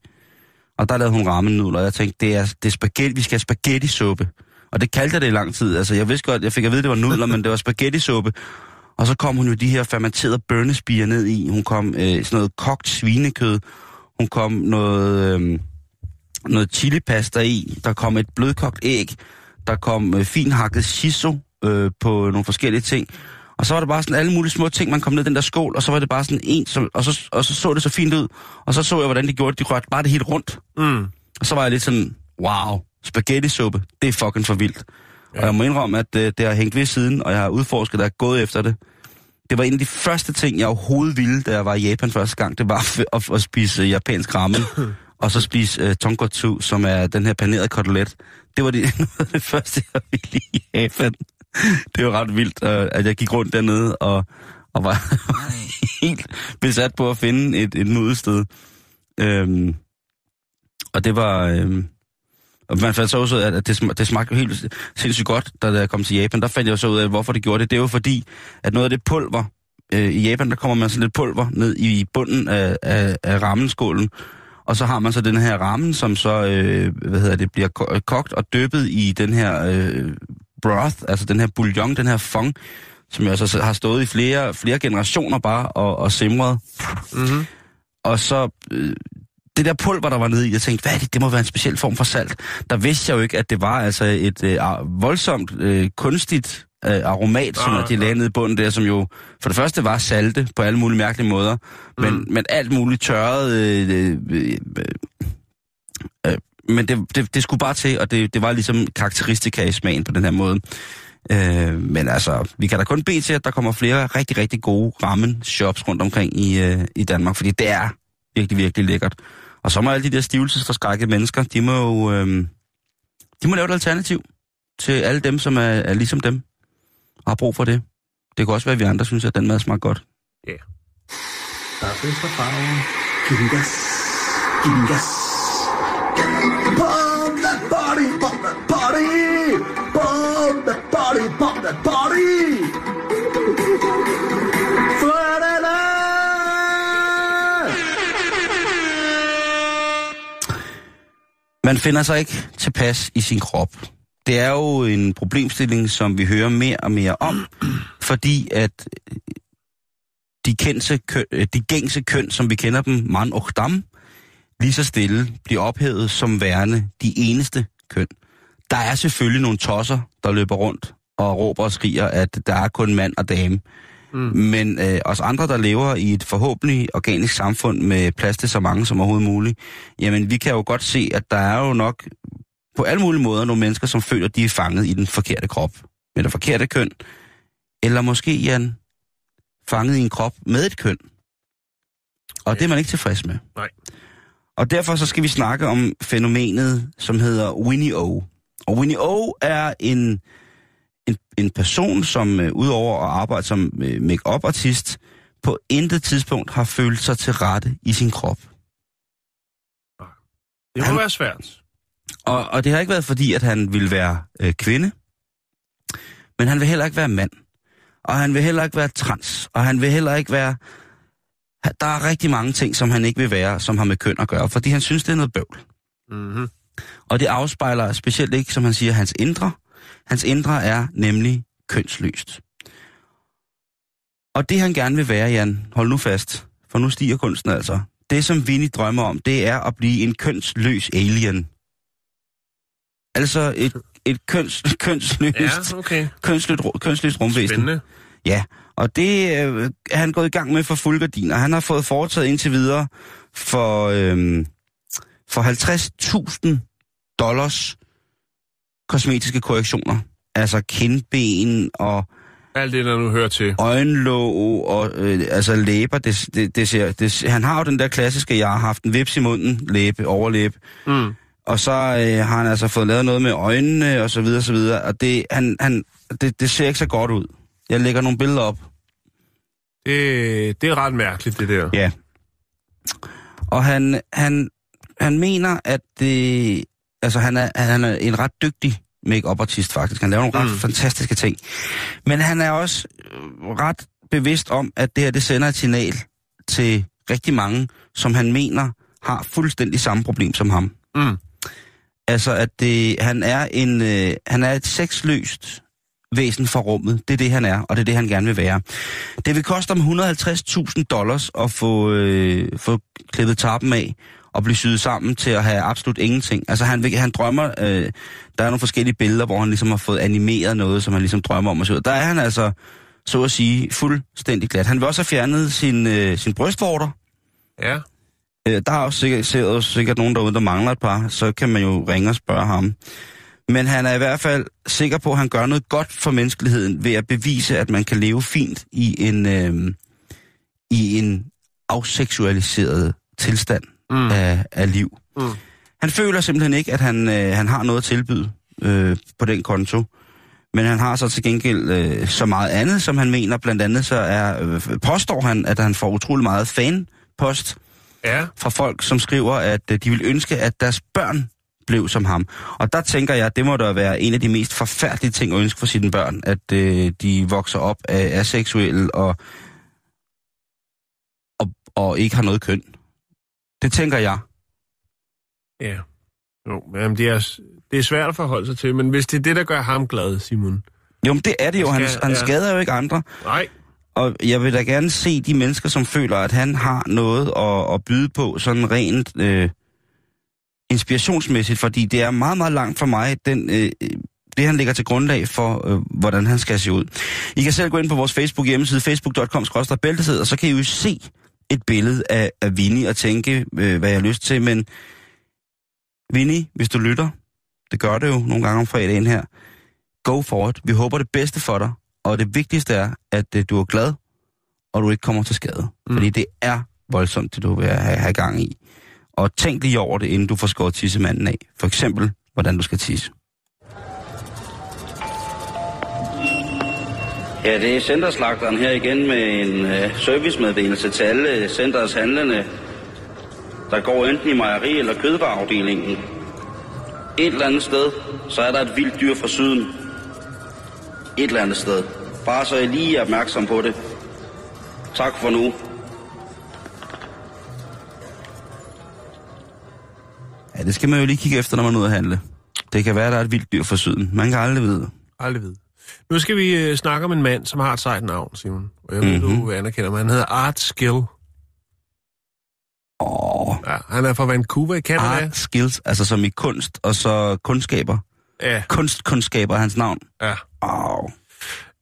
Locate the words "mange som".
178.60-179.00, 297.34-298.14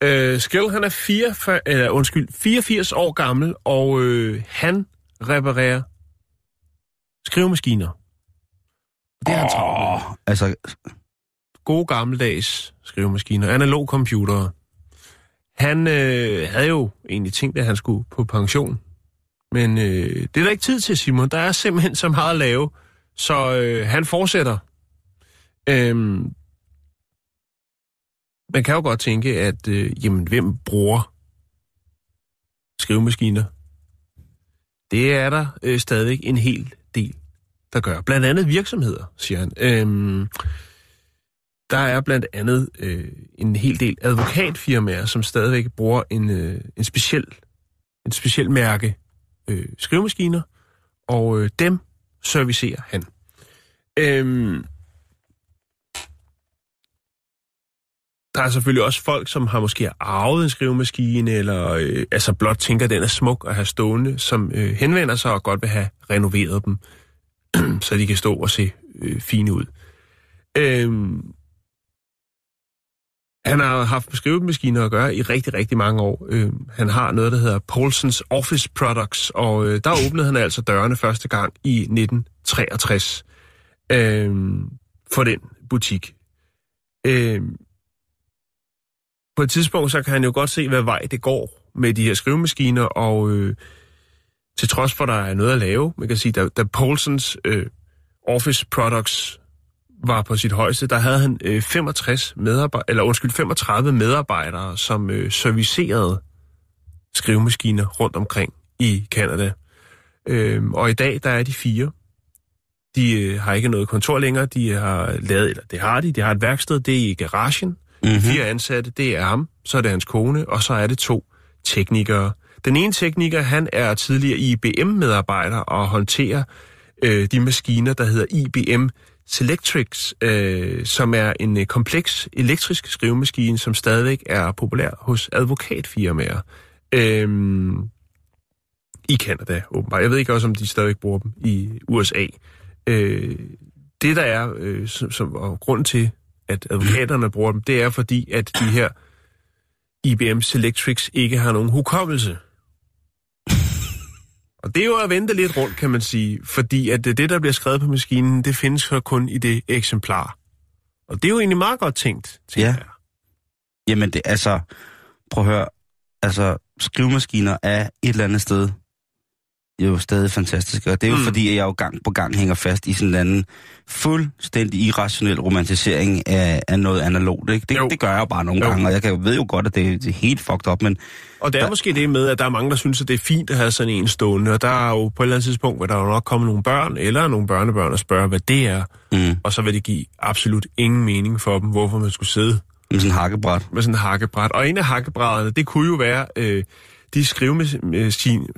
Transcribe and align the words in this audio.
Øh, 0.03 0.39
Skill, 0.39 0.69
han 0.71 0.83
er 0.83 0.89
44, 0.89 1.59
eller, 1.69 1.89
undskyld, 1.89 2.27
84 2.33 2.91
år 2.91 3.11
gammel, 3.13 3.55
og 3.63 4.01
øh, 4.01 4.43
han 4.47 4.85
reparerer 5.21 5.81
skrivemaskiner. 7.27 7.89
Det 9.25 9.33
er 9.33 9.37
hans 9.37 9.53
travlt 9.53 9.79
med. 10.03 10.09
Åh, 10.09 10.15
altså, 10.27 10.55
Gode 11.65 11.85
gammeldags 11.85 12.73
skrivemaskiner, 12.83 13.49
analog 13.53 13.87
computere. 13.87 14.51
Han 15.57 15.87
øh, 15.87 16.49
havde 16.49 16.67
jo 16.67 16.89
egentlig 17.09 17.33
tænkt, 17.33 17.57
at 17.57 17.65
han 17.65 17.75
skulle 17.75 18.05
på 18.11 18.23
pension. 18.23 18.79
Men 19.51 19.77
øh, 19.77 20.27
det 20.33 20.37
er 20.37 20.43
der 20.43 20.49
ikke 20.49 20.61
tid 20.61 20.79
til, 20.79 20.97
Simon. 20.97 21.29
Der 21.29 21.37
er 21.37 21.51
simpelthen 21.51 21.95
så 21.95 22.09
meget 22.09 22.31
at 22.31 22.37
lave, 22.37 22.69
så 23.15 23.55
øh, 23.55 23.87
han 23.87 24.05
fortsætter. 24.05 24.57
Øhm, 25.69 26.33
man 28.53 28.63
kan 28.63 28.75
jo 28.75 28.81
godt 28.81 28.99
tænke, 28.99 29.39
at 29.39 29.67
øh, 29.67 30.05
jamen, 30.05 30.27
hvem 30.27 30.57
bruger 30.57 31.13
skrivemaskiner? 32.79 33.43
Det 34.91 35.13
er 35.15 35.29
der 35.29 35.45
øh, 35.63 35.79
stadig 35.79 36.19
en 36.23 36.37
hel 36.37 36.73
del, 36.95 37.15
der 37.73 37.79
gør. 37.79 38.01
Blandt 38.01 38.25
andet 38.25 38.47
virksomheder, 38.47 39.11
siger 39.17 39.39
han. 39.39 39.51
Øhm, 39.57 40.27
der 41.73 41.79
er 41.79 42.01
blandt 42.01 42.25
andet 42.33 42.69
øh, 42.79 43.11
en 43.37 43.55
hel 43.55 43.79
del 43.79 43.97
advokatfirmaer, 44.01 45.05
som 45.05 45.23
stadigvæk 45.23 45.71
bruger 45.71 46.03
en, 46.09 46.29
øh, 46.29 46.61
en 46.77 46.83
speciel 46.83 47.25
en 48.05 48.11
speciel 48.11 48.51
mærke 48.51 48.97
øh, 49.49 49.65
skrivemaskiner, 49.77 50.41
og 51.07 51.39
øh, 51.39 51.49
dem 51.59 51.79
servicerer 52.23 52.81
han. 52.87 53.03
Øhm, 53.99 54.65
der 58.35 58.41
er 58.41 58.49
selvfølgelig 58.49 58.83
også 58.83 59.03
folk, 59.03 59.29
som 59.29 59.47
har 59.47 59.59
måske 59.59 59.89
arvet 59.99 60.43
en 60.43 60.49
skrivemaskine, 60.49 61.31
eller 61.31 61.69
øh, 61.69 62.05
altså 62.11 62.33
blot 62.33 62.57
tænker, 62.57 62.85
at 62.85 62.89
den 62.89 63.03
er 63.03 63.07
smuk 63.07 63.45
at 63.47 63.55
have 63.55 63.65
stående, 63.65 64.19
som 64.19 64.51
øh, 64.53 64.71
henvender 64.71 65.15
sig 65.15 65.33
og 65.33 65.43
godt 65.43 65.61
vil 65.61 65.69
have 65.69 65.89
renoveret 66.09 66.65
dem, 66.65 66.77
så 67.81 67.95
de 67.97 68.07
kan 68.07 68.17
stå 68.17 68.33
og 68.33 68.49
se 68.49 68.71
øh, 69.01 69.21
fine 69.21 69.53
ud. 69.53 69.65
Øhm, 70.57 71.33
han 73.45 73.59
har 73.59 73.83
haft 73.83 74.09
med 74.09 74.15
skrivemaskiner 74.15 74.85
at 74.85 74.91
gøre 74.91 75.15
i 75.15 75.21
rigtig, 75.21 75.53
rigtig 75.53 75.77
mange 75.77 76.01
år. 76.01 76.27
Øh, 76.29 76.51
han 76.69 76.89
har 76.89 77.11
noget, 77.11 77.31
der 77.31 77.37
hedder 77.37 77.59
Paulsons 77.59 78.23
Office 78.29 78.69
Products, 78.75 79.31
og 79.35 79.65
øh, 79.67 79.81
der 79.83 80.07
åbnede 80.07 80.25
han 80.25 80.35
altså 80.35 80.61
dørene 80.61 80.95
første 80.95 81.27
gang 81.27 81.53
i 81.63 81.79
1963 81.79 83.25
øh, 83.91 84.31
for 85.13 85.23
den 85.23 85.39
butik. 85.69 86.15
Øh, 87.05 87.41
på 89.35 89.43
et 89.43 89.49
tidspunkt, 89.49 89.91
så 89.91 90.03
kan 90.03 90.13
han 90.13 90.23
jo 90.23 90.31
godt 90.33 90.49
se, 90.49 90.69
hvad 90.69 90.81
vej 90.81 90.99
det 91.11 91.21
går 91.21 91.49
med 91.75 91.93
de 91.93 92.03
her 92.03 92.13
skrivemaskiner, 92.13 92.83
og 92.83 93.31
øh, 93.31 93.55
til 94.57 94.69
trods 94.69 94.93
for, 94.93 95.03
at 95.03 95.07
der 95.07 95.13
er 95.13 95.33
noget 95.33 95.51
at 95.51 95.57
lave, 95.57 95.93
man 95.97 96.07
kan 96.07 96.17
sige, 96.17 96.31
da, 96.31 96.47
da 96.47 96.63
Paulsons 96.63 97.37
øh, 97.45 97.65
Office 98.27 98.65
Products 98.71 99.39
var 100.03 100.21
på 100.21 100.35
sit 100.35 100.51
højeste, 100.51 100.87
der 100.87 100.97
havde 100.97 101.19
han 101.19 101.37
øh, 101.43 101.61
65 101.61 102.33
medarbejdere, 102.37 102.89
eller 102.89 103.03
undskyld, 103.03 103.31
35 103.31 103.91
medarbejdere, 103.91 104.77
som 104.77 105.09
øh, 105.09 105.31
servicerede 105.31 106.21
skrivemaskiner 107.15 107.85
rundt 107.85 108.15
omkring 108.15 108.53
i 108.79 109.07
Kanada. 109.11 109.51
Øh, 110.27 110.63
og 110.63 110.89
i 110.89 110.93
dag, 110.93 111.19
der 111.23 111.29
er 111.29 111.43
de 111.43 111.53
fire. 111.53 111.91
De 112.95 113.21
øh, 113.21 113.41
har 113.41 113.53
ikke 113.53 113.69
noget 113.69 113.87
kontor 113.87 114.19
længere. 114.19 114.45
De 114.45 114.71
har 114.71 115.17
lavet, 115.19 115.49
eller 115.49 115.63
det 115.71 115.79
har 115.79 116.01
de, 116.01 116.11
de 116.11 116.21
har 116.21 116.31
et 116.31 116.41
værksted, 116.41 116.79
det 116.79 116.93
er 116.93 117.09
i 117.09 117.13
garagen. 117.13 117.69
Mhm. 117.69 117.77
Mm-hmm. 118.11 118.21
Fire 118.21 118.45
ansatte, 118.45 118.91
det 118.91 119.17
er 119.17 119.23
ham, 119.23 119.49
så 119.65 119.77
er 119.77 119.81
det 119.81 119.91
hans 119.91 120.05
kone, 120.05 120.49
og 120.49 120.63
så 120.63 120.73
er 120.73 120.87
det 120.87 120.97
to 120.97 121.25
teknikere. 121.63 122.31
Den 122.65 122.75
ene 122.77 122.93
tekniker, 122.93 123.41
han 123.41 123.69
er 123.73 123.93
tidligere 123.93 124.37
IBM-medarbejder 124.37 125.57
og 125.57 125.87
håndterer 125.87 126.43
øh, 127.03 127.25
de 127.25 127.39
maskiner, 127.39 127.93
der 127.93 128.05
hedder 128.05 128.25
IBM 128.31 128.89
Selectrix, 129.25 130.13
øh, 130.21 130.85
som 130.85 131.13
er 131.13 131.33
en 131.39 131.57
øh, 131.57 131.65
kompleks 131.65 132.29
elektrisk 132.33 132.87
skrivemaskine, 132.87 133.57
som 133.57 133.73
stadigvæk 133.73 134.23
er 134.25 134.51
populær 134.51 134.89
hos 134.99 135.29
advokatfirmaer. 135.31 136.41
Øh, 136.93 137.29
I 139.09 139.15
Canada, 139.15 139.61
åbenbart. 139.71 140.01
Jeg 140.01 140.11
ved 140.11 140.17
ikke 140.17 140.33
også, 140.33 140.47
om 140.47 140.55
de 140.55 140.67
stadigvæk 140.67 140.97
bruger 140.97 141.19
dem 141.19 141.31
i 141.37 141.69
USA. 141.87 142.25
Øh, 142.87 143.35
det, 144.01 144.15
der 144.15 144.21
er, 144.21 144.53
øh, 144.57 144.87
som, 144.87 145.11
som, 145.11 145.35
og 145.35 145.59
grund 145.59 145.85
til, 145.85 146.11
at 146.47 146.67
advokaterne 146.69 147.31
bruger 147.31 147.51
dem, 147.51 147.61
det 147.61 147.81
er 147.81 147.89
fordi, 147.89 148.31
at 148.31 148.51
de 148.59 148.65
her 148.65 148.89
IBM 150.03 150.41
Selectrix 150.41 151.09
ikke 151.13 151.37
har 151.37 151.51
nogen 151.51 151.69
hukommelse. 151.69 152.37
Og 154.63 154.75
det 154.75 154.81
er 154.81 154.85
jo 154.85 154.95
at 154.97 155.09
vente 155.09 155.33
lidt 155.33 155.57
rundt, 155.57 155.75
kan 155.75 155.89
man 155.89 156.01
sige, 156.01 156.39
fordi 156.43 156.89
at 156.89 157.03
det, 157.03 157.29
der 157.29 157.39
bliver 157.39 157.53
skrevet 157.53 157.81
på 157.81 157.87
maskinen, 157.87 158.41
det 158.43 158.55
findes 158.55 158.81
så 158.81 158.99
kun 158.99 159.29
i 159.29 159.37
det 159.37 159.61
eksemplar. 159.67 160.37
Og 161.09 161.15
det 161.21 161.25
er 161.25 161.29
jo 161.29 161.39
egentlig 161.39 161.57
meget 161.57 161.79
godt 161.79 161.95
tænkt, 161.95 162.39
tænker 162.49 162.67
Ja. 162.69 162.75
jeg. 162.75 162.85
Jamen 163.87 164.09
det, 164.09 164.21
altså, 164.25 164.59
prøv 165.31 165.43
at 165.43 165.49
høre, 165.49 165.65
altså 166.21 166.57
skrivemaskiner 166.79 167.57
er 167.63 167.89
et 168.03 168.09
eller 168.09 168.23
andet 168.23 168.41
sted 168.41 168.69
jo 169.89 169.97
stadig 169.97 170.31
fantastiske, 170.31 170.91
og 170.91 171.01
det 171.01 171.07
er 171.07 171.11
jo 171.11 171.17
Mm. 171.17 171.23
fordi, 171.23 171.49
at 171.49 171.55
jeg 171.55 171.63
jo 171.63 171.71
gang 171.71 171.95
på 172.03 172.11
gang 172.11 172.35
hænger 172.35 172.55
fast 172.55 172.87
i 172.87 172.93
sådan 172.93 173.07
en 173.09 173.15
anden 173.15 173.45
fuldstændig 173.87 174.79
irrationel 174.81 175.39
romantisering 175.41 176.27
af, 176.27 176.61
af 176.67 176.79
noget 176.79 177.01
analogt, 177.01 177.49
ikke? 177.49 177.65
Det, 177.69 177.77
Jo. 177.77 177.87
det 177.89 177.99
gør 177.99 178.11
jeg 178.11 178.19
jo 178.19 178.25
bare 178.25 178.43
nogle 178.45 178.65
Jo. 178.65 178.69
gange, 178.71 178.87
og 178.87 178.93
jeg 178.93 179.01
kan 179.01 179.11
jo, 179.11 179.19
ved 179.21 179.35
jo 179.35 179.45
godt, 179.49 179.67
at 179.67 179.75
det, 179.75 180.03
det 180.03 180.09
er 180.09 180.13
helt 180.13 180.39
fucked 180.41 180.67
up, 180.71 180.81
men 180.81 180.97
Og 181.39 181.53
det 181.53 181.61
er 181.61 181.69
måske 181.69 181.93
det 181.93 182.09
med, 182.09 182.27
at 182.27 182.39
der 182.39 182.45
er 182.45 182.49
mange, 182.49 182.69
der 182.69 182.75
synes, 182.75 183.01
at 183.01 183.07
det 183.07 183.13
er 183.13 183.17
fint 183.17 183.49
at 183.49 183.57
have 183.57 183.71
sådan 183.71 183.93
en 183.93 184.07
stående, 184.07 184.51
og 184.51 184.61
der 184.61 184.87
er 184.87 184.89
jo 184.89 185.09
på 185.09 185.23
et 185.23 185.25
eller 185.25 185.35
andet 185.35 185.43
tidspunkt, 185.45 185.79
hvor 185.79 185.85
der 185.85 185.97
jo 185.97 186.05
nok 186.05 186.23
kommer 186.23 186.47
nogle 186.47 186.63
børn 186.63 186.97
eller 186.97 187.27
nogle 187.27 187.47
børnebørn 187.47 187.91
og 187.91 187.99
spørge, 187.99 188.27
hvad 188.27 188.39
det 188.39 188.67
er, 188.67 188.83
mm, 189.11 189.37
og 189.43 189.53
så 189.53 189.61
vil 189.61 189.73
det 189.73 189.83
give 189.83 190.05
absolut 190.19 190.65
ingen 190.77 191.03
mening 191.05 191.41
for 191.41 191.59
dem, 191.59 191.69
hvorfor 191.69 191.97
man 191.99 192.11
skulle 192.11 192.29
sidde 192.29 192.59
med 192.91 192.99
sådan 192.99 193.11
en 193.11 193.17
hakkebræt. 193.17 193.67
med 193.73 193.81
sådan 193.81 193.95
en 193.95 193.99
hakkebræt. 193.99 194.51
Og 194.51 194.69
en 194.69 194.77
af 194.77 194.85
hakkebrædderne, 194.85 195.51
det 195.51 195.65
kunne 195.65 195.87
jo 195.87 195.95
være 195.95 196.25
øh, 196.35 196.63
de 197.13 197.21
skrivemas- 197.21 197.77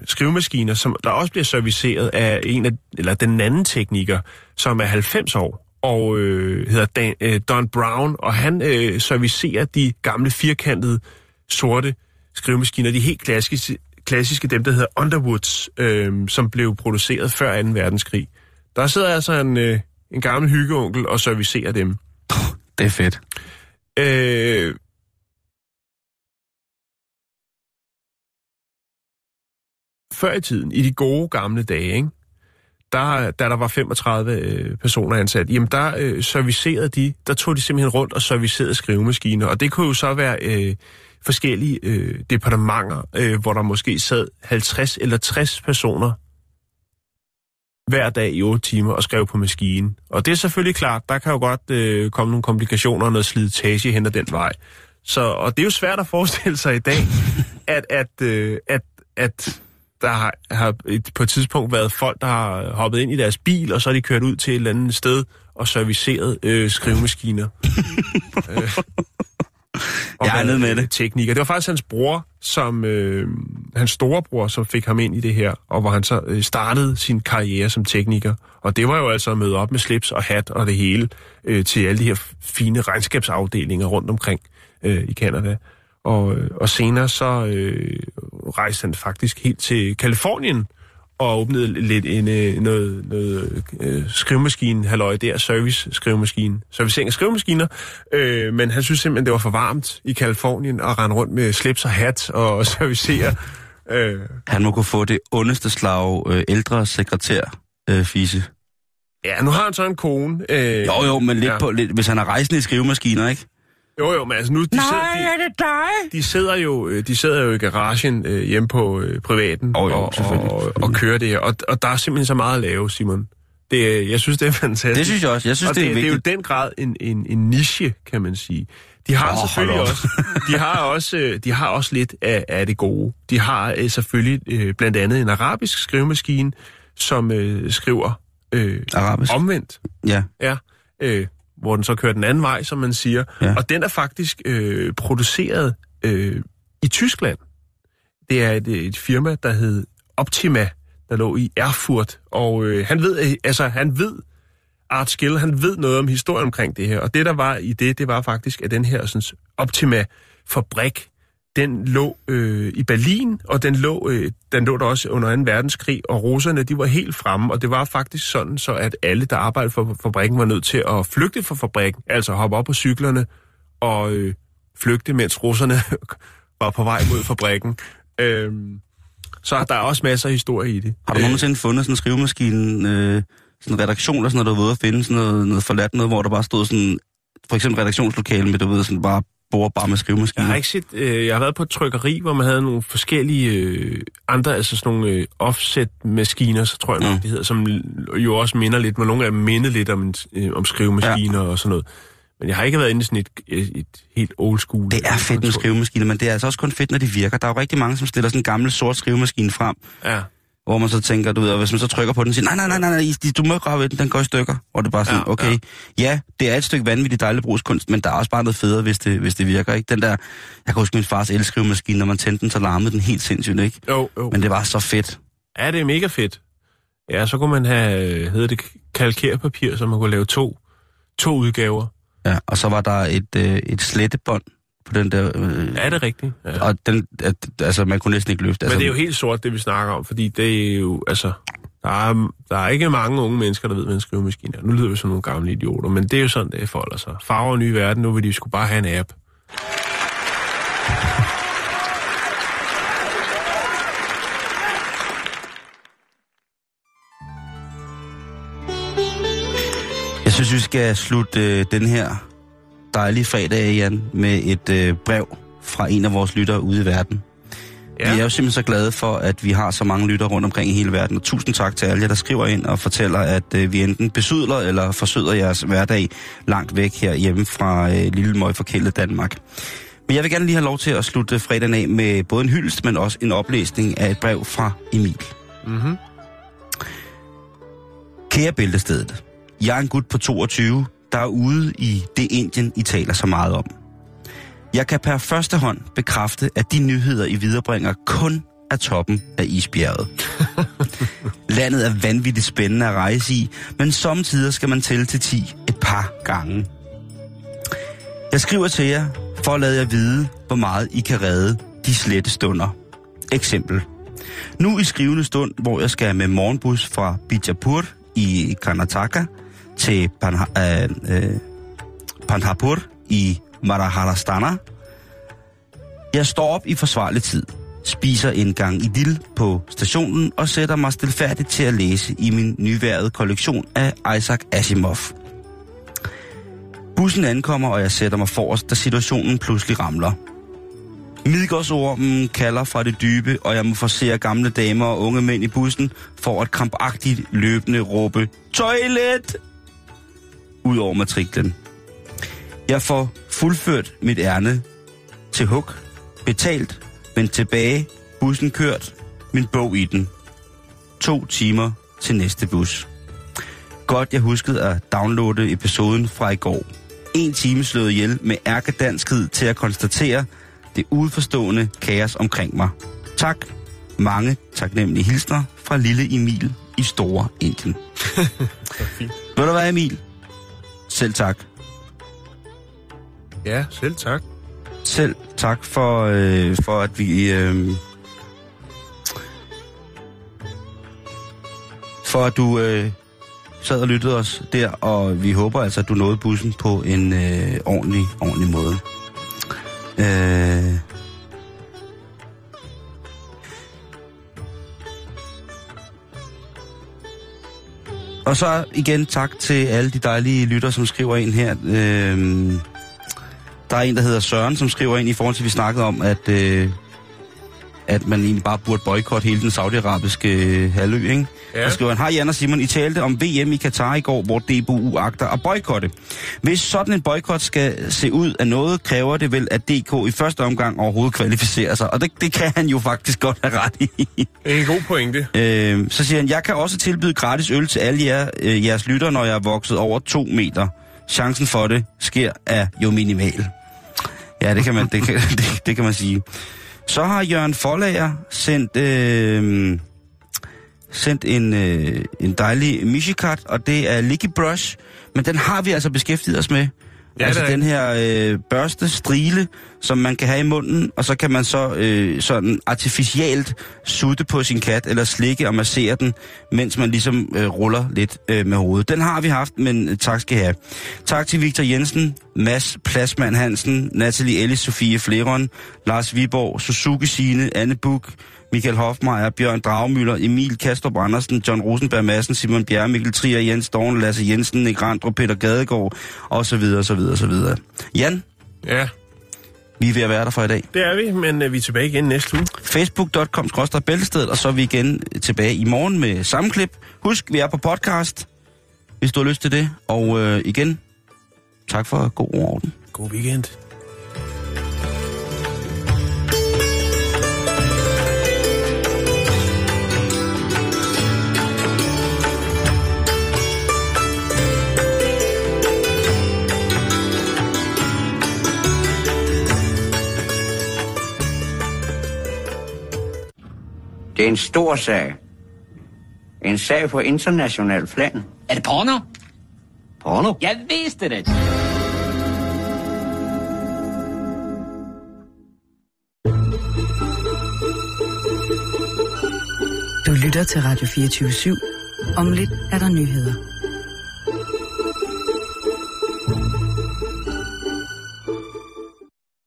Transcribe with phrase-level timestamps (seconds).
[0.06, 4.20] skrivemaskiner, som der også bliver serviceret af en af, eller den anden tekniker,
[4.56, 9.66] som er 90 år og øh, hedder Dan, øh, Don Brown, og han øh, servicerer
[9.66, 11.00] de gamle firkantede
[11.50, 11.96] sorte
[12.34, 17.70] skrivemaskiner, de helt klassiske, klassiske dem, der hedder Underwoods, øh, som blev produceret før 2.
[17.70, 18.28] verdenskrig.
[18.76, 19.80] Der sidder altså en, øh,
[20.12, 21.96] en gammel hyggeonkel og servicerer dem.
[22.78, 23.20] Det er fedt.
[24.00, 24.76] Øh,
[30.16, 32.10] før i tiden, i de gode gamle dage, ikke?
[32.92, 37.56] Der, da der var 35 øh, personer ansat, jamen der øh, servicerede de, der tog
[37.56, 40.76] de simpelthen rundt og servicerede skrivemaskiner, og det kunne jo så være øh,
[41.26, 46.12] forskellige øh, departementer, øh, hvor der måske sad 50 eller 60 personer
[47.88, 49.98] hver dag i 8 timer og skrev på maskinen.
[50.10, 53.26] Og det er selvfølgelig klart, der kan jo godt øh, komme nogle komplikationer og noget
[53.26, 54.52] slitage hen ad den vej.
[55.04, 56.98] Så, og det er jo svært at forestille sig i dag,
[57.68, 58.82] at, at, øh, at,
[59.18, 59.62] at
[60.02, 63.38] der har, har et, på et tidspunkt været folk, der har hoppet ind i deres
[63.38, 65.24] bil, og så er de kørt ud til et eller andet sted
[65.56, 67.48] og serviceret øh, skrivemaskiner.
[68.50, 68.78] øh,
[70.20, 70.92] og Jeg er nede med det.
[70.92, 71.34] Tekniker.
[71.34, 73.28] Det var faktisk hans bror, som øh,
[73.76, 76.98] hans storebror, som fik ham ind i det her, og hvor han så øh, startede
[76.98, 78.36] sin karriere som tekniker.
[78.62, 81.10] Og det var jo altså at møde op med slips og hat og det hele
[81.44, 84.40] øh, til alle de her fine regnskabsafdelinger rundt omkring
[84.84, 85.58] øh, i Canada.
[86.04, 88.00] Og, øh, og senere så øh,
[88.50, 90.68] rejste han faktisk helt til Kalifornien
[91.20, 97.14] og åbnede lidt en, øh, noget, noget øh, skrivemaskine, halløj der, service skrivemaskine, servicering af
[97.14, 97.68] skrivemaskiner,
[98.14, 101.54] øh, men han synes simpelthen, det var for varmt i Kalifornien at rende rundt med
[101.54, 103.36] slips og hat og servicere.
[103.92, 107.42] Øh, Han må kunne få det ondeste slag øh, ældre sekretær,
[107.90, 108.44] øh, Fise.
[109.26, 110.46] ja, nu har han så en kone.
[110.50, 111.58] Øh, Jo jo, men lidt ja.
[111.60, 113.46] på, lidt, hvis han har rejsende i skrivemaskiner, ikke?
[114.00, 114.64] Jo, jo, men altså nu...
[114.64, 116.12] De sidder, de, det dig?
[116.12, 119.90] de sidder jo, øh, de sidder jo i garagen øh, hjemme på øh, privaten Jo,
[119.90, 121.40] jo, og, selvfølgelig, og, og kører det her.
[121.40, 123.28] Og, og der er simpelthen så meget at lave, Simon.
[123.72, 124.98] Det, øh, jeg synes, det er fantastisk.
[124.98, 125.50] Det synes jeg også.
[125.50, 126.36] Jeg synes, og det, det, er det er jo vigtigt.
[126.36, 128.68] den grad en, en, en niche, kan man sige.
[129.08, 130.08] De har oh, selvfølgelig også,
[130.48, 133.14] de har også, øh, de har også lidt af, af det gode.
[133.30, 136.52] De har øh, selvfølgelig øh, blandt andet en arabisk skrivemaskine,
[136.96, 138.20] som øh, skriver
[138.52, 139.34] øh, Arabisk.
[139.34, 139.80] omvendt.
[140.08, 140.24] Ja.
[140.42, 140.56] Ja,
[141.02, 141.28] øh,
[141.58, 143.24] hvor den så kører den anden vej, som man siger.
[143.42, 143.56] Ja.
[143.56, 146.42] Og den er faktisk øh, produceret øh,
[146.84, 147.38] i Tyskland.
[148.30, 149.86] Det er et, et firma, der hed
[150.18, 150.70] Optima,
[151.10, 152.20] der lå i Erfurt.
[152.32, 154.16] Og øh, han ved, øh, altså han ved,
[154.90, 157.00] Art Skill, han ved noget om historien omkring det her.
[157.00, 161.10] Og det, der var i det, det var faktisk, at den her sådan, Optima-fabrik,
[161.56, 165.42] den lå øh, i Berlin, og den lå, øh, den lå der også under 2.
[165.46, 169.26] verdenskrig, og russerne, de var helt fremme, og det var faktisk sådan, så at alle,
[169.26, 172.74] der arbejdede for fabrikken, var nødt til at flygte fra fabrikken, altså hoppe op på
[172.74, 173.26] cyklerne
[173.80, 174.34] og øh,
[174.78, 175.76] flygte, mens russerne
[176.62, 177.78] var på vej mod fabrikken.
[178.20, 178.80] Øhm,
[179.44, 180.96] så der er også masser af historie i det.
[181.08, 183.24] Har du nogensinde fundet sådan en skrivemaskine, øh,
[183.62, 185.94] sådan en redaktion eller sådan noget, du var ude at finde sådan noget, noget forladt
[185.94, 187.00] noget, hvor der bare stod sådan,
[187.50, 189.22] for eksempel redaktionslokale med, du ved, sådan bare
[189.56, 190.48] bord bare med Jeg skrivemaskiner.
[190.48, 193.52] har ikke set, øh, jeg har været på et trykkeri, hvor man havde nogle forskellige
[193.52, 197.20] øh, andre, altså sådan nogle øh, offset-maskiner, så tror jeg nok, Mm.
[197.22, 197.68] de hedder, som
[198.18, 201.48] jo også minder lidt, men nogle af dem minder lidt om, øh, om skrivemaskiner ja.
[201.50, 201.86] og sådan noget.
[202.40, 203.86] Men jeg har ikke været inde i sådan et, et, et
[204.16, 204.92] helt old school.
[204.92, 207.38] Det er fedt med skrivemaskiner, men det er altså også kun fedt, når de virker.
[207.38, 209.76] Der er jo rigtig mange, som stiller sådan en gammel sort skrivemaskine frem,
[210.06, 210.20] Ja.
[210.66, 212.56] Hvor man så tænker, du ved, og hvis man så trykker på den, siger, nej,
[212.56, 214.56] nej, nej, nej, nej, du må ikke røre ved den, den går i stykker.
[214.74, 215.58] Og det er bare sådan, Ja, okay,
[215.98, 218.82] ja, det er et stykke vanvittigt dejlig brugskunst, men der er også bare noget federe,
[218.82, 219.88] hvis det, hvis det virker, ikke?
[219.90, 220.18] Den der, jeg
[220.66, 223.80] kan huske min fars elskrivemaskine, når man tændte den, så larmede den helt sindssygt, ikke?
[223.90, 224.30] Jo, jo.
[224.30, 225.20] Men det var så fedt.
[225.60, 226.42] Ja, det er mega fedt.
[227.10, 228.62] Ja, så kunne man have, hedder det,
[228.94, 230.58] kalkerpapir, så man kunne lave to,
[231.20, 231.88] to udgaver.
[232.26, 234.42] Ja, og så var der et, øh, et slettebånd
[234.86, 236.34] på den der, øh, Ja, det er rigtigt.
[236.46, 236.68] Ja.
[236.68, 238.64] og den, at, altså, man kunne næsten ikke løfte.
[238.66, 241.04] Men Altså, det er jo helt sort, det vi snakker om, fordi det er jo,
[241.08, 241.32] altså,
[241.84, 244.62] der er, der er ikke mange unge mennesker, der ved, hvad en skrivemaskine er.
[244.64, 247.14] Nu lyder vi som nogle gamle idioter, men det er jo sådan, det forholder sig.
[247.24, 249.12] Farver og nye verden, nu vil de skulle bare have en app.
[260.26, 262.16] Jeg synes, vi skal slutte øh, den her
[262.96, 267.24] dejlige fredag Jan, med et øh, brev fra en af vores lyttere ude i verden.
[268.00, 268.14] Ja.
[268.14, 270.70] Vi er jo simpelthen så glade for, at vi har så mange lyttere rundt omkring
[270.70, 271.18] i hele verden.
[271.18, 274.10] Og tusind tak til alle jer, der skriver ind og fortæller, at øh, vi enten
[274.10, 276.10] besydler eller forsøder jeres hverdag
[276.48, 279.36] langt væk her hjemme fra øh, lille møgforkældet Danmark.
[280.08, 282.50] Men jeg vil gerne lige have lov til at slutte fredagen af med både en
[282.50, 285.22] hyldest, men også en oplæsning af et brev fra Emil.
[285.68, 285.98] Mm-hmm.
[288.30, 289.24] Kære Bæltestedet,
[289.62, 290.86] jeg er en gut på 22,
[291.16, 293.64] der er ude i det Indien, I taler så meget om.
[294.74, 299.46] Jeg kan per første hånd bekræfte, at de nyheder, I viderebringer, kun er toppen af
[299.48, 300.08] isbjerget.
[301.60, 303.50] Landet er vanvittigt spændende at rejse i,
[303.80, 306.66] men samtidig skal man tælle til 10 et par gange.
[308.32, 309.06] Jeg skriver til jer,
[309.44, 312.76] for at lade jer vide, hvor meget I kan redde de slette stunder.
[313.32, 313.82] Eksempel.
[314.60, 317.86] Nu i skrivende stund, hvor jeg skal med morgenbus fra Bijapur
[318.16, 319.26] i Karnataka
[319.86, 320.46] til Panha,
[320.84, 321.38] øh, øh,
[322.28, 322.80] Panhapur
[323.10, 324.56] i Maharashtra.
[326.14, 327.44] Jeg står op i forsvarlig tid,
[327.84, 332.56] spiser en gang dil på stationen og sætter mig stilfærdigt til at læse i min
[332.60, 334.98] nyværede kollektion af Isaac Asimov.
[336.96, 340.12] Bussen ankommer, og jeg sætter mig forrest, da situationen pludselig ramler.
[341.26, 345.48] Midgårdsormen kalder fra det dybe, og jeg må forsere gamle damer og unge mænd i
[345.48, 349.36] bussen for at krampagtigt løbende råbe Toilet!
[350.66, 351.56] Ud over matriklen.
[352.70, 354.62] Jeg får fuldført mit ærne
[355.32, 355.66] til hug,
[356.26, 356.80] betalt,
[357.16, 357.88] men tilbage,
[358.20, 358.94] bussen kørt,
[359.34, 360.10] min bog i den.
[361.00, 362.88] To timer til næste bus.
[363.88, 366.66] Godt, jeg huskede at downloade episoden fra i går.
[367.16, 370.26] En time slået ihjel med ærkedanskhed til at konstatere
[370.76, 372.70] det udforstående kaos omkring mig.
[373.18, 373.38] Tak.
[373.98, 377.76] Mange taknemmelige hilsner fra lille Emil i Store Indien.
[379.38, 380.00] Ved du hvad, Emil?
[380.96, 381.38] Selv tak.
[383.46, 384.22] Ja, selv tak.
[384.84, 387.32] Selv tak for, øh, for at vi...
[387.32, 387.70] Øh,
[392.06, 392.92] for at du øh,
[393.62, 397.14] sad og lyttede os der, og vi håber altså, at du nåede bussen på en
[397.14, 398.76] øh, ordentlig, ordentlig måde.
[399.98, 400.80] Øh,
[408.26, 411.56] og så igen tak til alle de dejlige lytter, som skriver ind her.
[411.66, 412.54] Øh,
[413.70, 415.86] der er en, der hedder Søren, som skriver ind i forhold til, at vi snakkede
[415.86, 416.70] om, at, øh,
[417.88, 421.26] at man egentlig bare burde boykotte hele den saudiarabiske øh, halvø, ikke?
[421.56, 421.66] Ja.
[421.66, 424.22] Og skriver han, hej Jan og Simon, I talte om VM i Katar i går,
[424.22, 425.90] hvor DBU agter at boykotte.
[426.42, 430.12] Hvis sådan en boykot skal se ud af noget, kræver det vel, at DK i
[430.12, 431.94] første omgang overhovedet kvalificerer sig.
[431.94, 434.08] Og det, det kan han jo faktisk godt have ret i.
[434.46, 435.28] Det er en god pointe.
[435.36, 438.88] Øh, så siger han, jeg kan også tilbyde gratis øl til alle jer, øh, jeres
[438.88, 440.68] lytter, når jeg er vokset over to meter.
[441.10, 443.46] Chancen for det sker er jo minimal.
[444.42, 446.22] Ja, det kan man, det kan, det, det kan man sige.
[446.88, 449.80] Så har Jørgen Forlager sendt, øh,
[450.92, 454.78] sendt en, øh, en dejlig Mishikat, og det er Licky Brush,
[455.16, 456.68] men den har vi altså beskæftiget os med.
[457.20, 459.48] Ja, altså den her øh, børste, strile,
[459.82, 463.54] som man kan have i munden, og så kan man så øh, sådan artificielt
[463.86, 466.14] sutte på sin kat, eller slikke og massere den,
[466.52, 468.90] mens man ligesom øh, ruller lidt øh, med hovedet.
[468.90, 470.56] Den har vi haft, men øh, tak skal I have.
[471.06, 475.50] Tak til Victor Jensen, Mads Plasmand Hansen, Natalie Ellis, Sofie Fleron,
[475.88, 478.10] Lars Viborg, Suzuki Sine, Anne Buk,
[478.52, 483.70] Michael Hofmeier, Bjørn Dragmøller, Emil Kastrup Andersen, John Rosenberg Madsen, Simon Bjerre, Mikkel Trier, Jens
[483.70, 485.98] Dorn, Lasse Jensen, Nick Randrup, Peter Gadegaard,
[486.30, 487.58] og så videre, så videre, så videre.
[487.96, 488.24] Jan,
[488.68, 488.88] Ja,
[489.80, 490.64] vi er ved at være der for i dag.
[490.74, 492.46] det er vi, men øh, vi er tilbage igen næste uge.
[492.64, 493.50] Facebook.com
[493.86, 496.78] bæltestedet, og så er vi igen tilbage i morgen med samme klip.
[497.00, 498.28] Husk, vi er på podcast,
[499.00, 499.70] hvis du har lyst til det.
[499.88, 500.80] Og øh, igen,
[501.70, 502.74] tak for god orden.
[502.94, 503.65] God weekend.
[524.18, 525.16] Det er en stor sag.
[526.46, 528.24] En sag på international plan.
[528.50, 529.00] Er det porno?
[530.02, 530.34] Porno?
[530.42, 531.28] Jeg vidste det.
[540.06, 542.16] Du lytter til Radio 24 /7.
[542.18, 543.34] Om lidt er der nyheder.